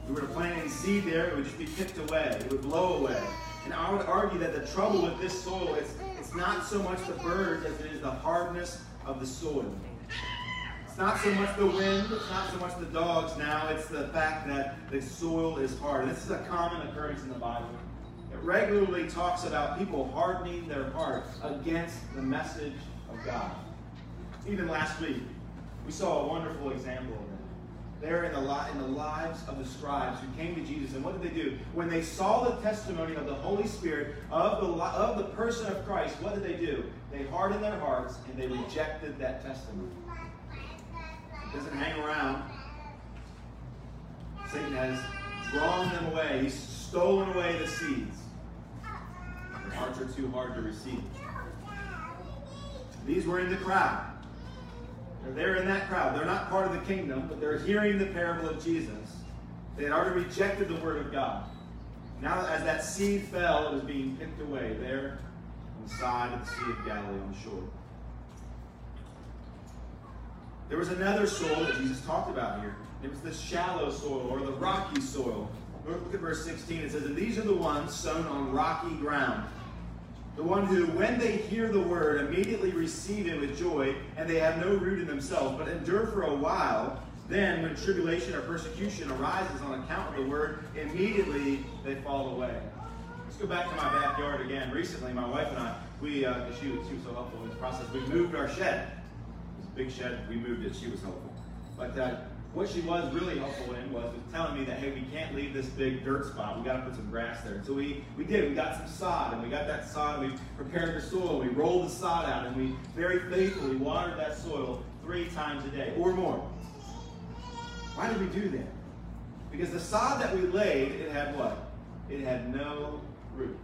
If 0.03 0.09
we 0.09 0.15
were 0.15 0.21
to 0.21 0.27
plant 0.27 0.59
any 0.59 0.69
seed 0.69 1.05
there, 1.05 1.27
it 1.27 1.35
would 1.35 1.45
just 1.45 1.57
be 1.57 1.65
picked 1.65 1.97
away. 1.97 2.37
It 2.39 2.51
would 2.51 2.61
blow 2.61 2.97
away. 2.97 3.21
And 3.63 3.73
I 3.73 3.91
would 3.91 4.05
argue 4.05 4.37
that 4.39 4.53
the 4.53 4.65
trouble 4.71 5.01
with 5.01 5.19
this 5.19 5.43
soil 5.43 5.73
is 5.75 5.91
it's 6.19 6.35
not 6.35 6.63
so 6.63 6.81
much 6.83 6.99
the 7.07 7.13
birds 7.13 7.65
as 7.65 7.79
it 7.79 7.91
is 7.91 8.01
the 8.01 8.11
hardness 8.11 8.79
of 9.05 9.19
the 9.19 9.25
soil. 9.25 9.65
It's 10.95 11.01
not 11.01 11.19
so 11.19 11.31
much 11.31 11.57
the 11.57 11.65
wind, 11.65 12.07
it's 12.09 12.29
not 12.29 12.49
so 12.51 12.57
much 12.57 12.79
the 12.79 12.85
dogs 12.85 13.37
now, 13.37 13.67
it's 13.67 13.87
the 13.87 14.07
fact 14.13 14.47
that 14.47 14.77
the 14.89 15.01
soil 15.01 15.57
is 15.57 15.77
hard. 15.79 16.09
This 16.09 16.23
is 16.23 16.31
a 16.31 16.37
common 16.47 16.87
occurrence 16.87 17.21
in 17.21 17.27
the 17.27 17.37
Bible. 17.37 17.67
It 18.31 18.37
regularly 18.37 19.09
talks 19.09 19.43
about 19.43 19.77
people 19.77 20.09
hardening 20.13 20.69
their 20.69 20.91
hearts 20.91 21.37
against 21.43 21.97
the 22.15 22.21
message 22.21 22.77
of 23.11 23.17
God. 23.25 23.51
Even 24.47 24.69
last 24.69 25.01
week, 25.01 25.21
we 25.85 25.91
saw 25.91 26.23
a 26.23 26.27
wonderful 26.29 26.71
example 26.71 27.13
of 27.15 27.23
it. 27.23 27.99
There 27.99 28.23
in 28.23 28.31
the, 28.31 28.39
in 28.71 28.79
the 28.79 28.87
lives 28.87 29.41
of 29.49 29.59
the 29.59 29.65
scribes 29.65 30.21
who 30.21 30.27
came 30.41 30.55
to 30.55 30.61
Jesus. 30.61 30.95
And 30.95 31.03
what 31.03 31.21
did 31.21 31.29
they 31.29 31.35
do? 31.35 31.57
When 31.73 31.89
they 31.89 32.03
saw 32.03 32.49
the 32.49 32.61
testimony 32.61 33.15
of 33.15 33.25
the 33.25 33.35
Holy 33.35 33.67
Spirit, 33.67 34.15
of 34.31 34.61
the, 34.61 34.81
of 34.81 35.17
the 35.17 35.25
person 35.35 35.65
of 35.65 35.85
Christ, 35.85 36.15
what 36.21 36.35
did 36.35 36.43
they 36.45 36.65
do? 36.65 36.85
They 37.11 37.23
hardened 37.23 37.65
their 37.65 37.79
hearts 37.81 38.15
and 38.29 38.41
they 38.41 38.47
rejected 38.47 39.19
that 39.19 39.43
testimony 39.43 39.89
doesn't 41.55 41.77
hang 41.77 41.99
around. 42.01 42.43
Satan 44.51 44.73
has 44.73 44.99
drawn 45.51 45.89
them 45.89 46.11
away. 46.11 46.39
He's 46.43 46.53
stolen 46.53 47.29
away 47.29 47.57
the 47.57 47.67
seeds. 47.67 48.17
Their 48.83 49.73
hearts 49.73 49.99
are 49.99 50.07
too 50.07 50.29
hard 50.31 50.55
to 50.55 50.61
receive. 50.61 51.01
These 53.05 53.25
were 53.25 53.39
in 53.39 53.49
the 53.49 53.57
crowd. 53.57 54.11
They're 55.33 55.55
in 55.55 55.65
that 55.67 55.87
crowd. 55.87 56.15
They're 56.15 56.25
not 56.25 56.49
part 56.49 56.67
of 56.67 56.73
the 56.73 56.93
kingdom, 56.93 57.27
but 57.27 57.39
they're 57.39 57.59
hearing 57.59 57.97
the 57.97 58.05
parable 58.07 58.49
of 58.49 58.63
Jesus. 58.63 59.17
They 59.75 59.83
had 59.83 59.91
already 59.91 60.21
rejected 60.23 60.67
the 60.67 60.75
word 60.75 61.05
of 61.05 61.11
God. 61.11 61.45
Now, 62.21 62.45
as 62.47 62.63
that 62.63 62.83
seed 62.83 63.23
fell, 63.23 63.67
it 63.67 63.73
was 63.73 63.83
being 63.83 64.15
picked 64.17 64.41
away 64.41 64.75
there 64.79 65.19
on 65.77 65.87
the 65.87 65.93
side 65.95 66.33
of 66.33 66.45
the 66.45 66.51
Sea 66.51 66.71
of 66.71 66.85
Galilee 66.85 67.19
on 67.19 67.31
the 67.33 67.39
shore. 67.39 67.63
There 70.67 70.77
was 70.79 70.89
another 70.89 71.27
soil 71.27 71.63
that 71.63 71.75
Jesus 71.77 72.01
talked 72.01 72.29
about 72.29 72.61
here. 72.61 72.75
It 73.03 73.11
was 73.11 73.19
the 73.19 73.33
shallow 73.33 73.91
soil 73.91 74.27
or 74.31 74.39
the 74.39 74.53
rocky 74.53 74.99
soil. 74.99 75.49
Look 75.85 76.13
at 76.13 76.19
verse 76.19 76.43
16. 76.43 76.81
It 76.81 76.91
says, 76.91 77.03
And 77.03 77.15
these 77.15 77.37
are 77.37 77.43
the 77.43 77.53
ones 77.53 77.93
sown 77.93 78.25
on 78.25 78.51
rocky 78.51 78.95
ground. 78.95 79.47
The 80.35 80.43
one 80.43 80.65
who, 80.65 80.87
when 80.87 81.19
they 81.19 81.37
hear 81.37 81.69
the 81.69 81.79
word, 81.79 82.21
immediately 82.21 82.71
receive 82.71 83.27
it 83.27 83.39
with 83.39 83.57
joy, 83.57 83.95
and 84.17 84.27
they 84.27 84.39
have 84.39 84.57
no 84.57 84.75
root 84.75 84.99
in 84.99 85.07
themselves, 85.07 85.57
but 85.57 85.67
endure 85.67 86.07
for 86.07 86.23
a 86.23 86.35
while. 86.35 87.01
Then, 87.29 87.61
when 87.61 87.75
tribulation 87.75 88.33
or 88.33 88.41
persecution 88.41 89.09
arises 89.11 89.61
on 89.61 89.83
account 89.83 90.09
of 90.09 90.23
the 90.23 90.29
word, 90.29 90.65
immediately 90.75 91.63
they 91.83 91.95
fall 91.95 92.35
away. 92.35 92.59
Let's 93.23 93.37
go 93.37 93.47
back 93.47 93.69
to 93.69 93.75
my 93.75 94.01
backyard 94.01 94.41
again. 94.41 94.71
Recently, 94.71 95.13
my 95.13 95.27
wife 95.27 95.47
and 95.49 95.59
I, 95.59 95.75
we, 96.01 96.25
uh, 96.25 96.51
she, 96.55 96.67
she 96.67 96.75
was 96.75 97.03
so 97.03 97.13
helpful 97.13 97.41
in 97.43 97.49
this 97.49 97.57
process, 97.57 97.89
we 97.93 98.01
moved 98.01 98.35
our 98.35 98.49
shed 98.49 98.89
big 99.75 99.91
shed. 99.91 100.19
We 100.29 100.35
moved 100.35 100.65
it. 100.65 100.75
She 100.75 100.87
was 100.87 101.01
helpful. 101.01 101.33
But 101.77 101.97
uh, 101.97 102.15
what 102.53 102.69
she 102.69 102.81
was 102.81 103.13
really 103.13 103.37
helpful 103.37 103.75
in 103.75 103.91
was, 103.91 104.13
telling 104.31 104.57
me 104.57 104.65
that, 104.65 104.79
hey, 104.79 104.91
we 104.91 105.01
can't 105.13 105.35
leave 105.35 105.53
this 105.53 105.65
big 105.67 106.03
dirt 106.03 106.25
spot. 106.27 106.57
We 106.57 106.63
got 106.63 106.77
to 106.77 106.81
put 106.83 106.95
some 106.95 107.09
grass 107.09 107.43
there. 107.43 107.61
So 107.65 107.73
we, 107.73 108.03
we 108.17 108.23
did. 108.23 108.49
We 108.49 108.55
got 108.55 108.77
some 108.77 108.87
sod, 108.87 109.33
and 109.33 109.43
we 109.43 109.49
got 109.49 109.67
that 109.67 109.89
sod. 109.89 110.23
and 110.23 110.31
We 110.31 110.39
prepared 110.57 110.95
the 110.95 111.01
soil. 111.01 111.39
We 111.39 111.49
rolled 111.49 111.85
the 111.85 111.89
sod 111.89 112.25
out, 112.25 112.47
and 112.47 112.55
we 112.55 112.75
very 112.95 113.19
faithfully 113.29 113.75
watered 113.75 114.17
that 114.19 114.37
soil 114.37 114.83
three 115.03 115.27
times 115.29 115.65
a 115.65 115.69
day 115.69 115.93
or 115.99 116.13
more. 116.13 116.37
Why 117.95 118.09
did 118.09 118.19
we 118.19 118.27
do 118.27 118.49
that? 118.49 118.67
Because 119.51 119.71
the 119.71 119.79
sod 119.79 120.21
that 120.21 120.35
we 120.35 120.41
laid, 120.41 120.91
it 120.93 121.11
had 121.11 121.37
what? 121.37 121.71
It 122.09 122.21
had 122.21 122.53
no 122.53 122.99
root. 123.33 123.57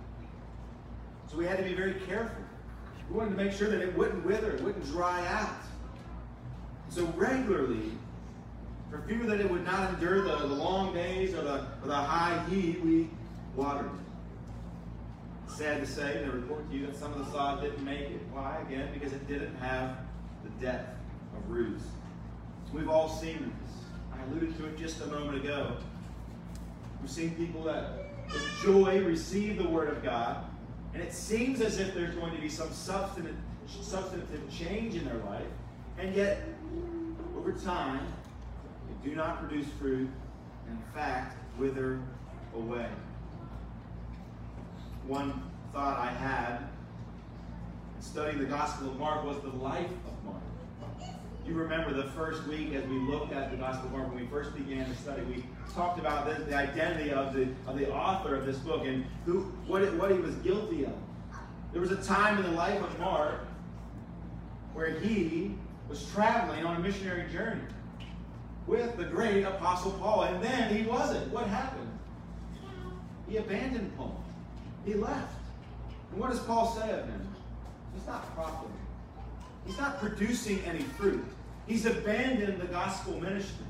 So 1.30 1.38
we 1.38 1.46
had 1.46 1.58
to 1.58 1.64
be 1.64 1.74
very 1.74 1.96
careful. 2.08 2.44
We 3.10 3.18
wanted 3.18 3.32
to 3.32 3.44
make 3.44 3.52
sure 3.52 3.70
that 3.70 3.82
it 3.82 3.98
wouldn't 3.98 4.26
wither, 4.26 4.52
it 4.52 4.62
wouldn't 4.62 4.86
dry 4.86 5.26
out. 5.28 5.61
So 6.92 7.06
regularly, 7.16 7.90
for 8.90 9.00
fear 9.04 9.24
that 9.24 9.40
it 9.40 9.50
would 9.50 9.64
not 9.64 9.94
endure 9.94 10.24
the, 10.24 10.36
the 10.46 10.54
long 10.54 10.94
days 10.94 11.34
or 11.34 11.42
the, 11.42 11.66
or 11.82 11.88
the 11.88 11.96
high 11.96 12.44
heat, 12.50 12.84
we 12.84 13.10
watered 13.56 13.86
it. 13.86 15.52
Sad 15.54 15.80
to 15.80 15.88
say, 15.88 16.22
they 16.22 16.30
report 16.30 16.70
to 16.70 16.76
you 16.76 16.88
that 16.88 16.98
some 16.98 17.14
of 17.14 17.20
the 17.20 17.32
sod 17.32 17.62
didn't 17.62 17.84
make 17.86 18.10
it. 18.10 18.22
Why? 18.34 18.62
Again, 18.68 18.90
because 18.94 19.14
it 19.14 19.26
didn't 19.26 19.56
have 19.56 20.00
the 20.44 20.50
depth 20.66 20.98
of 21.38 21.50
roots. 21.50 21.86
We've 22.74 22.90
all 22.90 23.08
seen 23.08 23.38
this. 23.38 23.74
I 24.14 24.22
alluded 24.26 24.58
to 24.58 24.66
it 24.66 24.78
just 24.78 25.00
a 25.00 25.08
moment 25.08 25.44
ago. 25.44 25.78
We've 27.02 27.10
seen 27.10 27.36
people 27.36 27.64
that 27.64 28.10
with 28.34 28.44
joy 28.64 29.02
receive 29.06 29.58
the 29.58 29.68
word 29.68 29.88
of 29.88 30.04
God, 30.04 30.44
and 30.94 31.02
it 31.02 31.14
seems 31.14 31.62
as 31.62 31.80
if 31.80 31.94
there's 31.94 32.16
going 32.16 32.36
to 32.36 32.42
be 32.42 32.50
some 32.50 32.72
substantive, 32.72 33.36
substantive 33.68 34.42
change 34.52 34.96
in 34.96 35.06
their 35.06 35.18
life, 35.20 35.48
and 35.98 36.14
yet 36.14 36.42
over 37.42 37.54
time, 37.54 38.06
they 38.88 39.10
do 39.10 39.16
not 39.16 39.40
produce 39.40 39.66
fruit, 39.80 40.08
and 40.68 40.78
in 40.78 40.84
fact, 40.94 41.36
wither 41.58 42.00
away. 42.56 42.86
One 45.08 45.42
thought 45.74 45.98
I 45.98 46.12
had 46.12 46.60
studying 48.00 48.38
the 48.38 48.46
Gospel 48.46 48.90
of 48.90 49.00
Mark 49.00 49.26
was 49.26 49.40
the 49.42 49.58
life 49.58 49.90
of 49.90 50.24
Mark. 50.24 51.10
You 51.48 51.56
remember 51.56 51.94
the 51.94 52.12
first 52.12 52.46
week 52.46 52.76
as 52.76 52.86
we 52.86 53.00
looked 53.00 53.34
at 53.34 53.50
the 53.50 53.58
Gospel 53.58 53.88
of 53.88 53.94
Mark, 53.94 54.14
when 54.14 54.24
we 54.24 54.28
first 54.28 54.56
began 54.56 54.86
to 54.86 54.96
study, 54.98 55.24
we 55.24 55.44
talked 55.74 55.98
about 55.98 56.28
the, 56.28 56.44
the 56.44 56.56
identity 56.56 57.12
of 57.12 57.34
the, 57.34 57.48
of 57.66 57.80
the 57.80 57.92
author 57.92 58.36
of 58.36 58.46
this 58.46 58.58
book 58.58 58.86
and 58.86 59.04
who, 59.26 59.42
what, 59.66 59.82
it, 59.82 59.92
what 59.96 60.12
he 60.12 60.18
was 60.18 60.36
guilty 60.36 60.86
of. 60.86 60.94
There 61.72 61.82
was 61.82 61.92
a 61.92 62.04
time 62.04 62.38
in 62.38 62.44
the 62.44 62.52
life 62.52 62.84
of 62.84 63.00
Mark 63.00 63.48
where 64.76 64.92
he 65.00 65.56
was 65.92 66.10
traveling 66.14 66.66
on 66.66 66.78
a 66.78 66.80
missionary 66.80 67.30
journey 67.34 67.62
with 68.66 68.96
the 68.96 69.04
great 69.04 69.44
Apostle 69.44 69.92
Paul. 69.92 70.24
And 70.24 70.42
then 70.42 70.74
he 70.74 70.84
wasn't. 70.84 71.30
What 71.34 71.48
happened? 71.48 71.90
He 73.28 73.36
abandoned 73.36 73.92
Paul. 73.98 74.24
He 74.86 74.94
left. 74.94 75.36
And 76.12 76.20
what 76.22 76.30
does 76.30 76.40
Paul 76.40 76.74
say 76.74 76.90
of 76.92 77.06
him? 77.06 77.28
He's 77.94 78.08
not 78.08 78.34
profitable. 78.34 78.72
He's 79.66 79.78
not 79.78 80.00
producing 80.00 80.62
any 80.62 80.80
fruit. 80.80 81.26
He's 81.68 81.86
abandoned 81.86 82.62
the 82.62 82.68
gospel 82.68 83.20
ministry. 83.20 83.66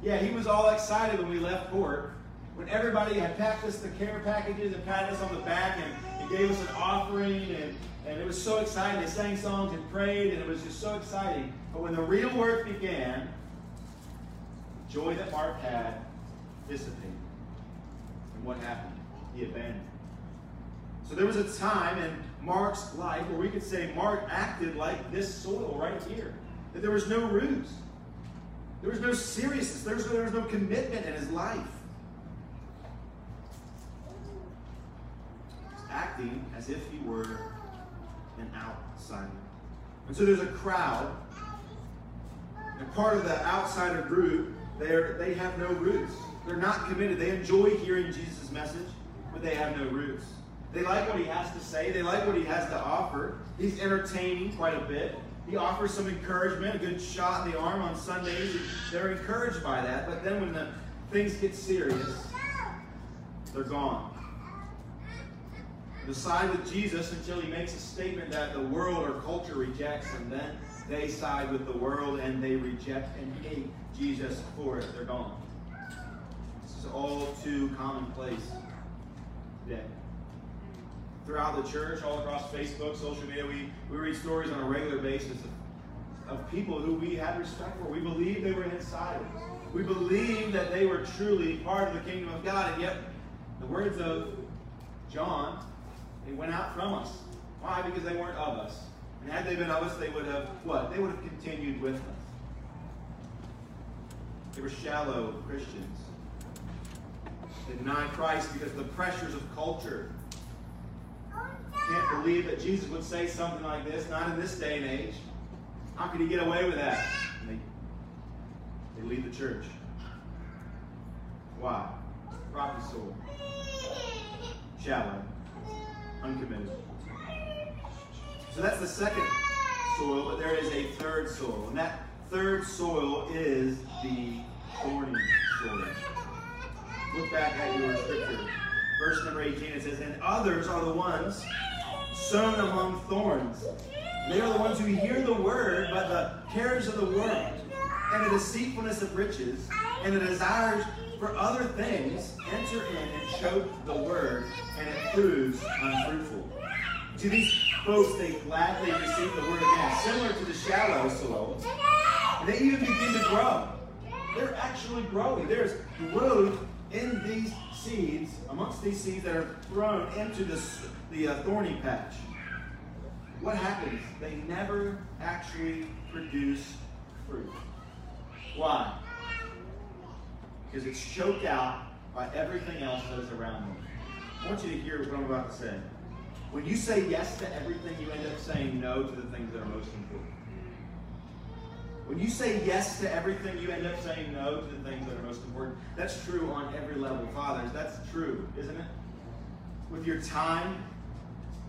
Yeah, 0.00 0.18
he 0.18 0.32
was 0.32 0.46
all 0.46 0.68
excited 0.70 1.18
when 1.18 1.28
we 1.28 1.40
left 1.40 1.72
port. 1.72 2.12
When 2.54 2.68
everybody 2.68 3.18
had 3.18 3.36
packed 3.36 3.64
us 3.64 3.80
the 3.80 3.88
care 3.90 4.20
packages 4.24 4.74
and 4.74 4.84
patted 4.84 5.12
us 5.12 5.22
on 5.22 5.34
the 5.34 5.40
back 5.42 5.76
and, 5.76 5.92
and 5.92 6.07
gave 6.38 6.52
us 6.52 6.60
an 6.60 6.76
offering 6.76 7.42
and, 7.50 7.74
and 8.06 8.20
it 8.20 8.24
was 8.24 8.40
so 8.40 8.58
exciting. 8.58 9.00
They 9.00 9.08
sang 9.08 9.36
songs 9.36 9.72
and 9.72 9.90
prayed 9.90 10.32
and 10.32 10.40
it 10.40 10.46
was 10.46 10.62
just 10.62 10.80
so 10.80 10.94
exciting. 10.94 11.52
But 11.72 11.82
when 11.82 11.96
the 11.96 12.02
real 12.02 12.32
work 12.36 12.64
began, 12.64 13.28
the 14.86 14.92
joy 14.92 15.14
that 15.16 15.32
Mark 15.32 15.60
had 15.60 15.94
dissipated. 16.68 17.10
And 18.36 18.44
what 18.44 18.56
happened? 18.58 18.94
He 19.34 19.42
abandoned. 19.42 19.84
So 21.08 21.16
there 21.16 21.26
was 21.26 21.36
a 21.36 21.58
time 21.58 21.98
in 21.98 22.16
Mark's 22.40 22.94
life 22.94 23.28
where 23.30 23.38
we 23.40 23.48
could 23.48 23.62
say 23.62 23.92
Mark 23.96 24.22
acted 24.30 24.76
like 24.76 25.10
this 25.10 25.34
soil 25.34 25.76
right 25.80 26.00
here. 26.04 26.34
That 26.72 26.82
there 26.82 26.92
was 26.92 27.08
no 27.08 27.26
roots. 27.26 27.72
There 28.80 28.90
was 28.90 29.00
no 29.00 29.12
seriousness. 29.12 29.82
There 29.82 29.96
was 29.96 30.06
no, 30.06 30.12
there 30.12 30.22
was 30.22 30.34
no 30.34 30.42
commitment 30.42 31.04
in 31.04 31.14
his 31.14 31.30
life. 31.30 31.66
Acting 35.90 36.44
as 36.56 36.68
if 36.68 36.78
he 36.90 36.98
were 37.06 37.24
an 38.38 38.50
outsider. 38.56 39.30
And 40.06 40.16
so 40.16 40.24
there's 40.24 40.40
a 40.40 40.46
crowd, 40.46 41.14
and 42.78 42.92
part 42.94 43.16
of 43.16 43.24
the 43.24 43.44
outsider 43.44 44.02
group, 44.02 44.54
they're, 44.78 45.14
they 45.18 45.34
have 45.34 45.58
no 45.58 45.68
roots. 45.68 46.12
They're 46.46 46.56
not 46.56 46.88
committed. 46.88 47.18
They 47.18 47.30
enjoy 47.30 47.76
hearing 47.76 48.06
Jesus' 48.06 48.50
message, 48.52 48.86
but 49.32 49.42
they 49.42 49.54
have 49.54 49.76
no 49.76 49.88
roots. 49.88 50.24
They 50.72 50.82
like 50.82 51.08
what 51.08 51.18
he 51.18 51.24
has 51.24 51.50
to 51.52 51.60
say. 51.60 51.90
They 51.90 52.02
like 52.02 52.26
what 52.26 52.36
he 52.36 52.44
has 52.44 52.68
to 52.70 52.78
offer. 52.78 53.38
He's 53.58 53.80
entertaining 53.80 54.52
quite 54.56 54.74
a 54.74 54.80
bit. 54.86 55.16
He 55.48 55.56
offers 55.56 55.92
some 55.92 56.08
encouragement, 56.08 56.74
a 56.74 56.78
good 56.78 57.00
shot 57.00 57.46
in 57.46 57.52
the 57.52 57.58
arm 57.58 57.80
on 57.80 57.96
Sundays. 57.96 58.54
They're 58.92 59.12
encouraged 59.12 59.62
by 59.62 59.80
that. 59.80 60.06
But 60.06 60.22
then 60.22 60.40
when 60.40 60.52
the 60.52 60.68
things 61.10 61.34
get 61.34 61.54
serious, 61.54 62.28
they're 63.54 63.64
gone. 63.64 64.17
They 66.08 66.14
side 66.14 66.48
with 66.48 66.72
Jesus 66.72 67.12
until 67.12 67.38
he 67.38 67.50
makes 67.50 67.74
a 67.74 67.78
statement 67.78 68.30
that 68.30 68.54
the 68.54 68.62
world 68.62 69.06
or 69.06 69.20
culture 69.20 69.56
rejects, 69.56 70.08
and 70.14 70.32
then 70.32 70.58
they 70.88 71.06
side 71.06 71.52
with 71.52 71.66
the 71.66 71.76
world 71.76 72.18
and 72.18 72.42
they 72.42 72.56
reject 72.56 73.14
and 73.18 73.44
hate 73.44 73.68
Jesus 73.98 74.40
for 74.56 74.78
it. 74.78 74.86
They're 74.94 75.04
gone. 75.04 75.38
This 76.62 76.78
is 76.78 76.86
all 76.94 77.26
too 77.44 77.68
commonplace 77.76 78.40
today 79.66 79.82
throughout 81.26 81.62
the 81.62 81.70
church, 81.70 82.02
all 82.02 82.20
across 82.20 82.50
Facebook, 82.50 82.96
social 82.96 83.24
media. 83.24 83.44
We, 83.46 83.68
we 83.90 83.98
read 83.98 84.16
stories 84.16 84.50
on 84.50 84.60
a 84.60 84.66
regular 84.66 85.02
basis 85.02 85.36
of, 86.26 86.38
of 86.38 86.50
people 86.50 86.80
who 86.80 86.94
we 86.94 87.16
had 87.16 87.38
respect 87.38 87.78
for. 87.82 87.84
We 87.90 88.00
believed 88.00 88.44
they 88.44 88.52
were 88.52 88.64
insiders. 88.64 89.26
We 89.74 89.82
believed 89.82 90.54
that 90.54 90.72
they 90.72 90.86
were 90.86 91.04
truly 91.18 91.56
part 91.56 91.88
of 91.88 92.02
the 92.02 92.10
kingdom 92.10 92.32
of 92.32 92.42
God, 92.42 92.72
and 92.72 92.80
yet 92.80 92.96
the 93.60 93.66
words 93.66 94.00
of 94.00 94.38
John, 95.12 95.62
they 96.28 96.34
went 96.34 96.52
out 96.52 96.74
from 96.74 96.94
us. 96.94 97.10
Why? 97.60 97.82
Because 97.82 98.02
they 98.02 98.16
weren't 98.16 98.36
of 98.36 98.58
us. 98.58 98.80
And 99.22 99.32
had 99.32 99.46
they 99.46 99.56
been 99.56 99.70
of 99.70 99.82
us, 99.82 99.96
they 99.96 100.10
would 100.10 100.26
have 100.26 100.48
what? 100.64 100.92
They 100.92 100.98
would 100.98 101.10
have 101.10 101.20
continued 101.20 101.80
with 101.80 101.96
us. 101.96 102.02
They 104.54 104.62
were 104.62 104.70
shallow 104.70 105.32
Christians. 105.46 105.98
They 107.68 107.76
denied 107.76 108.10
Christ 108.12 108.52
because 108.52 108.72
the 108.72 108.84
pressures 108.84 109.34
of 109.34 109.42
culture 109.54 110.10
can't 111.32 112.22
believe 112.22 112.44
that 112.46 112.60
Jesus 112.60 112.88
would 112.90 113.04
say 113.04 113.26
something 113.26 113.62
like 113.62 113.84
this, 113.84 114.08
not 114.10 114.30
in 114.30 114.40
this 114.40 114.58
day 114.58 114.76
and 114.76 114.86
age. 114.86 115.14
How 115.94 116.08
could 116.08 116.20
he 116.20 116.26
get 116.28 116.46
away 116.46 116.64
with 116.64 116.74
that? 116.74 117.02
And 117.40 117.48
they, 117.48 119.00
they 119.00 119.08
leave 119.08 119.24
the 119.24 119.36
church. 119.36 119.64
Why? 121.58 121.88
Rocky 122.52 122.82
soul. 122.90 123.16
Shallow. 124.82 125.22
Uncommitted. 126.22 126.70
So 128.54 128.62
that's 128.62 128.80
the 128.80 128.86
second 128.86 129.26
soil, 129.98 130.30
but 130.30 130.38
there 130.38 130.54
is 130.54 130.68
a 130.72 130.84
third 130.92 131.30
soil. 131.30 131.66
And 131.68 131.78
that 131.78 132.02
third 132.30 132.64
soil 132.64 133.28
is 133.32 133.78
the 134.02 134.40
thorny 134.82 135.18
soil. 135.60 135.84
Look 137.16 137.30
back 137.30 137.54
at 137.54 137.78
your 137.78 137.96
scripture. 137.96 138.38
Verse 138.98 139.24
number 139.24 139.42
18, 139.42 139.62
it 139.62 139.82
says, 139.82 140.00
And 140.00 140.20
others 140.22 140.66
are 140.66 140.84
the 140.84 140.92
ones 140.92 141.44
sown 142.14 142.54
among 142.54 143.00
thorns. 143.02 143.64
They 144.28 144.40
are 144.40 144.52
the 144.52 144.58
ones 144.58 144.78
who 144.78 144.86
hear 144.86 145.22
the 145.22 145.34
word, 145.34 145.88
but 145.90 146.08
the 146.08 146.52
cares 146.52 146.88
of 146.88 146.96
the 146.96 147.06
world, 147.06 147.52
and 148.12 148.26
the 148.26 148.30
deceitfulness 148.30 149.02
of 149.02 149.16
riches, 149.16 149.68
and 150.02 150.14
the 150.14 150.20
desires 150.20 150.84
for 151.18 151.36
other 151.36 151.64
things 151.64 152.36
enter 152.52 152.84
in 152.86 152.96
and 152.96 153.28
choke 153.40 153.86
the 153.86 153.94
word, 153.94 154.44
and 154.78 154.88
it 154.88 155.14
proves 155.14 155.62
unfruitful. 155.80 156.48
To 157.18 157.28
these 157.28 157.52
folks, 157.84 158.16
they 158.18 158.32
gladly 158.46 158.92
receive 158.92 159.34
the 159.34 159.42
word 159.42 159.60
again, 159.60 159.98
similar 160.04 160.32
to 160.32 160.44
the 160.44 160.54
shallow 160.54 161.08
soil. 161.08 161.60
And 162.40 162.48
they 162.48 162.58
even 162.60 162.80
begin 162.80 163.12
to 163.14 163.24
grow. 163.28 163.68
They're 164.36 164.54
actually 164.54 165.02
growing. 165.04 165.48
There's 165.48 165.72
growth 166.12 166.58
in 166.92 167.20
these 167.26 167.52
seeds, 167.74 168.30
amongst 168.48 168.82
these 168.82 169.00
seeds 169.00 169.24
that 169.24 169.36
are 169.36 169.56
thrown 169.68 170.12
into 170.14 170.44
this 170.44 170.80
the 171.10 171.28
uh, 171.28 171.42
thorny 171.42 171.78
patch, 171.82 172.14
what 173.40 173.56
happens? 173.56 174.00
They 174.20 174.36
never 174.48 174.98
actually 175.20 175.86
produce 176.12 176.74
fruit. 177.28 177.50
Why? 178.56 178.92
Because 180.70 180.86
it's 180.86 181.04
choked 181.04 181.44
out 181.44 181.82
by 182.14 182.28
everything 182.34 182.82
else 182.82 183.02
that 183.10 183.20
is 183.20 183.30
around 183.32 183.62
them. 183.62 183.76
I 184.44 184.48
want 184.48 184.64
you 184.64 184.70
to 184.70 184.78
hear 184.78 185.00
what 185.00 185.18
I'm 185.18 185.24
about 185.24 185.50
to 185.50 185.56
say. 185.56 185.74
When 186.50 186.64
you 186.64 186.76
say 186.76 187.08
yes 187.08 187.38
to 187.38 187.54
everything, 187.54 187.96
you 188.00 188.10
end 188.10 188.26
up 188.26 188.38
saying 188.38 188.80
no 188.80 189.02
to 189.02 189.14
the 189.14 189.30
things 189.36 189.52
that 189.52 189.62
are 189.62 189.66
most 189.66 189.90
important. 189.94 190.32
When 192.06 192.18
you 192.18 192.30
say 192.30 192.64
yes 192.64 193.00
to 193.00 193.14
everything, 193.14 193.58
you 193.58 193.70
end 193.70 193.86
up 193.86 194.00
saying 194.00 194.32
no 194.32 194.62
to 194.62 194.66
the 194.66 194.88
things 194.88 195.06
that 195.06 195.18
are 195.18 195.22
most 195.22 195.42
important. 195.44 195.76
That's 195.94 196.24
true 196.24 196.50
on 196.52 196.74
every 196.74 196.94
level. 196.94 197.28
Fathers, 197.34 197.70
that's 197.72 197.98
true, 198.10 198.48
isn't 198.56 198.76
it? 198.76 198.86
With 199.90 200.06
your 200.06 200.22
time, 200.22 200.82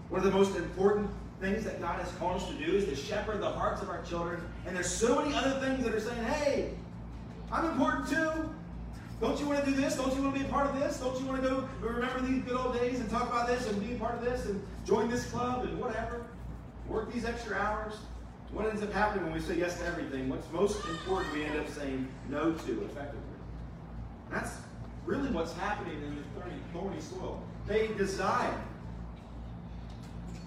one 0.07 0.25
of 0.25 0.31
the 0.31 0.37
most 0.37 0.55
important 0.55 1.09
things 1.41 1.65
that 1.65 1.81
God 1.81 1.99
has 1.99 2.09
called 2.13 2.41
us 2.41 2.47
to 2.47 2.53
do 2.53 2.77
is 2.77 2.85
to 2.85 2.95
shepherd 2.95 3.41
the 3.41 3.49
hearts 3.49 3.81
of 3.81 3.89
our 3.89 4.01
children. 4.03 4.41
And 4.65 4.75
there's 4.75 4.89
so 4.89 5.21
many 5.21 5.35
other 5.35 5.59
things 5.59 5.83
that 5.83 5.93
are 5.93 5.99
saying, 5.99 6.23
hey, 6.23 6.73
I'm 7.51 7.65
important 7.65 8.07
too. 8.07 8.49
Don't 9.21 9.37
you 9.39 9.47
want 9.47 9.63
to 9.65 9.69
do 9.69 9.75
this? 9.75 9.95
Don't 9.95 10.15
you 10.15 10.21
want 10.21 10.35
to 10.35 10.41
be 10.41 10.45
a 10.45 10.49
part 10.49 10.67
of 10.67 10.79
this? 10.79 10.99
Don't 10.99 11.19
you 11.19 11.25
want 11.25 11.43
to 11.43 11.49
go 11.49 11.69
remember 11.81 12.21
these 12.21 12.41
good 12.43 12.55
old 12.55 12.73
days 12.73 12.99
and 12.99 13.09
talk 13.09 13.29
about 13.29 13.47
this 13.47 13.67
and 13.67 13.85
be 13.85 13.95
a 13.95 13.99
part 13.99 14.15
of 14.15 14.23
this 14.23 14.45
and 14.45 14.61
join 14.85 15.09
this 15.09 15.25
club 15.29 15.65
and 15.65 15.77
whatever? 15.77 16.25
Work 16.87 17.13
these 17.13 17.25
extra 17.25 17.57
hours? 17.57 17.95
What 18.51 18.67
ends 18.67 18.81
up 18.81 18.91
happening 18.93 19.25
when 19.25 19.33
we 19.33 19.41
say 19.41 19.57
yes 19.57 19.77
to 19.79 19.85
everything? 19.85 20.29
What's 20.29 20.49
most 20.51 20.83
important 20.87 21.33
we 21.33 21.43
end 21.43 21.59
up 21.59 21.69
saying 21.69 22.07
no 22.29 22.53
to 22.53 22.83
effectively. 22.83 23.21
That's 24.31 24.57
really 25.05 25.29
what's 25.29 25.53
happening 25.53 26.01
in 26.01 26.15
the 26.15 26.21
thorny, 26.73 27.01
soil. 27.01 27.43
They 27.67 27.87
desire 27.97 28.61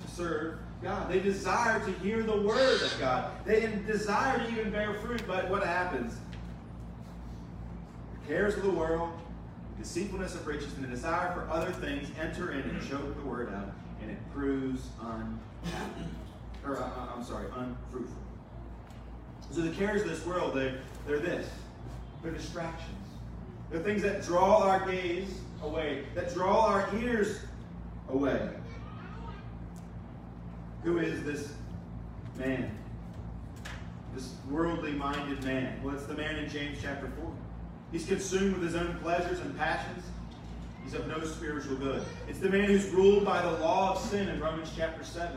to 0.05 0.11
serve 0.11 0.59
God. 0.83 1.11
They 1.11 1.21
desire 1.21 1.79
to 1.85 1.93
hear 2.01 2.23
the 2.23 2.41
word 2.41 2.83
of 2.83 2.97
God. 2.99 3.31
They 3.45 3.73
desire 3.87 4.39
to 4.39 4.51
even 4.51 4.71
bear 4.73 4.95
fruit, 4.95 5.23
but 5.27 5.49
what 5.49 5.65
happens? 5.65 6.15
Cares 8.29 8.57
of 8.57 8.63
the 8.63 8.71
world, 8.71 9.11
the 9.77 9.83
deceitfulness 9.83 10.35
of 10.35 10.47
riches, 10.47 10.73
and 10.75 10.85
the 10.85 10.89
desire 10.89 11.33
for 11.33 11.49
other 11.51 11.73
things 11.73 12.09
enter 12.21 12.53
in 12.53 12.61
and 12.61 12.89
choke 12.89 13.15
the 13.17 13.29
word 13.29 13.53
out, 13.53 13.73
and 14.01 14.11
it 14.11 14.19
proves 14.33 14.87
unhappy. 15.01 16.05
Or, 16.65 16.79
uh, 16.79 16.85
uh, 16.85 17.09
I'm 17.17 17.25
sorry, 17.25 17.47
unfruitful. 17.57 18.17
So 19.51 19.61
the 19.61 19.71
cares 19.71 20.03
of 20.03 20.09
this 20.09 20.25
world, 20.25 20.55
they, 20.55 20.75
they're 21.07 21.19
this. 21.19 21.49
They're 22.23 22.33
distractions. 22.33 22.97
They're 23.71 23.83
things 23.83 24.03
that 24.03 24.23
draw 24.23 24.63
our 24.63 24.89
gaze 24.89 25.41
away, 25.63 26.05
that 26.15 26.33
draw 26.33 26.67
our 26.67 26.89
ears 26.97 27.41
away. 28.09 28.49
Who 30.85 30.99
is 30.99 31.23
this 31.25 31.53
man? 32.37 32.71
This 34.15 34.35
worldly 34.49 34.93
minded 34.93 35.43
man? 35.45 35.83
Well, 35.83 35.95
it's 35.95 36.05
the 36.07 36.15
man 36.15 36.37
in 36.37 36.49
James 36.49 36.79
chapter 36.81 37.11
4. 37.21 37.33
He's 37.93 38.07
consumed 38.07 38.55
with 38.55 38.63
his 38.63 38.75
own 38.75 38.99
pleasures 39.03 39.39
and 39.41 39.57
passions. 39.57 40.05
He's 40.83 40.95
of 40.95 41.07
no 41.07 41.23
spiritual 41.25 41.77
good. 41.77 42.03
It's 42.29 42.41
the 42.41 42.49
man 42.49 42.65
who's 42.65 42.89
ruled 42.89 43.25
by 43.25 43.43
the 43.43 43.53
law 43.59 43.93
of 43.93 44.01
sin 44.01 44.29
in 44.29 44.41
Romans 44.41 44.71
chapter 44.77 45.05
7. 45.05 45.37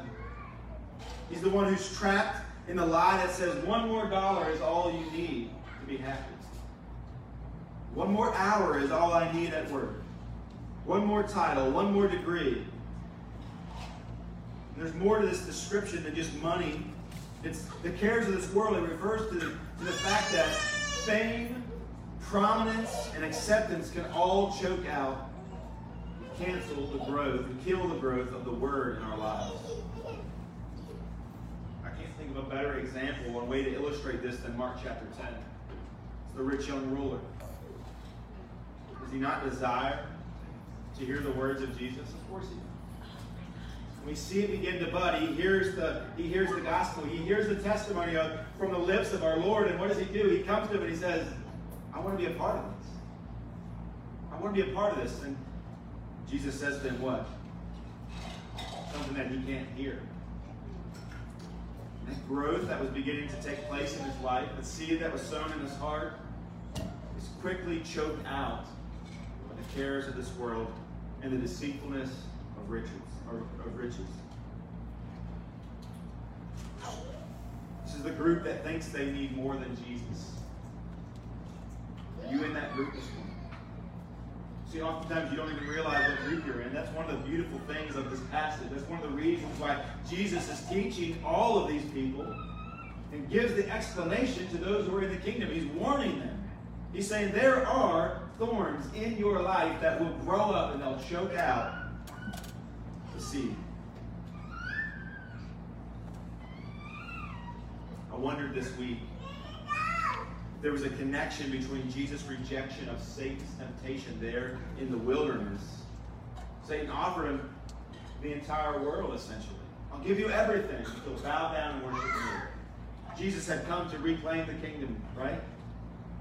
He's 1.30 1.42
the 1.42 1.50
one 1.50 1.72
who's 1.72 1.96
trapped 1.98 2.38
in 2.68 2.78
the 2.78 2.86
lie 2.86 3.18
that 3.18 3.32
says 3.32 3.64
one 3.66 3.88
more 3.88 4.08
dollar 4.08 4.50
is 4.50 4.62
all 4.62 4.92
you 4.92 5.12
need 5.12 5.50
to 5.82 5.86
be 5.86 5.98
happy. 5.98 6.24
One 7.96 8.12
more 8.12 8.34
hour 8.36 8.78
is 8.78 8.92
all 8.92 9.14
I 9.14 9.32
need 9.32 9.54
at 9.54 9.72
work. 9.72 10.02
One 10.84 11.06
more 11.06 11.24
title, 11.24 11.72
one 11.72 11.94
more 11.94 12.08
degree, 12.08 12.66
and 14.76 14.84
there's 14.84 14.94
more 14.96 15.20
to 15.20 15.26
this 15.26 15.40
description 15.46 16.04
than 16.04 16.14
just 16.14 16.36
money. 16.42 16.84
It's 17.46 17.66
the 17.84 17.92
cares 17.92 18.28
of 18.28 18.36
this 18.36 18.52
world. 18.54 18.76
It 18.76 18.82
refers 18.82 19.30
to 19.32 19.40
to 19.40 19.84
the 19.84 19.92
fact 19.92 20.32
that 20.34 20.50
fame, 21.06 21.64
prominence 22.26 23.12
and 23.16 23.24
acceptance 23.24 23.92
can 23.92 24.06
all 24.12 24.58
choke 24.60 24.88
out, 24.88 25.30
cancel 26.40 26.88
the 26.88 27.06
growth, 27.06 27.46
and 27.46 27.64
kill 27.64 27.88
the 27.88 27.96
growth 27.96 28.34
of 28.34 28.46
the 28.46 28.52
Word 28.52 28.98
in 28.98 29.04
our 29.04 29.18
lives. 29.18 29.54
I 31.84 31.90
can't 31.90 32.16
think 32.18 32.32
of 32.32 32.38
a 32.38 32.50
better 32.50 32.80
example, 32.80 33.40
a 33.40 33.46
way 33.46 33.64
to 33.64 33.74
illustrate 33.74 34.22
this 34.24 34.38
than 34.38 34.58
Mark 34.58 34.78
chapter 34.84 35.06
10. 35.18 35.28
It's 35.28 36.36
the 36.36 36.44
rich 36.44 36.68
young 36.68 36.90
ruler. 36.90 37.20
Does 39.04 39.14
he 39.14 39.20
not 39.20 39.48
desire 39.48 40.06
to 40.98 41.06
hear 41.06 41.20
the 41.20 41.32
words 41.32 41.62
of 41.62 41.78
Jesus? 41.78 42.10
Of 42.10 42.30
course 42.30 42.46
he 42.50 42.56
does. 42.56 42.64
We 44.06 44.14
see 44.14 44.44
it 44.44 44.52
begin 44.52 44.84
to 44.84 44.92
bud. 44.92 45.20
He 45.20 45.28
hears 45.28 45.76
the 45.76 46.04
he 46.16 46.28
hears 46.28 46.50
the 46.52 46.62
gospel. 46.62 47.04
He 47.06 47.18
hears 47.18 47.48
the 47.48 47.56
testimony 47.56 48.16
of 48.18 48.40
from 48.58 48.72
the 48.72 48.78
lips 48.78 49.14
of 49.14 49.24
our 49.24 49.38
Lord. 49.38 49.68
And 49.68 49.80
what 49.80 49.90
does 49.90 49.98
he 49.98 50.06
do? 50.06 50.30
He 50.30 50.44
comes 50.44 50.70
to 50.70 50.76
him 50.76 50.84
and 50.84 50.92
he 50.92 50.96
says, 50.96 51.28
I 51.96 52.00
want 52.00 52.20
to 52.20 52.26
be 52.26 52.32
a 52.32 52.36
part 52.36 52.58
of 52.58 52.66
this. 52.78 52.90
I 54.32 54.40
want 54.40 54.56
to 54.56 54.64
be 54.64 54.70
a 54.70 54.74
part 54.76 54.94
of 54.94 55.00
this. 55.02 55.24
And 55.24 55.38
Jesus 56.30 56.60
says 56.60 56.80
to 56.82 56.90
him, 56.90 57.02
what? 57.02 57.26
Something 58.94 59.16
that 59.16 59.32
he 59.32 59.42
can't 59.42 59.68
hear. 59.76 60.02
That 62.08 62.28
growth 62.28 62.68
that 62.68 62.80
was 62.80 62.90
beginning 62.90 63.30
to 63.30 63.42
take 63.42 63.68
place 63.70 63.98
in 63.98 64.04
his 64.04 64.20
life, 64.22 64.50
the 64.60 64.66
seed 64.66 65.00
that 65.00 65.12
was 65.12 65.22
sown 65.22 65.52
in 65.54 65.60
his 65.60 65.74
heart, 65.78 66.14
is 66.76 67.30
quickly 67.42 67.82
choked 67.82 68.26
out 68.28 68.66
by 69.50 69.56
the 69.56 69.76
cares 69.76 70.08
of 70.08 70.16
this 70.16 70.36
world 70.36 70.72
and 71.24 71.32
the 71.32 71.38
deceitfulness 71.38 72.10
of 72.58 72.70
riches 72.70 72.92
of 73.66 73.76
riches. 73.78 74.08
This 77.86 77.96
is 77.96 78.04
the 78.04 78.12
group 78.12 78.44
that 78.44 78.64
thinks 78.64 78.90
they 78.90 79.12
need 79.12 79.36
more 79.36 79.56
than 79.56 79.76
Jesus. 79.78 80.32
You 82.32 82.44
in 82.44 82.54
that 82.54 82.74
group 82.74 82.94
this 82.94 83.04
morning? 83.14 83.36
See, 84.72 84.82
oftentimes 84.82 85.32
you 85.32 85.38
don't 85.38 85.52
even 85.52 85.68
realize 85.68 86.10
what 86.10 86.20
group 86.28 86.46
you're 86.46 86.62
in. 86.62 86.74
That's 86.74 86.92
one 86.92 87.10
of 87.10 87.12
the 87.12 87.30
beautiful 87.30 87.60
things 87.68 87.96
of 87.96 88.10
this 88.10 88.20
passage. 88.32 88.68
That's 88.72 88.88
one 88.90 89.02
of 89.02 89.10
the 89.10 89.16
reasons 89.16 89.60
why 89.60 89.84
Jesus 90.10 90.50
is 90.50 90.62
teaching 90.68 91.18
all 91.24 91.58
of 91.58 91.70
these 91.70 91.86
people 91.92 92.26
and 93.14 93.30
gives 93.30 93.54
the 93.54 93.70
explanation 93.70 94.48
to 94.50 94.58
those 94.58 94.88
who 94.88 94.98
are 94.98 95.04
in 95.04 95.12
the 95.12 95.18
kingdom. 95.18 95.50
He's 95.52 95.66
warning 95.66 96.20
them. 96.20 96.44
He's 96.94 97.08
saying 97.08 97.32
there 97.34 97.66
are 97.68 98.22
thorns 98.40 98.86
in 98.96 99.18
your 99.18 99.42
life 99.42 99.80
that 99.82 100.00
will 100.00 100.14
grow 100.26 100.40
up 100.40 100.74
and 100.74 100.82
they'll 100.82 101.02
choke 101.10 101.36
out 101.36 101.86
the 103.16 103.22
seed. 103.22 103.56
I 108.12 108.18
wondered 108.18 108.54
this 108.56 108.76
week 108.78 108.98
there 110.66 110.72
was 110.72 110.82
a 110.82 110.90
connection 110.90 111.52
between 111.52 111.92
Jesus' 111.92 112.24
rejection 112.24 112.90
of 112.90 113.00
Satan's 113.00 113.54
temptation 113.60 114.18
there 114.20 114.58
in 114.80 114.90
the 114.90 114.98
wilderness. 114.98 115.62
Satan 116.68 116.90
offered 116.90 117.28
him 117.28 117.50
the 118.24 118.34
entire 118.34 118.82
world, 118.82 119.14
essentially. 119.14 119.60
I'll 119.94 120.00
give 120.00 120.18
you 120.18 120.28
everything 120.32 120.82
if 120.82 120.90
you'll 121.06 121.20
bow 121.20 121.54
down 121.54 121.76
and 121.76 121.86
worship 121.86 122.04
me. 122.04 122.32
Jesus 123.16 123.48
had 123.48 123.68
come 123.68 123.88
to 123.92 124.00
reclaim 124.00 124.48
the 124.48 124.56
kingdom, 124.56 125.00
right? 125.16 125.40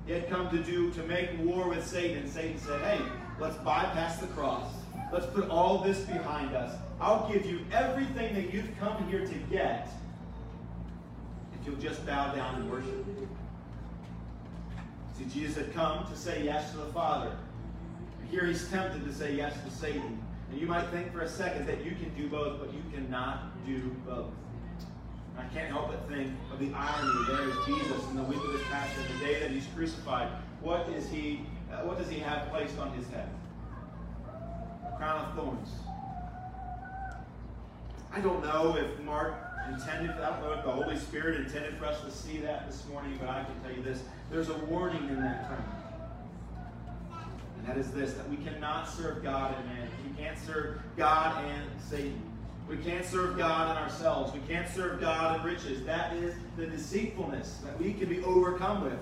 He 0.05 0.13
had 0.13 0.29
come 0.29 0.51
to 0.51 0.63
do 0.63 0.91
to 0.91 1.03
make 1.05 1.31
war 1.39 1.67
with 1.67 1.87
Satan. 1.87 2.19
And 2.19 2.31
Satan 2.31 2.59
said, 2.59 2.83
Hey, 2.83 3.01
let's 3.41 3.57
bypass 3.57 4.19
the 4.19 4.27
cross. 4.27 4.71
Let's 5.11 5.25
put 5.25 5.49
all 5.49 5.79
this 5.79 6.01
behind 6.01 6.55
us. 6.55 6.79
I'll 7.01 7.27
give 7.33 7.47
you 7.47 7.61
everything 7.73 8.35
that 8.35 8.53
you've 8.53 8.79
come 8.79 9.09
here 9.09 9.27
to 9.27 9.35
get 9.51 9.89
if 11.59 11.67
you'll 11.67 11.81
just 11.81 12.05
bow 12.05 12.35
down 12.35 12.57
and 12.57 12.71
worship 12.71 13.07
me. 13.07 13.27
See, 15.19 15.25
Jesus 15.27 15.57
had 15.57 15.73
come 15.73 16.07
to 16.07 16.17
say 16.17 16.45
yes 16.45 16.71
to 16.73 16.79
the 16.79 16.93
Father. 16.93 17.37
Here 18.31 18.47
he's 18.47 18.69
tempted 18.69 19.05
to 19.05 19.13
say 19.13 19.35
yes 19.35 19.55
to 19.65 19.71
Satan. 19.71 20.21
And 20.51 20.61
you 20.61 20.67
might 20.67 20.89
think 20.89 21.13
for 21.13 21.21
a 21.21 21.29
second 21.29 21.67
that 21.67 21.85
you 21.85 21.93
can 21.93 22.13
do 22.17 22.29
both, 22.29 22.59
but 22.59 22.73
you 22.75 22.83
cannot 22.93 23.65
do 23.67 23.95
both. 24.07 24.31
I 25.39 25.45
can't 25.55 25.69
help 25.69 25.89
but 25.89 26.09
think 26.09 26.33
of 26.53 26.59
the 26.59 26.73
irony. 26.75 27.25
There 27.27 27.49
is 27.49 27.57
Jesus 27.67 28.05
in 28.11 28.17
the 28.17 28.23
week 28.23 28.39
of 28.39 28.53
his 28.53 28.63
passion, 28.63 29.03
the 29.19 29.25
day 29.25 29.41
that 29.41 29.51
he's 29.51 29.67
crucified. 29.75 30.29
What 30.61 30.89
is 30.91 31.09
he? 31.09 31.47
Uh, 31.73 31.79
what 31.87 31.99
does 31.99 32.09
he 32.09 32.21
have 32.21 32.49
placed 32.51 32.79
on 32.79 32.93
his 32.93 33.07
head? 33.09 33.29
A 34.87 34.97
crown 34.97 35.25
of 35.25 35.35
thorns. 35.35 35.69
I 38.13 38.21
don't 38.21 38.43
know 38.45 38.77
if 38.77 39.01
Mark 39.01 39.35
intended, 39.73 40.11
I 40.13 40.31
don't 40.31 40.41
know 40.43 40.53
if 40.53 40.65
the 40.65 40.71
Holy 40.71 40.97
Spirit 40.97 41.41
intended 41.41 41.77
for 41.79 41.87
us 41.87 42.01
to 42.03 42.11
see 42.11 42.39
that 42.39 42.71
this 42.71 42.87
morning, 42.89 43.17
but 43.19 43.29
I 43.29 43.45
can 43.45 43.61
tell 43.63 43.73
you 43.73 43.83
this. 43.83 44.03
There's 44.35 44.49
a 44.49 44.59
warning 44.65 45.09
in 45.11 45.21
that 45.21 45.49
term. 45.49 45.65
And 47.57 47.69
that 47.69 47.79
is 47.79 47.93
this 47.93 48.15
that 48.15 48.29
we 48.29 48.37
cannot 48.39 48.89
serve 48.89 49.23
God 49.23 49.55
and 49.57 49.67
man. 49.67 49.89
We 50.09 50.21
can't 50.21 50.37
serve 50.37 50.81
God 50.97 51.45
and 51.45 51.63
Satan. 51.81 52.21
We 52.69 52.79
can't 52.79 53.07
serve 53.07 53.39
God 53.39 53.71
and 53.71 53.79
ourselves. 53.79 54.33
We 54.33 54.41
can't 54.53 54.69
serve 54.69 55.01
God 55.01 55.37
and 55.37 55.45
riches. 55.45 55.87
That 55.87 56.17
is 56.17 56.35
the 56.57 56.67
deceitfulness 56.67 57.59
that 57.65 57.81
we 57.81 57.93
can 57.93 58.09
be 58.09 58.25
overcome 58.25 58.83
with. 58.83 58.99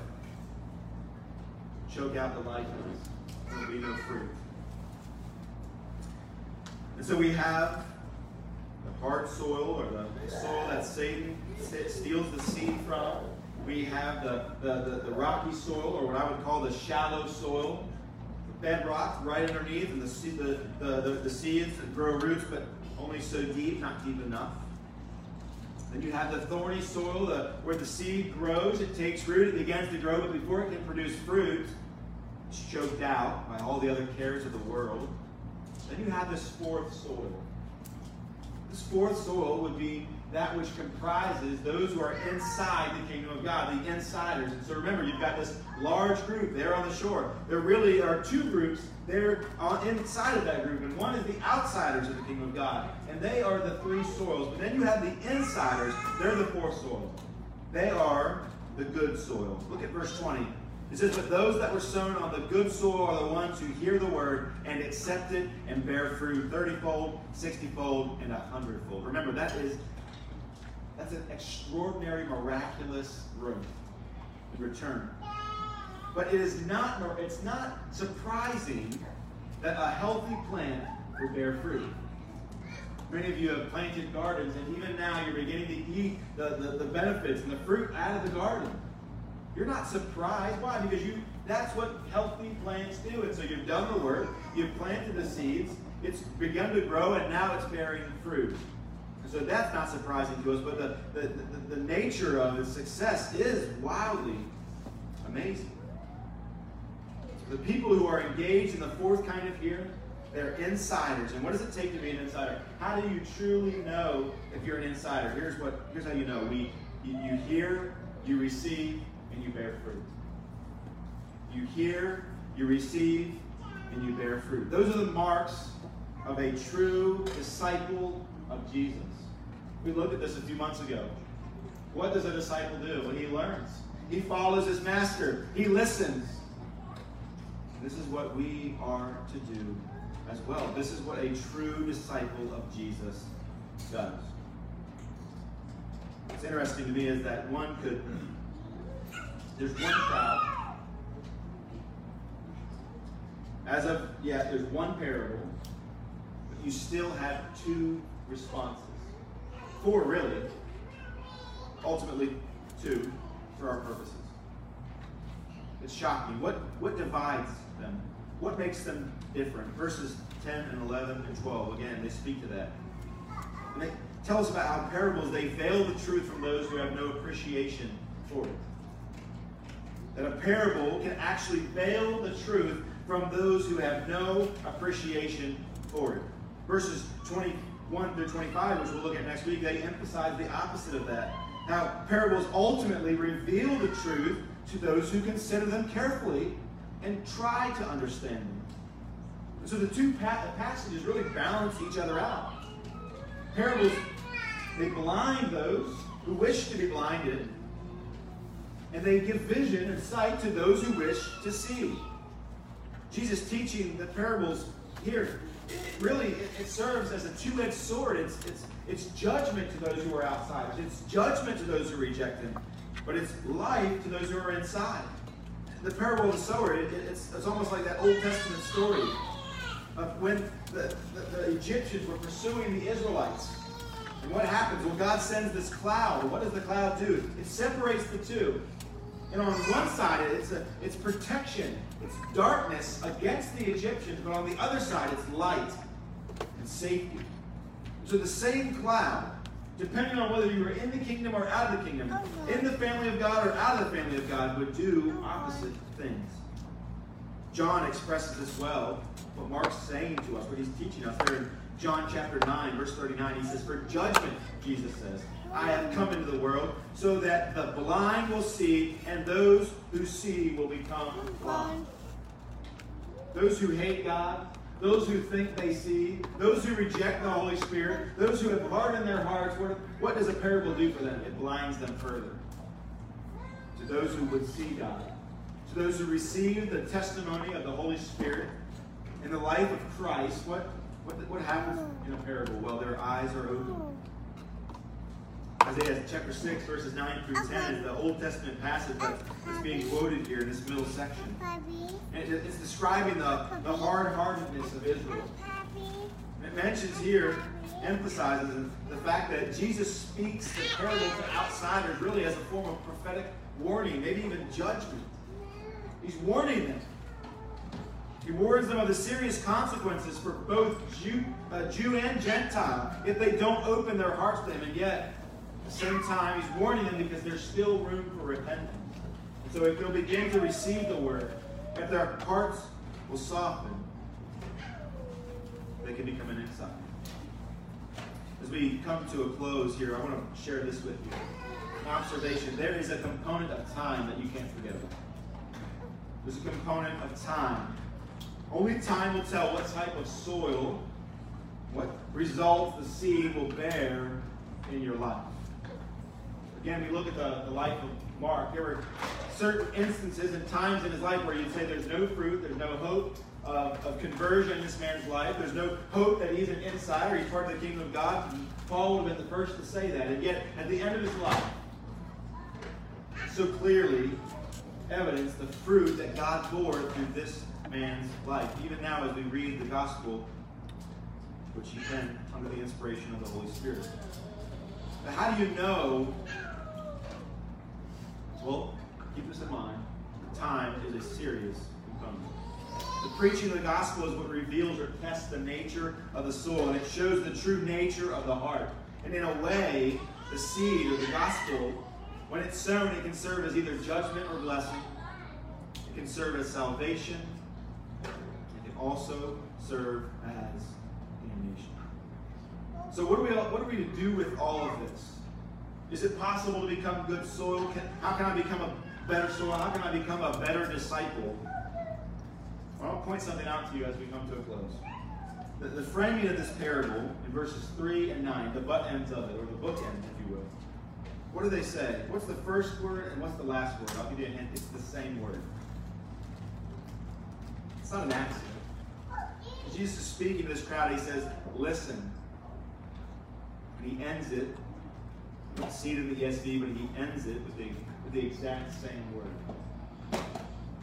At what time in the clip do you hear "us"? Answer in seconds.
2.51-2.67, 100.53-100.61, 174.39-174.51, 260.37-260.45, 261.07-261.17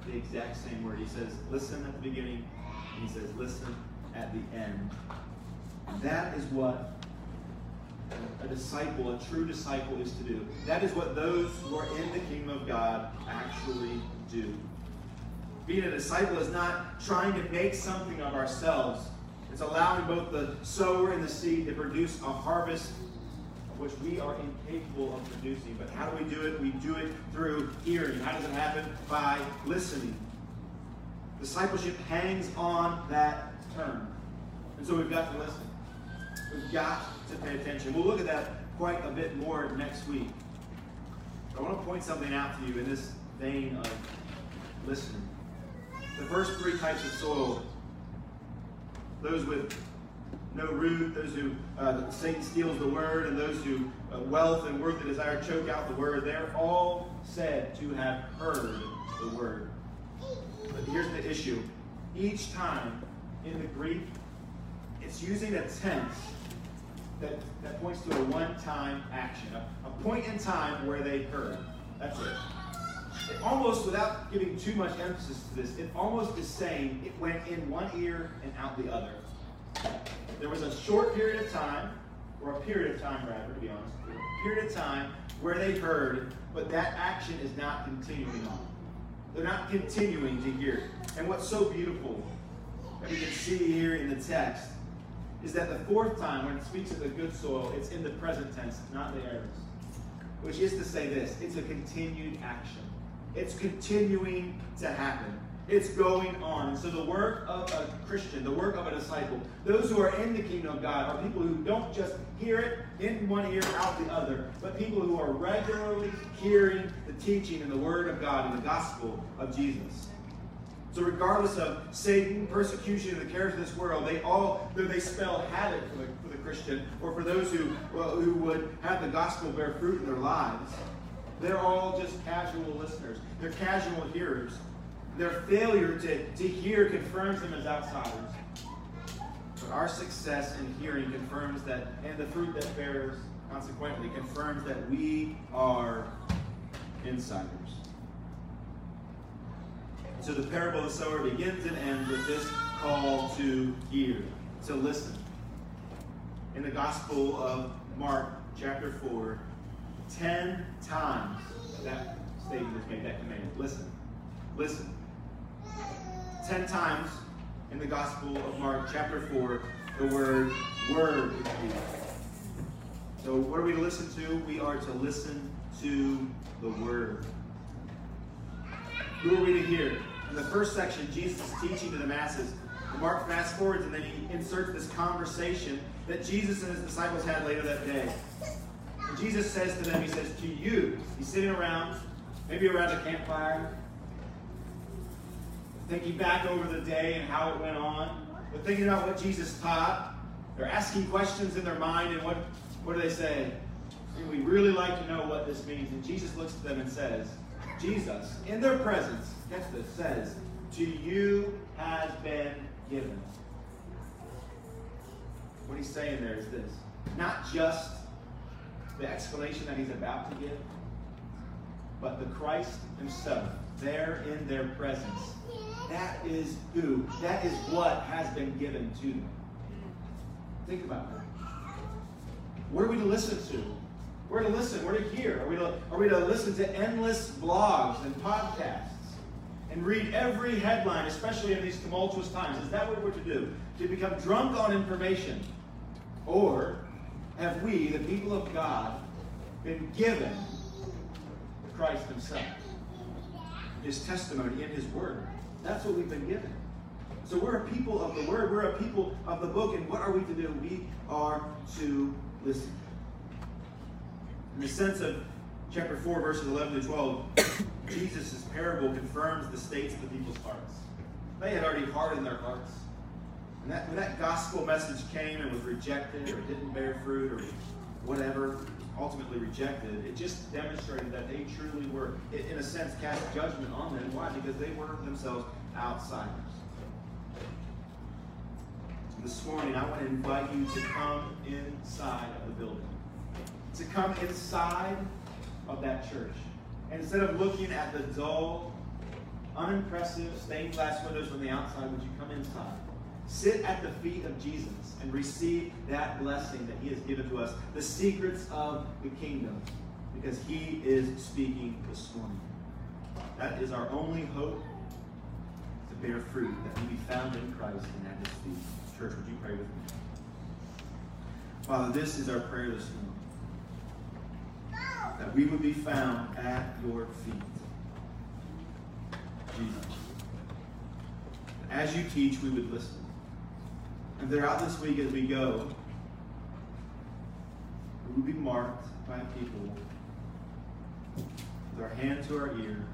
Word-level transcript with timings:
The 0.07 0.17
exact 0.17 0.57
same 0.57 0.83
word. 0.83 0.99
He 0.99 1.07
says, 1.07 1.33
Listen 1.51 1.85
at 1.85 1.93
the 1.93 2.09
beginning, 2.09 2.47
and 2.95 3.07
he 3.07 3.13
says, 3.13 3.33
Listen 3.35 3.75
at 4.15 4.31
the 4.33 4.57
end. 4.57 4.91
That 6.01 6.37
is 6.37 6.43
what 6.45 6.93
a 8.43 8.47
disciple, 8.47 9.15
a 9.15 9.19
true 9.25 9.45
disciple, 9.45 10.01
is 10.01 10.11
to 10.13 10.23
do. 10.23 10.45
That 10.65 10.83
is 10.83 10.93
what 10.93 11.15
those 11.15 11.51
who 11.63 11.77
are 11.77 11.85
in 11.97 12.11
the 12.11 12.19
kingdom 12.19 12.49
of 12.49 12.67
God 12.67 13.11
actually 13.27 14.01
do. 14.31 14.53
Being 15.69 15.83
a 15.83 15.91
disciple 15.91 16.39
is 16.39 16.49
not 16.49 16.99
trying 16.99 17.31
to 17.35 17.47
make 17.51 17.75
something 17.75 18.19
of 18.21 18.33
ourselves. 18.33 19.07
It's 19.51 19.61
allowing 19.61 20.07
both 20.07 20.31
the 20.31 20.55
sower 20.63 21.11
and 21.11 21.23
the 21.23 21.29
seed 21.29 21.67
to 21.67 21.73
produce 21.73 22.19
a 22.23 22.25
harvest 22.25 22.89
which 23.77 23.91
we 23.99 24.19
are 24.19 24.35
incapable 24.67 25.15
of 25.15 25.23
producing. 25.29 25.75
But 25.77 25.91
how 25.91 26.09
do 26.09 26.23
we 26.23 26.27
do 26.27 26.41
it? 26.41 26.59
We 26.59 26.71
do 26.71 26.95
it 26.95 27.11
through 27.31 27.69
hearing. 27.85 28.19
How 28.21 28.31
does 28.31 28.45
it 28.45 28.51
happen? 28.53 28.83
By 29.07 29.37
listening. 29.67 30.15
Discipleship 31.39 31.95
hangs 32.07 32.49
on 32.57 33.07
that 33.11 33.53
term. 33.75 34.07
And 34.79 34.87
so 34.87 34.95
we've 34.95 35.11
got 35.11 35.31
to 35.33 35.37
listen. 35.37 35.69
We've 36.51 36.73
got 36.73 37.03
to 37.29 37.35
pay 37.45 37.57
attention. 37.57 37.93
We'll 37.93 38.05
look 38.05 38.19
at 38.19 38.25
that 38.25 38.47
quite 38.79 39.05
a 39.05 39.11
bit 39.11 39.37
more 39.37 39.69
next 39.77 40.07
week. 40.07 40.29
I 41.55 41.61
want 41.61 41.79
to 41.79 41.85
point 41.85 42.03
something 42.03 42.33
out 42.33 42.59
to 42.59 42.65
you 42.67 42.79
in 42.79 42.89
this 42.89 43.11
vein 43.39 43.77
of 43.77 43.91
listening. 44.87 45.28
The 46.19 46.25
first 46.25 46.59
three 46.59 46.77
types 46.77 47.03
of 47.05 47.11
soil 47.13 47.63
those 49.21 49.45
with 49.45 49.73
no 50.55 50.65
root, 50.65 51.13
those 51.13 51.33
who 51.33 51.51
uh, 51.77 52.09
Satan 52.09 52.41
steals 52.41 52.79
the 52.79 52.87
word, 52.87 53.27
and 53.27 53.37
those 53.37 53.63
who 53.63 53.89
uh, 54.13 54.19
wealth 54.19 54.67
and 54.67 54.81
worldly 54.81 55.09
desire 55.09 55.41
choke 55.43 55.69
out 55.69 55.87
the 55.87 55.95
word, 55.95 56.25
they're 56.25 56.53
all 56.55 57.09
said 57.23 57.75
to 57.79 57.93
have 57.93 58.21
heard 58.37 58.81
the 59.21 59.29
word. 59.29 59.69
But 60.19 60.83
here's 60.91 61.09
the 61.11 61.29
issue 61.29 61.61
each 62.17 62.51
time 62.53 63.01
in 63.45 63.59
the 63.59 63.67
Greek, 63.67 64.01
it's 65.01 65.21
using 65.23 65.53
a 65.55 65.61
tense 65.61 66.13
that, 67.21 67.39
that 67.63 67.81
points 67.81 68.01
to 68.01 68.17
a 68.17 68.23
one 68.25 68.55
time 68.61 69.03
action, 69.11 69.47
a, 69.55 69.87
a 69.87 69.91
point 70.03 70.25
in 70.25 70.37
time 70.37 70.85
where 70.87 71.01
they 71.01 71.23
heard. 71.23 71.57
That's 71.99 72.19
it. 72.19 72.58
It 73.31 73.41
almost, 73.43 73.85
without 73.85 74.31
giving 74.31 74.57
too 74.57 74.75
much 74.75 74.97
emphasis 74.99 75.43
to 75.49 75.61
this, 75.61 75.77
it 75.77 75.89
almost 75.95 76.37
is 76.37 76.47
saying 76.47 77.03
it 77.05 77.17
went 77.19 77.47
in 77.47 77.69
one 77.69 77.89
ear 77.97 78.31
and 78.43 78.53
out 78.57 78.77
the 78.83 78.91
other. 78.91 79.13
There 80.39 80.49
was 80.49 80.61
a 80.61 80.75
short 80.81 81.15
period 81.15 81.45
of 81.45 81.51
time, 81.51 81.91
or 82.41 82.53
a 82.53 82.59
period 82.61 82.95
of 82.95 83.01
time 83.01 83.27
rather, 83.27 83.53
to 83.53 83.59
be 83.59 83.69
honest, 83.69 83.93
a 84.09 84.43
period 84.43 84.65
of 84.65 84.73
time 84.73 85.11
where 85.41 85.57
they 85.57 85.77
heard, 85.77 86.33
but 86.53 86.69
that 86.71 86.93
action 86.97 87.37
is 87.43 87.55
not 87.57 87.85
continuing 87.85 88.47
on. 88.47 88.67
They're 89.35 89.43
not 89.43 89.69
continuing 89.69 90.43
to 90.43 90.51
hear. 90.51 90.89
And 91.17 91.27
what's 91.27 91.47
so 91.47 91.65
beautiful 91.65 92.23
that 93.01 93.09
we 93.09 93.17
can 93.17 93.29
see 93.29 93.71
here 93.71 93.95
in 93.95 94.09
the 94.09 94.21
text 94.21 94.65
is 95.43 95.53
that 95.53 95.69
the 95.69 95.79
fourth 95.85 96.19
time, 96.19 96.45
when 96.45 96.57
it 96.57 96.65
speaks 96.65 96.91
of 96.91 96.99
the 96.99 97.07
good 97.07 97.33
soil, 97.35 97.71
it's 97.77 97.89
in 97.89 98.03
the 98.03 98.09
present 98.11 98.53
tense, 98.55 98.79
not 98.93 99.13
the 99.13 99.21
aorist. 99.21 99.59
Which 100.41 100.59
is 100.59 100.73
to 100.73 100.83
say 100.83 101.07
this 101.07 101.37
it's 101.41 101.57
a 101.57 101.61
continued 101.61 102.39
action, 102.43 102.81
it's 103.39 103.55
continuing 103.55 104.59
to 104.79 104.87
happen. 104.87 105.39
It's 105.69 105.89
going 105.89 106.35
on. 106.43 106.69
And 106.69 106.77
so 106.77 106.89
the 106.89 107.05
work 107.05 107.45
of 107.47 107.71
a 107.71 107.87
Christian, 108.05 108.43
the 108.43 108.51
work 108.51 108.75
of 108.75 108.87
a 108.87 108.91
disciple, 108.91 109.39
those 109.65 109.89
who 109.89 110.01
are 110.01 110.13
in 110.21 110.33
the 110.33 110.41
kingdom 110.41 110.75
of 110.75 110.81
God 110.81 111.15
are 111.15 111.23
people 111.23 111.41
who 111.41 111.63
don't 111.63 111.93
just 111.93 112.15
hear 112.37 112.59
it 112.59 113.05
in 113.05 113.29
one 113.29 113.51
ear, 113.53 113.61
out 113.77 114.03
the 114.03 114.11
other, 114.11 114.51
but 114.61 114.77
people 114.77 114.99
who 114.99 115.19
are 115.19 115.31
regularly 115.31 116.11
hearing 116.41 116.91
the 117.07 117.13
teaching 117.13 117.61
and 117.61 117.71
the 117.71 117.77
word 117.77 118.09
of 118.09 118.19
God 118.19 118.51
and 118.51 118.57
the 118.57 118.65
gospel 118.65 119.23
of 119.37 119.55
Jesus. 119.55 120.07
So 120.91 121.03
regardless 121.03 121.57
of 121.57 121.83
Satan, 121.91 122.47
persecution, 122.47 123.11
and 123.11 123.21
the 123.21 123.31
cares 123.31 123.53
of 123.53 123.59
this 123.59 123.77
world, 123.77 124.07
they 124.07 124.21
all, 124.23 124.71
though 124.75 124.85
they 124.85 124.99
spell 124.99 125.45
havoc 125.51 125.87
for 125.91 125.97
the, 125.99 126.07
for 126.23 126.29
the 126.29 126.43
Christian, 126.43 126.81
or 127.01 127.13
for 127.13 127.23
those 127.23 127.51
who, 127.51 127.69
well, 127.93 128.15
who 128.15 128.33
would 128.33 128.75
have 128.81 129.01
the 129.01 129.07
gospel 129.07 129.51
bear 129.51 129.75
fruit 129.79 130.01
in 130.01 130.07
their 130.07 130.17
lives, 130.17 130.71
they're 131.41 131.59
all 131.59 131.99
just 131.99 132.23
casual 132.25 132.73
listeners. 132.75 133.17
They're 133.39 133.51
casual 133.51 134.01
hearers. 134.07 134.53
Their 135.17 135.41
failure 135.49 135.97
to, 135.99 136.31
to 136.31 136.47
hear 136.47 136.89
confirms 136.89 137.41
them 137.41 137.53
as 137.53 137.65
outsiders. 137.65 138.31
But 139.61 139.71
our 139.71 139.87
success 139.87 140.57
in 140.59 140.73
hearing 140.81 141.11
confirms 141.11 141.63
that, 141.63 141.87
and 142.05 142.17
the 142.17 142.25
fruit 142.27 142.53
that 142.55 142.75
bears, 142.75 143.17
consequently, 143.51 144.09
confirms 144.15 144.63
that 144.65 144.89
we 144.89 145.35
are 145.53 146.05
insiders. 147.05 147.49
So 150.21 150.33
the 150.33 150.47
parable 150.47 150.79
of 150.79 150.85
the 150.85 150.91
sower 150.91 151.19
begins 151.19 151.65
and 151.65 151.77
ends 151.77 152.09
with 152.09 152.25
this 152.27 152.49
call 152.79 153.29
to 153.37 153.73
hear, 153.89 154.23
to 154.67 154.75
listen. 154.75 155.17
In 156.55 156.63
the 156.63 156.71
Gospel 156.71 157.41
of 157.41 157.71
Mark, 157.97 158.29
chapter 158.59 158.91
4, 159.09 159.39
ten 160.17 160.65
times 160.85 161.41
that 161.83 162.17
statement 162.47 162.75
is 162.81 162.89
made, 162.89 163.05
that 163.05 163.19
command. 163.19 163.49
Listen. 163.57 163.91
Listen. 164.57 164.93
Ten 166.47 166.67
times 166.67 167.09
in 167.71 167.79
the 167.79 167.85
Gospel 167.85 168.35
of 168.37 168.59
Mark, 168.59 168.89
chapter 168.91 169.21
4, 169.21 169.61
the 169.99 170.07
word 170.07 170.51
word 170.93 171.31
is 171.33 171.63
used. 171.63 171.75
So, 173.23 173.35
what 173.35 173.59
are 173.59 173.63
we 173.63 173.73
to 173.73 173.79
listen 173.79 174.09
to? 174.15 174.37
We 174.45 174.59
are 174.59 174.77
to 174.77 174.91
listen 174.93 175.51
to 175.81 176.27
the 176.61 176.69
word. 176.69 177.25
Who 179.21 179.37
are 179.37 179.43
we 179.43 179.53
to 179.53 179.61
hear? 179.61 179.97
In 180.29 180.35
the 180.35 180.43
first 180.43 180.75
section, 180.75 181.07
Jesus 181.11 181.41
is 181.41 181.61
teaching 181.61 181.91
to 181.91 181.97
the 181.97 182.07
masses. 182.07 182.53
Mark 182.99 183.27
fast 183.27 183.55
forwards 183.57 183.85
and 183.85 183.93
then 183.93 184.01
he 184.01 184.33
inserts 184.33 184.73
this 184.73 184.89
conversation 184.95 185.79
that 186.07 186.25
Jesus 186.25 186.63
and 186.63 186.71
his 186.75 186.81
disciples 186.81 187.23
had 187.23 187.45
later 187.45 187.61
that 187.61 187.85
day. 187.85 188.11
And 189.09 189.17
Jesus 189.17 189.49
says 189.49 189.75
to 189.77 189.83
them, 189.83 190.01
He 190.01 190.07
says, 190.07 190.31
To 190.39 190.47
you, 190.47 190.97
he's 191.17 191.27
sitting 191.27 191.49
around, 191.49 191.99
maybe 192.47 192.67
around 192.67 192.91
a 192.91 193.03
campfire, 193.03 193.75
thinking 195.87 196.17
back 196.17 196.45
over 196.45 196.67
the 196.67 196.81
day 196.81 197.15
and 197.15 197.27
how 197.27 197.51
it 197.51 197.59
went 197.59 197.75
on. 197.75 198.27
They're 198.53 198.61
thinking 198.61 198.87
about 198.87 199.07
what 199.07 199.19
Jesus 199.19 199.59
taught. 199.59 200.13
They're 200.57 200.67
asking 200.67 201.07
questions 201.07 201.55
in 201.55 201.63
their 201.63 201.79
mind, 201.79 202.13
and 202.13 202.21
what, 202.23 202.37
what 202.83 202.95
do 202.95 203.01
they 203.01 203.09
say? 203.09 203.51
We 204.29 204.39
really 204.39 204.71
like 204.71 204.99
to 204.99 205.07
know 205.07 205.25
what 205.25 205.47
this 205.47 205.65
means. 205.65 205.91
And 205.91 206.03
Jesus 206.03 206.35
looks 206.35 206.53
to 206.53 206.63
them 206.67 206.79
and 206.79 206.91
says, 206.91 207.29
Jesus, 207.81 208.37
in 208.47 208.59
their 208.59 208.77
presence, 208.79 209.33
catch 209.49 209.63
this, 209.71 209.87
says, 209.95 210.35
To 210.75 210.85
you 210.85 211.57
has 211.77 212.11
been 212.23 212.53
given. 212.89 213.17
What 215.67 215.77
he's 215.77 215.89
saying 215.89 216.21
there 216.21 216.33
is 216.33 216.47
this 216.49 216.71
not 217.17 217.51
just 217.53 217.91
the 218.99 219.09
explanation 219.09 219.65
that 219.65 219.77
he's 219.77 219.89
about 219.89 220.29
to 220.31 220.37
give, 220.37 220.57
but 222.01 222.19
the 222.19 222.25
Christ 222.35 222.79
himself 222.97 223.49
there 223.79 224.23
in 224.27 224.47
their 224.47 224.67
presence. 224.77 225.33
That 225.89 226.17
is 226.25 226.55
who, 226.73 227.07
that 227.21 227.43
is 227.45 227.53
what 227.71 228.03
has 228.03 228.27
been 228.35 228.55
given 228.57 228.91
to 229.01 229.07
them. 229.07 229.29
Think 230.67 230.83
about 230.83 231.09
that. 231.11 231.25
What 232.71 232.85
are 232.85 232.87
we 232.87 232.97
to 232.97 233.05
listen 233.05 233.37
to? 233.53 233.63
We're 234.29 234.43
to 234.43 234.49
listen, 234.49 234.85
we're 234.85 234.99
to 234.99 235.15
hear. 235.15 235.41
Are 235.41 235.47
we 235.47 235.55
to, 235.55 235.73
are 235.91 235.97
we 235.97 236.09
to 236.09 236.19
listen 236.19 236.53
to 236.55 236.75
endless 236.75 237.31
blogs 237.31 238.03
and 238.05 238.15
podcasts 238.17 238.89
and 239.71 239.83
read 239.83 240.13
every 240.13 240.59
headline, 240.59 241.07
especially 241.07 241.53
in 241.53 241.63
these 241.63 241.79
tumultuous 241.79 242.27
times? 242.29 242.63
Is 242.63 242.69
that 242.69 242.87
what 242.87 243.03
we're 243.03 243.11
to 243.11 243.23
do? 243.23 243.51
To 243.79 243.87
become 243.87 244.13
drunk 244.19 244.59
on 244.59 244.71
information? 244.71 245.41
Or 246.27 246.77
have 247.39 247.63
we, 247.63 247.87
the 247.87 247.99
people 247.99 248.33
of 248.33 248.53
God, 248.53 248.99
been 249.63 249.89
given 249.97 250.33
Christ 251.75 252.05
Himself? 252.07 252.43
His 253.81 254.05
testimony 254.05 254.61
in 254.61 254.69
His 254.69 254.85
Word. 254.87 255.25
That's 255.63 255.85
what 255.85 255.95
we've 255.95 256.09
been 256.09 256.27
given. 256.27 256.53
So 257.25 257.37
we're 257.37 257.63
a 257.63 257.69
people 257.69 258.03
of 258.03 258.15
the 258.15 258.29
Word, 258.29 258.51
we're 258.51 258.71
a 258.71 258.77
people 258.77 259.15
of 259.25 259.39
the 259.39 259.47
book, 259.47 259.75
and 259.75 259.87
what 259.87 260.01
are 260.01 260.11
we 260.11 260.21
to 260.25 260.33
do? 260.33 260.53
We 260.61 260.85
are 261.07 261.45
to 261.79 262.13
listen. 262.43 262.71
In 264.55 264.61
the 264.61 264.67
sense 264.67 264.99
of 264.99 265.23
chapter 265.73 265.95
4, 265.95 266.21
verses 266.21 266.47
11 266.47 266.81
to 266.81 266.87
12, 266.87 267.25
Jesus' 267.89 268.43
parable 268.53 268.93
confirms 268.93 269.49
the 269.49 269.57
states 269.57 269.93
of 269.93 270.01
the 270.01 270.07
people's 270.07 270.37
hearts. 270.37 270.73
They 271.39 271.51
had 271.51 271.63
already 271.63 271.89
hardened 271.89 272.25
their 272.25 272.35
hearts. 272.35 272.71
And 273.69 273.77
that, 273.77 273.87
when 273.87 273.97
that 273.97 274.19
gospel 274.19 274.65
message 274.65 274.97
came 275.13 275.41
and 275.41 275.51
was 275.51 275.61
rejected 275.61 276.27
or 276.27 276.41
didn't 276.41 276.73
bear 276.73 276.99
fruit 277.05 277.31
or 277.31 277.39
whatever, 278.03 278.65
ultimately 278.99 279.37
rejected, 279.37 280.03
it 280.07 280.15
just 280.15 280.51
demonstrated 280.51 281.11
that 281.11 281.29
they 281.29 281.45
truly 281.55 281.85
were, 281.91 282.15
in 282.33 282.57
a 282.57 282.63
sense, 282.63 282.99
cast 282.99 283.21
judgment 283.31 283.71
on 283.75 283.95
them. 283.95 284.11
Why? 284.11 284.29
Because 284.29 284.55
they 284.55 284.71
were 284.71 284.87
themselves 285.05 285.45
outsiders. 285.77 286.33
this 289.21 289.45
morning, 289.45 289.75
I 289.75 289.87
want 289.87 290.01
to 290.01 290.07
invite 290.07 290.51
you 290.51 290.65
to 290.65 290.79
come 290.87 291.37
inside 291.45 292.29
of 292.41 292.47
the 292.47 292.65
building. 292.65 292.89
To 293.75 293.83
come 293.83 294.15
inside 294.27 294.97
of 295.67 295.79
that 295.81 296.11
church. 296.11 296.33
And 296.89 297.01
instead 297.01 297.21
of 297.21 297.39
looking 297.39 297.71
at 297.71 297.93
the 297.93 297.99
dull, 298.19 298.73
unimpressive 299.55 300.31
stained 300.43 300.73
glass 300.73 301.05
windows 301.05 301.27
from 301.27 301.41
the 301.41 301.49
outside, 301.49 301.91
would 301.91 302.01
you 302.01 302.09
come 302.17 302.31
inside? 302.31 302.73
Sit 303.29 303.63
at 303.63 303.83
the 303.83 303.89
feet 303.89 304.25
of 304.25 304.43
Jesus 304.43 304.73
and 305.01 305.13
receive 305.13 305.71
that 305.87 306.19
blessing 306.19 306.65
that 306.67 306.75
he 306.81 306.89
has 306.89 306.99
given 307.01 307.29
to 307.29 307.37
us, 307.37 307.53
the 307.75 307.81
secrets 307.81 308.47
of 308.51 308.87
the 309.03 309.09
kingdom, 309.23 309.61
because 310.15 310.41
he 310.47 310.81
is 310.83 311.23
speaking 311.23 311.81
this 311.89 312.09
morning. 312.15 312.39
That 313.37 313.61
is 313.61 313.71
our 313.71 313.87
only 313.91 314.25
hope 314.25 314.61
to 315.89 315.95
bear 316.07 316.19
fruit, 316.33 316.53
that 316.65 316.81
we 316.81 316.87
be 316.87 316.95
found 317.07 317.35
in 317.35 317.53
Christ 317.53 317.85
and 317.99 318.07
at 318.07 318.27
his 318.27 318.35
feet. 318.39 318.97
Church, 318.97 319.15
would 319.15 319.27
you 319.27 319.37
pray 319.41 319.51
with 319.51 319.61
me? 319.61 319.65
Father, 321.61 321.97
this 321.97 322.17
is 322.17 322.29
our 322.29 322.39
prayer 322.39 322.71
this 322.71 322.89
morning. 322.89 323.13
That 325.19 325.35
we 325.35 325.45
would 325.45 325.61
be 325.61 325.73
found 325.73 326.35
at 326.37 326.75
your 326.85 327.05
feet. 327.23 327.33
Jesus. 329.55 329.85
As 331.69 331.95
you 331.95 332.03
teach, 332.13 332.41
we 332.41 332.49
would 332.49 332.73
listen. 332.73 332.98
And 334.19 334.29
throughout 334.29 334.59
this 334.59 334.79
week 334.79 334.99
as 334.99 335.11
we 335.11 335.21
go, 335.21 335.67
we 338.07 338.15
will 338.15 338.27
be 338.27 338.33
marked 338.33 338.87
by 339.07 339.19
people 339.39 339.75
with 341.15 341.83
our 341.83 341.89
hand 341.89 342.27
to 342.27 342.37
our 342.37 342.57
ear 342.59 342.85